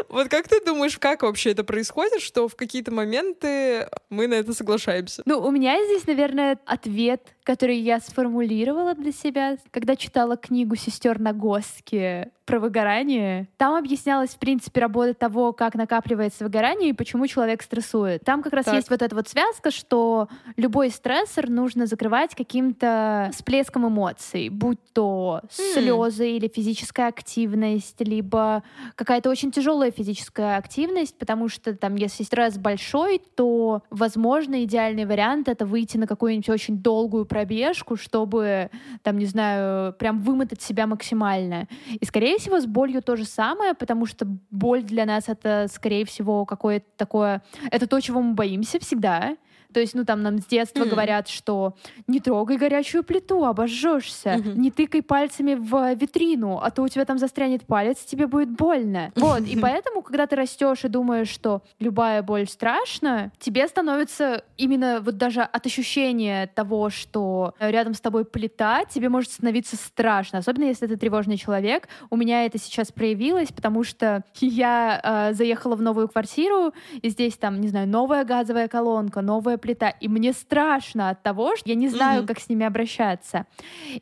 Вот 0.09 0.29
как 0.29 0.49
ты 0.49 0.65
думаешь, 0.65 0.99
как 0.99 1.23
вообще 1.23 1.51
это 1.51 1.65
происходит, 1.65 2.21
что 2.21 2.49
в 2.49 2.57
какие-то 2.57 2.93
моменты 2.93 3.89
мы 4.11 4.27
на 4.27 4.35
это 4.35 4.53
соглашаемся? 4.53 5.23
Ну, 5.27 5.41
у 5.41 5.51
меня 5.51 5.77
здесь, 5.85 6.07
наверное, 6.07 6.59
ответ, 6.67 7.35
который 7.43 7.79
я 7.79 8.01
сформулировала 8.01 8.95
для 8.95 9.13
себя, 9.13 9.57
когда 9.71 9.97
читала 9.97 10.37
книгу 10.37 10.77
сестер 10.77 11.19
Нагоски 11.19 12.31
про 12.45 12.59
выгорание. 12.59 13.49
Там 13.57 13.75
объяснялась, 13.75 14.31
в 14.31 14.39
принципе, 14.39 14.81
работа 14.81 15.15
того, 15.15 15.53
как 15.53 15.75
накапливается 15.75 16.45
выгорание 16.45 16.91
и 16.91 16.93
почему 16.93 17.27
человек 17.27 17.63
стрессует. 17.63 18.23
Там 18.25 18.43
как 18.43 18.53
раз 18.53 18.67
Так. 18.67 18.75
есть 18.75 18.91
вот 18.91 19.01
эта 19.01 19.15
вот 19.15 19.29
связка, 19.29 19.71
что 19.71 20.29
любой 20.57 20.91
стрессор 20.91 21.49
нужно 21.49 21.87
закрывать 21.87 22.35
каким-то 22.35 23.31
всплеском 23.33 23.89
эмоций, 23.89 24.51
будь 24.51 24.79
то 24.93 25.41
слезы 25.51 26.33
или 26.33 26.49
физическая 26.49 27.09
активность, 27.09 28.01
либо 28.01 28.63
какая-то 28.95 29.31
очень 29.31 29.51
тяжелая 29.55 29.91
физическая 29.91 30.57
активность, 30.57 31.17
потому 31.19 31.49
что 31.49 31.75
там, 31.75 31.95
если 31.95 32.25
стресс 32.25 32.59
большой, 32.59 33.21
то, 33.37 33.83
возможно, 33.91 34.65
идеальный 34.65 35.05
вариант 35.05 35.49
это 35.49 35.65
выйти 35.65 35.97
на 35.97 36.07
какую-нибудь 36.07 36.49
очень 36.49 36.79
долгую 36.79 37.25
пробежку, 37.25 37.97
чтобы, 37.97 38.71
там, 39.03 39.19
не 39.19 39.27
знаю, 39.27 39.93
прям 39.95 40.21
вымотать 40.21 40.61
себя 40.61 40.87
максимально. 40.87 41.69
И, 41.89 42.05
скорее 42.05 42.39
всего, 42.39 42.61
с 42.61 42.67
болью 42.67 43.03
то 43.03 43.17
же 43.17 43.25
самое, 43.25 43.75
потому 43.75 44.07
что 44.07 44.27
боль 44.51 44.83
для 44.83 45.07
нас 45.07 45.29
это, 45.29 45.67
скорее 45.73 46.05
всего, 46.05 46.45
какое-то 46.45 46.87
такое... 46.97 47.43
Это 47.71 47.87
то, 47.87 48.01
чего 48.01 48.21
мы 48.21 48.35
боимся 48.35 48.81
всегда. 48.81 49.37
То 49.75 49.81
есть, 49.81 49.95
ну, 49.95 50.05
там 50.05 50.23
нам 50.23 50.39
с 50.39 50.47
детства 50.47 50.81
Мгм. 50.85 50.91
говорят, 50.91 51.29
что 51.29 51.75
не 52.07 52.21
трогай 52.21 52.57
горячую 52.57 53.03
плиту, 53.03 53.45
обожжешься, 53.45 54.37
Мгм. 54.39 54.61
не 54.61 54.71
тыкай 54.71 55.03
пальцами 55.03 55.55
в 55.55 55.95
витрину, 55.95 56.59
а 56.63 56.71
то 56.71 56.83
у 56.83 56.89
тебя 56.89 57.05
там 57.05 57.19
застрянет 57.19 57.67
палец, 57.67 57.99
тебе 58.05 58.27
будет 58.27 58.51
больно. 58.51 59.13
Вот, 59.35 59.41
и 59.49 59.57
поэтому, 59.59 60.03
когда 60.03 60.27
ты 60.27 60.37
растешь 60.37 60.85
и 60.85 60.89
думаешь, 60.89 61.29
что 61.29 61.63
любая 61.81 62.23
боль 62.23 62.47
страшна, 62.47 63.33
тебе 63.41 63.67
становится 63.67 64.45
именно 64.57 65.01
вот 65.01 65.17
даже 65.17 65.41
от 65.43 65.67
ощущения 65.67 66.47
того, 66.47 66.91
что 66.91 67.55
рядом 67.59 67.95
с 67.95 68.01
тобой 68.01 68.25
плита, 68.25 68.85
тебе 68.85 69.09
может 69.09 69.33
становиться 69.33 69.77
страшно, 69.77 70.39
особенно 70.39 70.65
если 70.67 70.87
ты 70.87 70.97
тревожный 70.97 71.37
человек. 71.37 71.89
У 72.11 72.17
меня 72.17 72.45
это 72.47 72.59
сейчас 72.59 72.93
проявилось, 72.93 73.51
потому 73.51 73.83
что 73.83 74.23
я 74.41 75.01
э, 75.03 75.35
заехала 75.35 75.75
в 75.75 75.83
новую 75.83 76.09
квартиру, 76.09 76.73
и 77.03 77.09
здесь 77.09 77.37
там, 77.37 77.61
не 77.61 77.69
знаю, 77.69 77.89
новая 77.89 78.25
газовая 78.25 78.69
колонка, 78.69 79.21
новая 79.21 79.57
плита, 79.65 79.89
и 79.89 80.09
мне 80.09 80.35
страшно 80.35 81.09
от 81.09 81.23
того, 81.23 81.57
что 81.57 81.67
я 81.71 81.75
не 81.75 81.89
знаю, 81.89 82.19
Мгм. 82.19 82.27
как 82.27 82.39
с 82.39 82.51
ними 82.51 82.67
обращаться. 82.67 83.47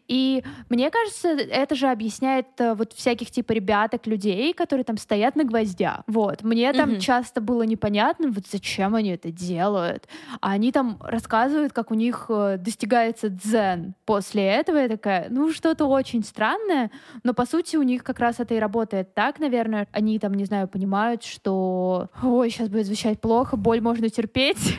И 0.08 0.42
мне 0.68 0.90
кажется, 0.90 1.28
это 1.28 1.76
же 1.76 1.86
объясняет 1.86 2.46
э, 2.58 2.74
вот 2.74 2.92
всяких 2.94 3.30
типа 3.30 3.52
ребяток, 3.52 4.08
людей, 4.08 4.52
которые 4.54 4.82
там 4.82 4.96
стоят 4.96 5.36
на 5.36 5.44
гвоздях. 5.44 6.00
Вот. 6.08 6.42
Мне 6.42 6.72
там 6.72 6.90
Мгм. 6.90 6.98
часто 7.00 7.40
было 7.40 7.62
непонятно, 7.62 8.28
вот 8.30 8.44
зачем 8.50 8.96
они 8.96 9.10
это 9.10 9.30
делают. 9.30 10.08
А 10.40 10.50
они 10.50 10.72
там 10.72 10.98
рассказывают, 11.00 11.72
как 11.72 11.92
у 11.92 11.94
них 11.94 12.26
э, 12.28 12.56
достигается 12.58 13.28
дзен. 13.28 13.94
После 14.04 14.42
этого 14.44 14.78
я 14.78 14.88
такая, 14.88 15.28
ну, 15.30 15.52
что-то 15.52 15.86
очень 15.86 16.24
странное, 16.24 16.90
но 17.22 17.34
по 17.34 17.46
сути 17.46 17.76
у 17.76 17.82
них 17.82 18.02
как 18.02 18.18
раз 18.18 18.40
это 18.40 18.54
и 18.54 18.58
работает 18.58 19.14
так, 19.14 19.38
наверное. 19.38 19.86
Они 19.92 20.18
там, 20.18 20.34
не 20.34 20.44
знаю, 20.44 20.66
понимают, 20.66 21.22
что 21.22 22.08
ой, 22.20 22.50
сейчас 22.50 22.68
будет 22.68 22.86
звучать 22.86 23.20
плохо, 23.20 23.56
боль 23.56 23.80
можно 23.80 24.08
терпеть 24.08 24.78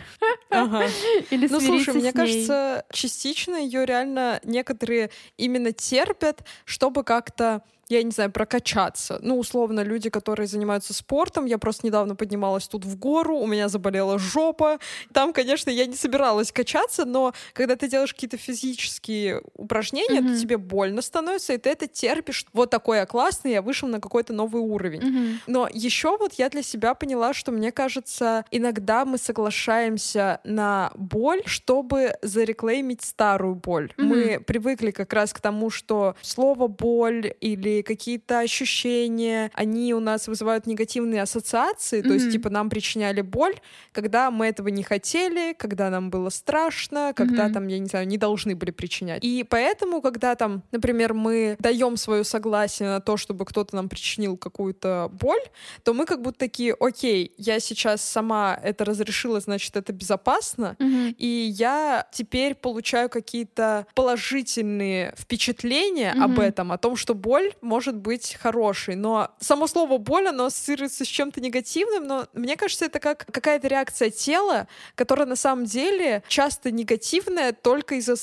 Ага. 0.50 0.73
или 1.30 1.48
Ну, 1.48 1.60
слушай, 1.60 1.94
мне 1.94 2.04
ней. 2.04 2.12
кажется, 2.12 2.86
частично 2.92 3.56
ее 3.56 3.86
реально 3.86 4.40
некоторые 4.44 5.10
именно 5.38 5.72
терпят, 5.72 6.44
чтобы 6.66 7.04
как-то 7.04 7.62
я 7.90 8.02
не 8.04 8.12
знаю, 8.12 8.32
прокачаться. 8.32 9.20
Ну, 9.22 9.38
условно, 9.38 9.82
люди, 9.82 10.10
которые 10.10 10.48
занимаются 10.48 10.94
спортом, 10.94 11.46
я 11.46 11.58
просто 11.58 11.86
недавно 11.86 12.16
поднималась 12.16 12.68
тут 12.68 12.86
в 12.86 12.98
гору, 12.98 13.38
у 13.38 13.48
меня 13.48 13.68
заболела 13.68 14.18
жопа. 14.18 14.80
Там, 15.14 15.34
конечно, 15.34 15.70
я 15.70 15.86
не 15.86 15.96
собиралась 15.96 16.52
качаться, 16.52 17.06
но 17.06 17.34
когда 17.54 17.76
ты 17.76 17.88
делаешь 17.88 18.14
какие-то 18.14 18.38
физические 18.38 19.42
упражнения, 19.56 20.22
Мгм. 20.22 20.34
то 20.34 20.40
тебе 20.40 20.58
больно 20.58 21.02
становится, 21.02 21.54
и 21.54 21.58
ты 21.58 21.70
это 21.70 21.88
терпишь. 21.88 22.46
Вот 22.54 22.70
такой 22.70 22.98
я 22.98 23.06
классный, 23.06 23.52
я 23.52 23.62
вышел 23.62 23.88
на 23.88 24.00
какой-то 24.00 24.34
новый 24.34 24.62
уровень. 24.62 25.02
Мгм. 25.06 25.40
Но 25.48 25.70
еще 25.72 26.18
вот 26.18 26.34
я 26.34 26.50
для 26.50 26.64
себя 26.64 26.94
поняла, 26.94 27.34
что 27.34 27.52
мне 27.52 27.72
кажется, 27.72 28.46
иногда 28.52 29.06
мы 29.06 29.18
соглашаемся 29.18 30.40
на 30.44 30.92
боль, 30.96 31.42
чтобы 31.46 32.16
зареклеймить 32.22 33.04
старую 33.04 33.56
боль. 33.56 33.94
Мгм. 33.98 34.08
Мы 34.08 34.40
привыкли 34.40 34.92
как 34.92 35.14
раз 35.14 35.34
к 35.34 35.40
тому, 35.42 35.70
что 35.70 36.16
слово 36.22 36.68
боль 36.68 37.34
или 37.42 37.73
какие-то 37.82 38.40
ощущения, 38.40 39.52
они 39.54 39.94
у 39.94 40.00
нас 40.00 40.28
вызывают 40.28 40.68
негативные 40.68 41.22
ассоциации, 41.22 42.02
то 42.02 42.14
есть 42.14 42.32
типа 42.32 42.50
нам 42.50 42.70
причиняли 42.70 43.22
боль, 43.22 43.56
когда 43.92 44.30
мы 44.32 44.48
этого 44.48 44.68
не 44.68 44.84
хотели, 44.84 45.54
когда 45.54 45.90
нам 45.90 46.10
было 46.10 46.30
страшно, 46.30 47.14
когда 47.16 47.46
Мгм. 47.46 47.54
там, 47.54 47.68
я 47.68 47.80
не 47.80 47.88
знаю, 47.88 48.08
не 48.08 48.18
должны 48.18 48.56
были 48.56 48.72
причинять. 48.72 49.24
И 49.24 49.44
поэтому, 49.44 50.02
когда 50.02 50.36
там, 50.36 50.64
например, 50.72 51.14
мы 51.14 51.56
даем 51.60 51.98
свое 51.98 52.24
согласие 52.24 52.90
на 52.90 53.00
то, 53.00 53.18
чтобы 53.18 53.46
кто-то 53.46 53.76
нам 53.76 53.90
причинил 53.90 54.38
какую-то 54.38 55.10
боль, 55.12 55.42
то 55.84 55.94
мы 55.94 56.06
как 56.06 56.22
будто 56.22 56.40
такие, 56.40 56.76
окей, 56.80 57.34
я 57.38 57.60
сейчас 57.60 58.02
сама 58.02 58.60
это 58.64 58.86
разрешила, 58.86 59.40
значит, 59.40 59.76
это 59.78 59.94
безопасно, 59.94 60.76
Мгм. 60.80 61.16
и 61.18 61.28
я 61.58 62.08
теперь 62.12 62.56
получаю 62.56 63.10
какие-то 63.10 63.86
положительные 63.96 65.14
впечатления 65.18 66.12
об 66.12 66.32
Мгм. 66.32 66.42
этом, 66.42 66.72
о 66.72 66.78
том, 66.78 66.96
что 66.96 67.14
боль 67.16 67.54
может 67.64 67.96
быть 67.96 68.36
хорошей. 68.40 68.96
Но 68.96 69.32
само 69.40 69.68
слово 69.68 69.98
боль, 69.98 70.28
оно 70.28 70.46
ассоциируется 70.46 71.06
с 71.06 71.08
чем-то 71.08 71.42
негативным, 71.42 72.06
но 72.06 72.28
мне 72.34 72.56
кажется, 72.56 72.86
это 72.86 73.00
как 73.00 73.26
какая-то 73.26 73.68
реакция 73.68 74.10
тела, 74.10 74.68
которая 74.96 75.26
на 75.26 75.36
самом 75.36 75.66
деле 75.66 76.24
часто 76.28 76.72
негативная 76.72 77.54
только 77.54 77.96
из-за 77.96 78.16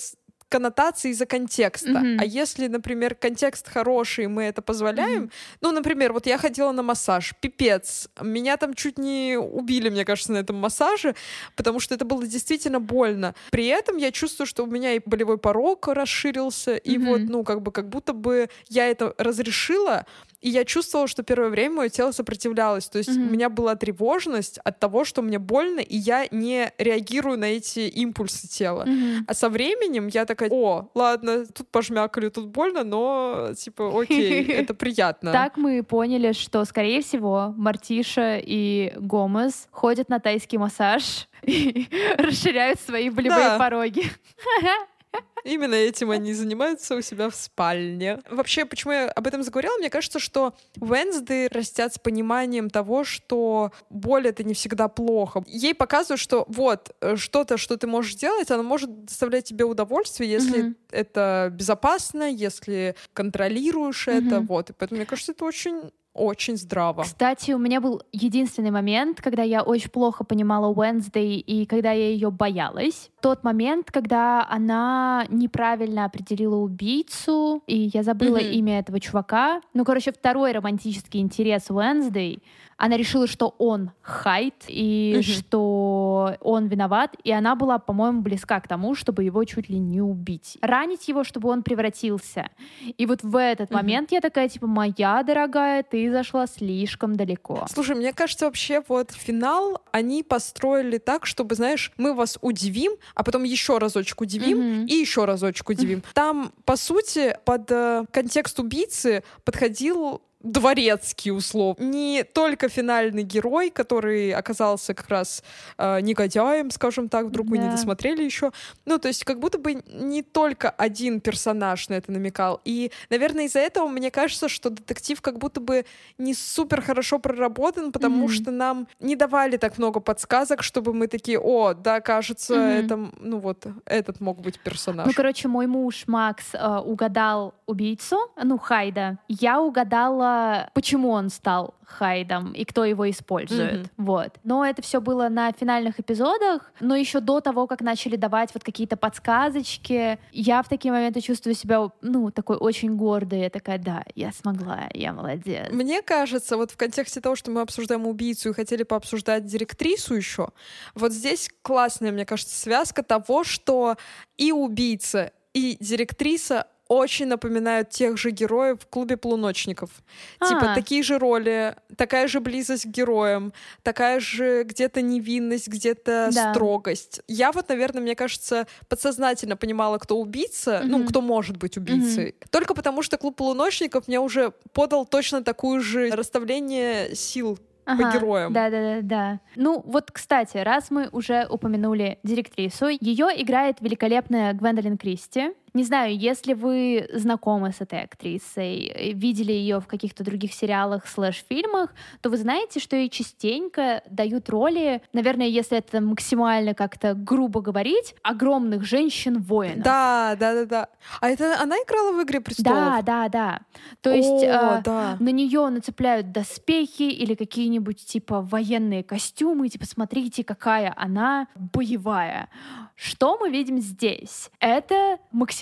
коннотации 0.51 1.11
из-за 1.11 1.26
контекста. 1.26 1.90
Мгм. 2.01 2.18
А 2.20 2.24
если, 2.24 2.66
например, 2.66 3.14
контекст 3.14 3.68
хороший, 3.68 4.26
мы 4.26 4.42
это 4.42 4.61
позволяем, 4.61 5.30
ну, 5.61 5.70
например, 5.72 6.12
вот 6.12 6.26
я 6.26 6.36
ходила 6.36 6.72
на 6.72 6.82
массаж, 6.82 7.34
пипец, 7.40 8.09
меня 8.20 8.57
там 8.57 8.74
чуть 8.74 8.98
не 8.98 9.38
убили, 9.38 9.88
мне 9.88 10.05
кажется, 10.05 10.32
на 10.32 10.38
этом 10.38 10.57
массаже, 10.57 11.14
потому 11.57 11.80
что 11.80 11.94
это 11.94 12.05
было 12.05 12.26
действительно 12.26 12.80
больно. 12.80 13.34
При 13.51 13.66
этом 13.68 13.96
я 13.96 14.11
чувствую, 14.12 14.46
что 14.46 14.64
у 14.64 14.66
меня 14.66 14.94
и 14.94 15.01
болевой 15.05 15.38
порог 15.38 15.88
расширился, 15.88 16.76
и 16.76 16.98
Мгм. 16.98 17.07
вот, 17.07 17.20
ну, 17.22 17.44
как 17.44 17.62
бы, 17.62 17.72
как 17.72 17.88
будто 17.88 18.12
бы 18.12 18.48
я 18.68 18.88
это 18.88 19.14
разрешила, 19.18 20.05
и 20.40 20.48
я 20.48 20.64
чувствовала, 20.64 21.07
что 21.07 21.22
первое 21.22 21.51
время 21.51 21.74
мое 21.76 21.88
тело 21.90 22.12
сопротивлялось. 22.12 22.88
То 22.88 22.98
есть 22.98 23.11
Мгм. 23.11 23.28
у 23.28 23.30
меня 23.30 23.48
была 23.51 23.76
тревожность 23.76 24.59
от 24.64 24.80
того, 24.80 25.05
что 25.05 25.22
мне 25.22 25.38
больно, 25.38 25.80
и 25.80 25.96
я 25.96 26.26
не 26.30 26.72
реагирую 26.78 27.38
на 27.38 27.44
эти 27.44 27.80
импульсы 27.80 28.48
тела. 28.48 28.84
Мгм. 28.86 29.24
А 29.28 29.34
со 29.34 29.48
временем 29.48 30.09
я 30.09 30.24
такая, 30.45 30.59
о, 30.59 30.91
ладно, 30.95 31.47
тут 31.47 31.68
пожмякали, 31.68 32.28
тут 32.28 32.49
больно, 32.49 32.84
но, 32.84 33.51
типа, 33.57 34.01
окей, 34.01 34.45
это 34.49 34.74
приятно. 34.74 35.32
Так 35.32 35.57
мы 35.57 35.82
поняли, 35.82 36.32
что, 36.32 36.64
скорее 36.64 37.03
всего, 37.03 37.55
Мартиша 37.57 38.38
и 38.43 38.93
Гомес 38.97 39.68
ходят 39.70 40.09
на 40.09 40.20
тайский 40.20 40.59
массаж 40.59 41.28
и 41.43 41.86
расширяют 42.18 42.80
свои 42.80 43.11
болевые 43.11 43.59
пороги. 43.59 44.05
Именно 45.44 45.74
этим 45.74 46.11
они 46.11 46.34
занимаются 46.34 46.94
у 46.94 47.00
себя 47.00 47.30
в 47.30 47.34
спальне. 47.34 48.18
Вообще, 48.30 48.64
почему 48.64 48.92
я 48.92 49.11
об 49.11 49.26
этом 49.26 49.42
заговорила? 49.42 49.76
Мне 49.78 49.90
кажется, 49.90 50.18
что 50.18 50.54
Венсды 50.76 51.48
растят 51.50 51.94
с 51.94 51.98
пониманием 51.98 52.70
того, 52.70 53.04
что 53.04 53.72
боль— 53.88 54.26
это 54.28 54.44
не 54.44 54.54
всегда 54.54 54.88
плохо. 54.88 55.42
Ей 55.46 55.74
показывают, 55.74 56.20
что 56.20 56.44
вот, 56.48 56.94
э, 57.00 57.16
что-то, 57.16 57.56
что 57.56 57.76
ты 57.76 57.86
можешь 57.86 58.14
делать, 58.14 58.50
оно 58.50 58.62
может 58.62 59.04
доставлять 59.04 59.44
тебе 59.44 59.64
удовольствие, 59.64 60.30
если 60.30 60.64
mm-hmm. 60.64 60.74
это 60.90 61.48
безопасно, 61.52 62.30
если 62.30 62.94
контролируешь 63.12 64.08
mm-hmm. 64.08 64.26
это, 64.26 64.40
вот. 64.40 64.70
И 64.70 64.72
поэтому, 64.72 64.98
мне 64.98 65.06
кажется, 65.06 65.32
это 65.32 65.44
очень 65.44 65.90
очень 66.21 66.57
здраво. 66.57 67.03
Кстати, 67.03 67.53
у 67.53 67.59
меня 67.59 67.81
был 67.81 68.03
единственный 68.12 68.71
момент, 68.71 69.21
когда 69.21 69.43
я 69.43 69.62
очень 69.62 69.91
плохо 69.91 70.23
понимала 70.23 70.66
Уэнсдей 70.66 71.39
и 71.39 71.66
когда 71.66 71.93
я 71.93 72.11
ее 72.11 72.31
боялась. 72.31 73.11
Тот 73.21 73.43
момент, 73.43 73.91
когда 73.91 74.47
она 74.49 75.27
неправильно 75.29 76.05
определила 76.05 76.57
убийцу, 76.57 77.62
и 77.66 77.91
я 77.93 78.03
забыла 78.03 78.37
mm-hmm. 78.37 78.53
имя 78.53 78.79
этого 78.81 79.01
чувака. 79.01 79.62
Ну, 79.75 79.85
короче, 79.85 80.12
второй 80.12 80.53
романтический 80.53 81.21
интерес 81.21 81.71
Уэнсдей 81.71 82.43
она 82.81 82.97
решила, 82.97 83.27
что 83.27 83.55
он 83.59 83.91
Хайт 84.01 84.55
и 84.66 85.16
угу. 85.16 85.23
что 85.23 86.37
он 86.41 86.66
виноват, 86.66 87.14
и 87.23 87.31
она 87.31 87.55
была, 87.55 87.79
по-моему, 87.79 88.23
близка 88.23 88.59
к 88.59 88.66
тому, 88.66 88.95
чтобы 88.95 89.23
его 89.23 89.45
чуть 89.45 89.68
ли 89.68 89.79
не 89.79 90.01
убить. 90.01 90.57
Ранить 90.62 91.07
его, 91.07 91.23
чтобы 91.23 91.51
он 91.51 91.62
превратился. 91.62 92.49
И 92.97 93.05
вот 93.05 93.23
в 93.23 93.39
этот 93.39 93.68
угу. 93.68 93.77
момент 93.77 94.12
я 94.12 94.23
такая, 94.23 94.49
типа, 94.49 94.66
моя 94.66 95.23
дорогая, 95.23 95.83
ты 95.83 96.09
зашла 96.12 96.46
слишком 96.46 97.16
далеко. 97.16 97.66
Слушай, 97.72 97.96
мне 97.96 98.12
кажется, 98.12 98.46
вообще 98.46 98.82
вот 98.88 99.12
финал 99.12 99.82
они 99.92 100.22
построили 100.22 100.98
так, 100.98 101.26
чтобы, 101.26 101.54
знаешь, 101.54 101.92
мы 101.96 102.14
вас 102.14 102.38
удивим, 102.40 102.92
а 103.14 103.22
потом 103.22 103.44
еще 103.44 103.78
разочек 103.78 104.20
удивим 104.20 104.58
угу. 104.58 104.86
и 104.86 104.94
еще 104.94 105.24
разочек 105.24 105.68
удивим. 105.68 106.02
Там, 106.14 106.52
по 106.64 106.76
сути, 106.76 107.36
под 107.44 107.70
э, 107.70 108.04
контекст 108.12 108.58
убийцы 108.58 109.22
подходил 109.44 110.22
дворецкий 110.41 111.30
услов. 111.30 111.78
Не 111.78 112.24
только 112.24 112.68
финальный 112.68 113.22
герой, 113.22 113.70
который 113.70 114.32
оказался 114.32 114.95
как 114.95 115.09
раз 115.09 115.43
э, 115.76 116.01
негодяем, 116.01 116.70
скажем 116.70 117.09
так, 117.09 117.26
вдруг 117.26 117.47
да. 117.47 117.51
мы 117.51 117.59
не 117.59 117.70
досмотрели 117.70 118.22
еще. 118.22 118.53
Ну, 118.86 118.99
то 118.99 119.09
есть 119.09 119.24
как 119.24 119.38
будто 119.38 119.59
бы 119.59 119.82
не 119.86 120.22
только 120.22 120.70
один 120.70 121.20
персонаж 121.20 121.88
на 121.88 121.95
это 121.95 122.11
намекал. 122.11 122.61
И, 122.64 122.91
наверное, 123.11 123.45
из-за 123.45 123.59
этого 123.59 123.86
мне 123.88 124.11
кажется, 124.11 124.49
что 124.49 124.70
детектив 124.70 125.20
как 125.20 125.38
будто 125.38 125.61
бы 125.61 125.84
не 126.16 126.34
супер 126.34 126.80
хорошо 126.80 127.18
проработан, 127.18 127.93
потому 127.93 128.26
mm-hmm. 128.26 128.32
что 128.32 128.51
нам 128.51 128.88
не 128.99 129.16
давали 129.16 129.59
так 129.59 129.76
много 129.76 130.01
подсказок, 130.01 130.62
чтобы 130.62 130.95
мы 130.95 131.07
такие, 131.07 131.38
о, 131.38 131.74
да, 131.74 132.01
кажется, 132.01 132.55
mm-hmm. 132.55 132.84
это, 132.84 133.11
ну 133.20 133.38
вот, 133.38 133.66
этот 133.84 134.20
мог 134.20 134.41
быть 134.41 134.59
персонаж. 134.59 135.07
Ну, 135.07 135.12
короче, 135.14 135.49
мой 135.49 135.66
муж 135.66 136.05
Макс 136.07 136.55
э, 136.55 136.78
угадал 136.78 137.55
убийцу, 137.66 138.30
ну, 138.43 138.59
Хайда. 138.59 139.18
Я 139.28 139.61
угадала 139.61 140.30
почему 140.74 141.11
он 141.11 141.31
стал 141.31 141.74
Хайдом 141.91 142.53
и 142.53 142.64
кто 142.64 142.85
его 142.85 143.09
использует. 143.11 143.87
Mm-hmm. 143.87 143.91
Вот. 143.97 144.35
Но 144.45 144.64
это 144.64 144.81
все 144.83 145.01
было 145.01 145.28
на 145.28 145.53
финальных 145.53 145.99
эпизодах, 145.99 146.72
но 146.81 146.95
еще 146.95 147.20
до 147.20 147.41
того, 147.41 147.66
как 147.66 147.81
начали 147.81 148.16
давать 148.16 148.51
вот 148.55 148.62
какие-то 148.62 148.97
подсказочки, 148.97 150.18
я 150.33 150.62
в 150.62 150.68
такие 150.68 150.93
моменты 150.93 151.20
чувствую 151.20 151.55
себя, 151.55 151.91
ну, 152.01 152.31
такой 152.31 152.57
очень 152.57 152.97
гордой. 152.97 153.41
Я 153.41 153.51
такая, 153.51 153.78
да, 153.78 154.05
я 154.14 154.33
смогла, 154.33 154.89
я 154.95 155.12
молодец. 155.12 155.68
Мне 155.72 156.03
кажется, 156.03 156.57
вот 156.57 156.70
в 156.70 156.76
контексте 156.76 157.20
того, 157.20 157.35
что 157.35 157.51
мы 157.51 157.61
обсуждаем 157.61 158.07
убийцу 158.07 158.51
и 158.51 158.53
хотели 158.53 158.85
пообсуждать 158.85 159.45
директрису 159.47 160.14
еще, 160.14 160.51
вот 160.95 161.12
здесь 161.12 161.51
классная, 161.62 162.12
мне 162.12 162.24
кажется, 162.24 162.57
связка 162.57 163.03
того, 163.03 163.45
что 163.45 163.97
и 164.37 164.53
убийца, 164.53 165.33
и 165.53 165.76
директриса 165.81 166.66
очень 166.91 167.26
напоминают 167.26 167.91
тех 167.91 168.18
же 168.18 168.32
героев 168.32 168.80
в 168.80 168.86
клубе 168.88 169.16
полуночников. 169.16 169.91
Типа, 170.43 170.45
а. 170.45 170.49
Типа 170.49 170.74
такие 170.74 171.05
же 171.05 171.18
роли, 171.18 171.76
такая 171.97 172.26
же 172.26 172.41
близость 172.41 172.82
к 172.82 172.88
героям, 172.88 173.53
такая 173.84 174.18
же 174.18 174.64
где-то 174.64 175.01
невинность, 175.01 175.68
где-то 175.68 176.30
да. 176.34 176.51
строгость. 176.53 177.20
Я 177.28 177.53
вот, 177.53 177.68
наверное, 177.68 178.03
мне 178.03 178.16
кажется, 178.16 178.66
подсознательно 178.88 179.57
понимала, 179.57 179.99
кто 179.99 180.18
убийца, 180.18 180.80
mm-hmm. 180.82 180.86
ну, 180.86 181.07
кто 181.07 181.20
может 181.20 181.59
быть 181.59 181.76
убийцей. 181.76 182.30
Mm-hmm. 182.30 182.49
Только 182.51 182.74
потому, 182.74 183.03
что 183.03 183.18
клуб 183.18 183.36
полуночников 183.36 184.09
мне 184.09 184.18
уже 184.18 184.53
подал 184.72 185.07
точно 185.07 185.45
такую 185.45 185.82
же 185.82 186.11
расставление 186.11 187.14
сил 187.14 187.57
ага, 187.84 188.11
по 188.11 188.16
героям. 188.16 188.53
Да, 188.53 188.70
да, 188.70 188.80
да, 188.80 189.01
да. 189.03 189.41
Ну, 189.57 189.82
вот, 189.86 190.11
кстати, 190.11 190.57
раз 190.59 190.91
мы 190.91 191.09
уже 191.12 191.47
упомянули 191.49 192.18
директрису, 192.22 192.88
ее 192.88 193.28
играет 193.36 193.80
великолепная 193.80 194.53
Гвендолин 194.53 194.99
Кристи. 194.99 195.53
Не 195.73 195.85
знаю, 195.85 196.16
если 196.16 196.55
вы 196.55 197.09
знакомы 197.12 197.73
с 197.73 197.81
этой 197.81 198.03
актрисой, 198.03 199.12
видели 199.14 199.53
ее 199.53 199.81
в 199.81 199.87
каких-то 199.87 200.25
других 200.25 200.53
сериалах 200.53 201.07
слэш-фильмах, 201.07 201.95
то 202.21 202.31
вы 202.31 202.37
знаете, 202.37 202.81
что 202.81 202.97
ей 202.97 203.09
частенько 203.09 204.03
дают 204.11 204.49
роли, 204.49 205.03
наверное, 205.12 205.47
если 205.47 205.79
это 205.79 206.01
максимально 206.01 206.75
как-то 206.75 207.14
грубо 207.14 207.61
говорить, 207.61 208.14
огромных 208.23 208.85
женщин-воинов. 208.85 209.85
Да, 209.85 210.37
да, 210.39 210.55
да, 210.55 210.64
да. 210.64 210.89
А 211.21 211.29
это 211.29 211.61
она 211.61 211.77
играла 211.77 212.12
в 212.12 212.23
«Игре 212.23 212.41
престолов»? 212.41 212.79
Да, 212.79 213.03
да, 213.03 213.29
да. 213.29 213.61
То 214.01 214.11
есть 214.11 214.29
О, 214.45 214.79
э, 214.79 214.83
да. 214.85 215.16
на 215.21 215.31
нее 215.31 215.68
нацепляют 215.68 216.33
доспехи 216.33 217.03
или 217.03 217.35
какие-нибудь 217.35 218.05
типа 218.05 218.43
военные 218.43 219.05
костюмы, 219.05 219.68
типа 219.68 219.87
смотрите, 219.87 220.43
какая 220.45 220.93
она 220.97 221.47
боевая. 221.55 222.49
Что 222.97 223.39
мы 223.39 223.51
видим 223.51 223.79
здесь? 223.79 224.51
Это 224.59 225.18
максимально 225.33 225.59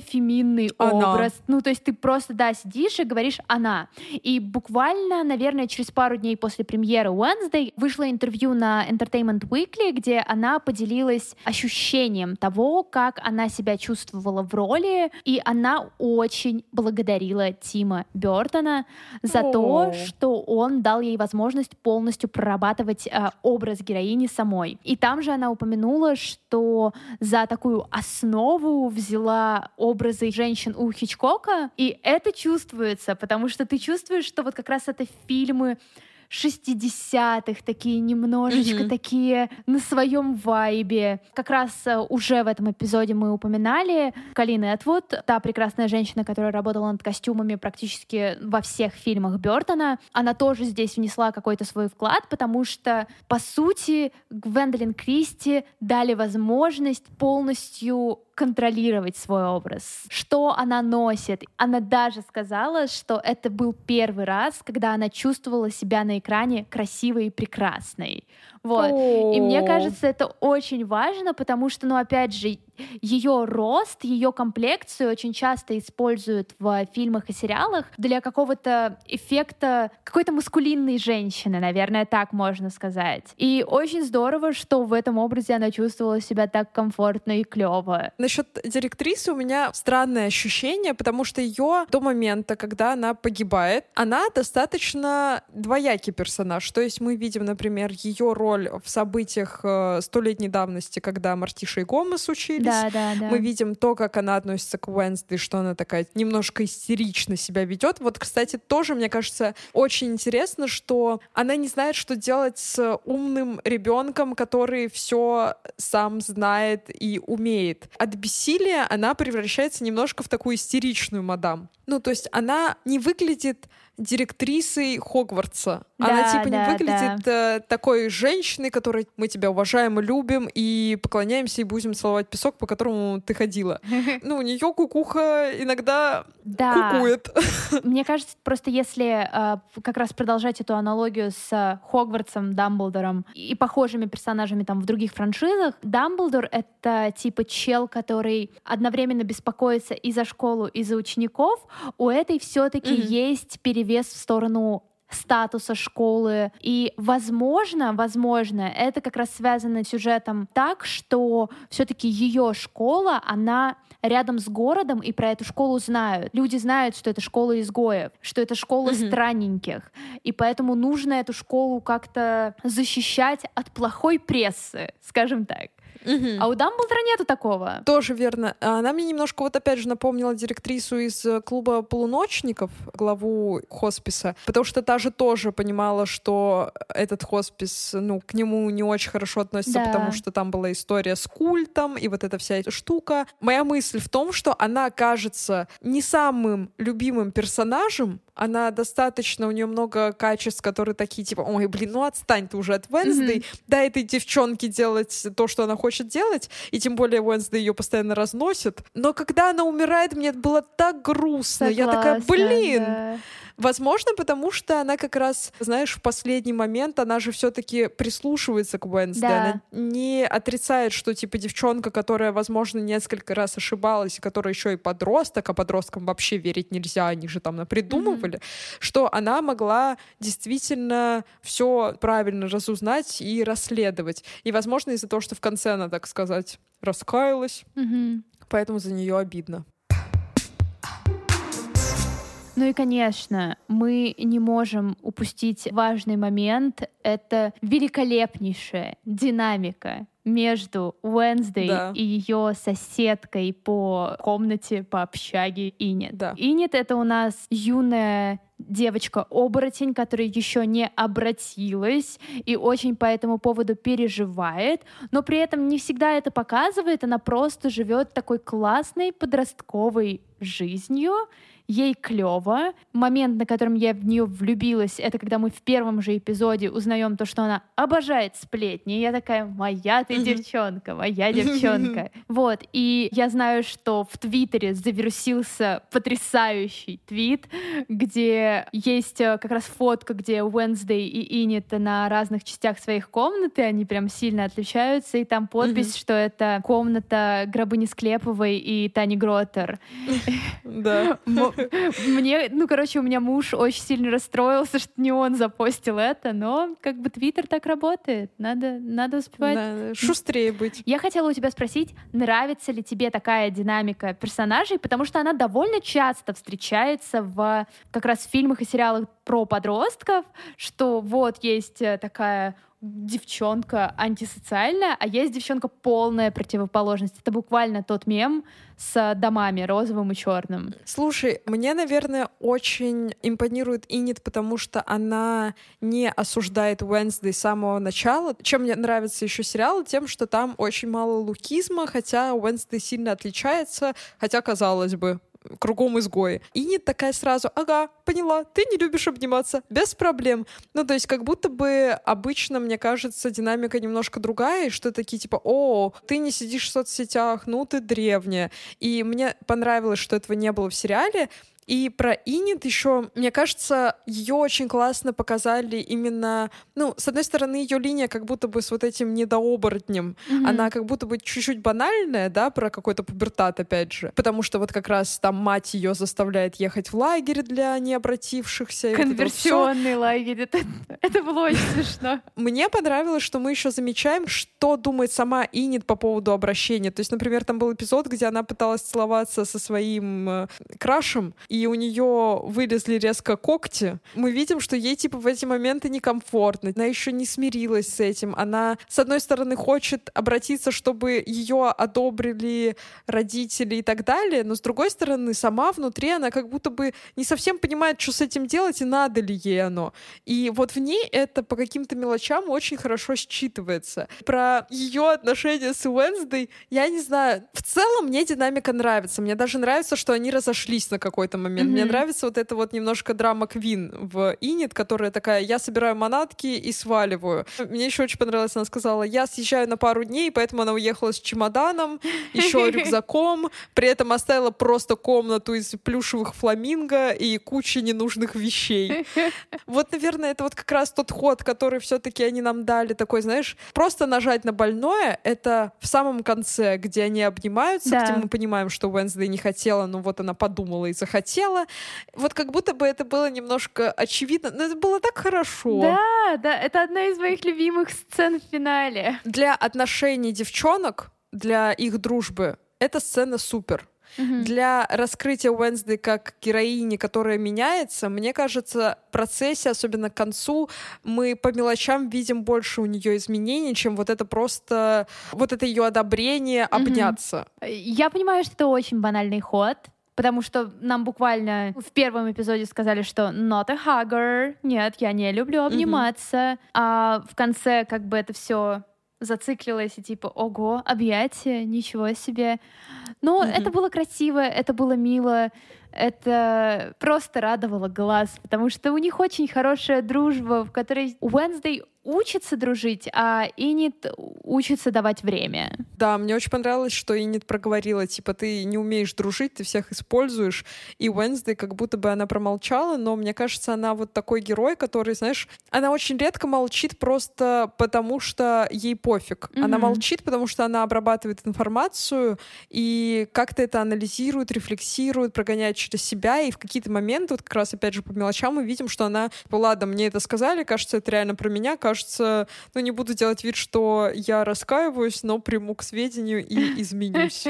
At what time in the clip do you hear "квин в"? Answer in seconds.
423.46-424.36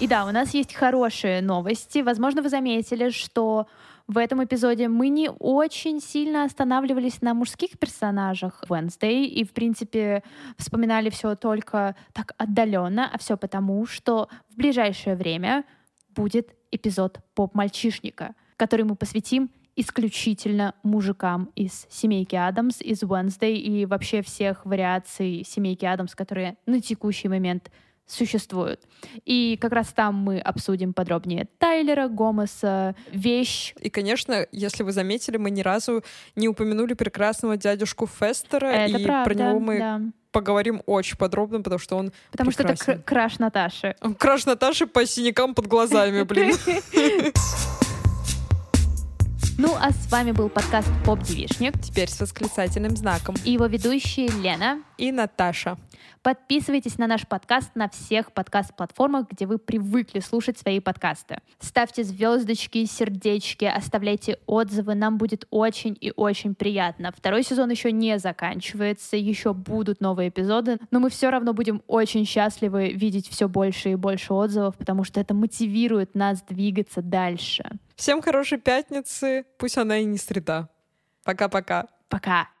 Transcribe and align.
И 0.00 0.06
да, 0.06 0.24
у 0.24 0.30
нас 0.30 0.54
есть 0.54 0.72
хорошие 0.74 1.42
новости. 1.42 1.98
Возможно, 1.98 2.40
вы 2.40 2.48
заметили, 2.48 3.10
что 3.10 3.66
в 4.06 4.16
этом 4.18 4.42
эпизоде 4.42 4.88
мы 4.88 5.08
не 5.08 5.30
очень 5.30 6.00
сильно 6.00 6.44
останавливались 6.44 7.20
на 7.20 7.34
мужских 7.34 7.78
персонажах 7.78 8.64
Wednesday 8.68 9.24
и, 9.24 9.44
в 9.44 9.52
принципе, 9.52 10.24
вспоминали 10.56 11.10
все 11.10 11.36
только 11.36 11.94
так 12.12 12.32
отдаленно, 12.38 13.08
а 13.12 13.18
все 13.18 13.36
потому, 13.36 13.86
что 13.86 14.28
в 14.48 14.56
ближайшее 14.56 15.16
время 15.16 15.64
будет 16.08 16.56
эпизод 16.72 17.20
поп-мальчишника, 17.34 18.34
который 18.56 18.84
мы 18.84 18.96
посвятим 18.96 19.50
исключительно 19.80 20.74
мужикам 20.82 21.50
из 21.56 21.86
семейки 21.88 22.36
Адамс, 22.36 22.80
из 22.80 23.02
Wednesday 23.02 23.54
и 23.54 23.86
вообще 23.86 24.22
всех 24.22 24.66
вариаций 24.66 25.44
семейки 25.46 25.84
Адамс, 25.84 26.14
которые 26.14 26.56
на 26.66 26.80
текущий 26.80 27.28
момент 27.28 27.70
существуют. 28.06 28.80
И 29.24 29.56
как 29.60 29.72
раз 29.72 29.88
там 29.88 30.16
мы 30.16 30.40
обсудим 30.40 30.92
подробнее 30.92 31.48
Тайлера, 31.58 32.08
Гомеса, 32.08 32.94
вещь. 33.12 33.72
И, 33.80 33.88
конечно, 33.88 34.46
если 34.52 34.82
вы 34.82 34.92
заметили, 34.92 35.36
мы 35.36 35.50
ни 35.50 35.62
разу 35.62 36.02
не 36.36 36.48
упомянули 36.48 36.94
прекрасного 36.94 37.56
дядюшку 37.56 38.06
Фестера, 38.06 38.66
это 38.66 38.98
и 38.98 39.04
правда, 39.04 39.24
про 39.24 39.34
него 39.34 39.60
мы 39.60 39.78
да. 39.78 40.00
поговорим 40.32 40.82
очень 40.86 41.16
подробно, 41.16 41.62
потому 41.62 41.78
что 41.78 41.96
он 41.96 42.12
Потому 42.32 42.50
прекрасен. 42.50 42.76
что 42.76 42.92
это 42.92 43.02
краш 43.02 43.38
Наташи. 43.38 43.94
Краш 44.18 44.44
Наташи 44.44 44.86
по 44.86 45.06
синякам 45.06 45.54
под 45.54 45.68
глазами, 45.68 46.22
блин. 46.22 46.54
Ну, 49.62 49.76
а 49.78 49.90
с 49.90 50.10
вами 50.10 50.32
был 50.32 50.48
подкаст 50.48 50.88
«Поп 51.04 51.20
Девишник». 51.20 51.78
Теперь 51.82 52.08
с 52.08 52.18
восклицательным 52.18 52.96
знаком. 52.96 53.34
И 53.44 53.50
его 53.50 53.66
ведущие 53.66 54.28
Лена 54.28 54.82
и 54.96 55.12
Наташа. 55.12 55.76
Подписывайтесь 56.22 56.98
на 56.98 57.06
наш 57.06 57.26
подкаст 57.26 57.70
на 57.74 57.88
всех 57.88 58.32
подкаст-платформах, 58.32 59.26
где 59.30 59.46
вы 59.46 59.56
привыкли 59.56 60.20
слушать 60.20 60.58
свои 60.58 60.78
подкасты. 60.78 61.38
Ставьте 61.60 62.04
звездочки, 62.04 62.84
сердечки, 62.84 63.64
оставляйте 63.64 64.38
отзывы. 64.44 64.94
Нам 64.94 65.16
будет 65.16 65.46
очень 65.48 65.96
и 65.98 66.12
очень 66.14 66.54
приятно. 66.54 67.10
Второй 67.16 67.42
сезон 67.42 67.70
еще 67.70 67.90
не 67.90 68.18
заканчивается, 68.18 69.16
еще 69.16 69.54
будут 69.54 70.02
новые 70.02 70.28
эпизоды, 70.28 70.78
но 70.90 71.00
мы 71.00 71.08
все 71.08 71.30
равно 71.30 71.54
будем 71.54 71.82
очень 71.86 72.26
счастливы 72.26 72.90
видеть 72.90 73.26
все 73.26 73.48
больше 73.48 73.92
и 73.92 73.94
больше 73.94 74.34
отзывов, 74.34 74.76
потому 74.76 75.04
что 75.04 75.20
это 75.20 75.32
мотивирует 75.32 76.14
нас 76.14 76.42
двигаться 76.42 77.00
дальше. 77.00 77.64
Всем 77.96 78.20
хорошей 78.20 78.58
пятницы, 78.58 79.46
пусть 79.56 79.78
она 79.78 79.96
и 79.96 80.04
не 80.04 80.18
среда. 80.18 80.68
Пока-пока. 81.24 81.86
Пока. 82.10 82.42
-пока. 82.42 82.44
Пока. 82.44 82.59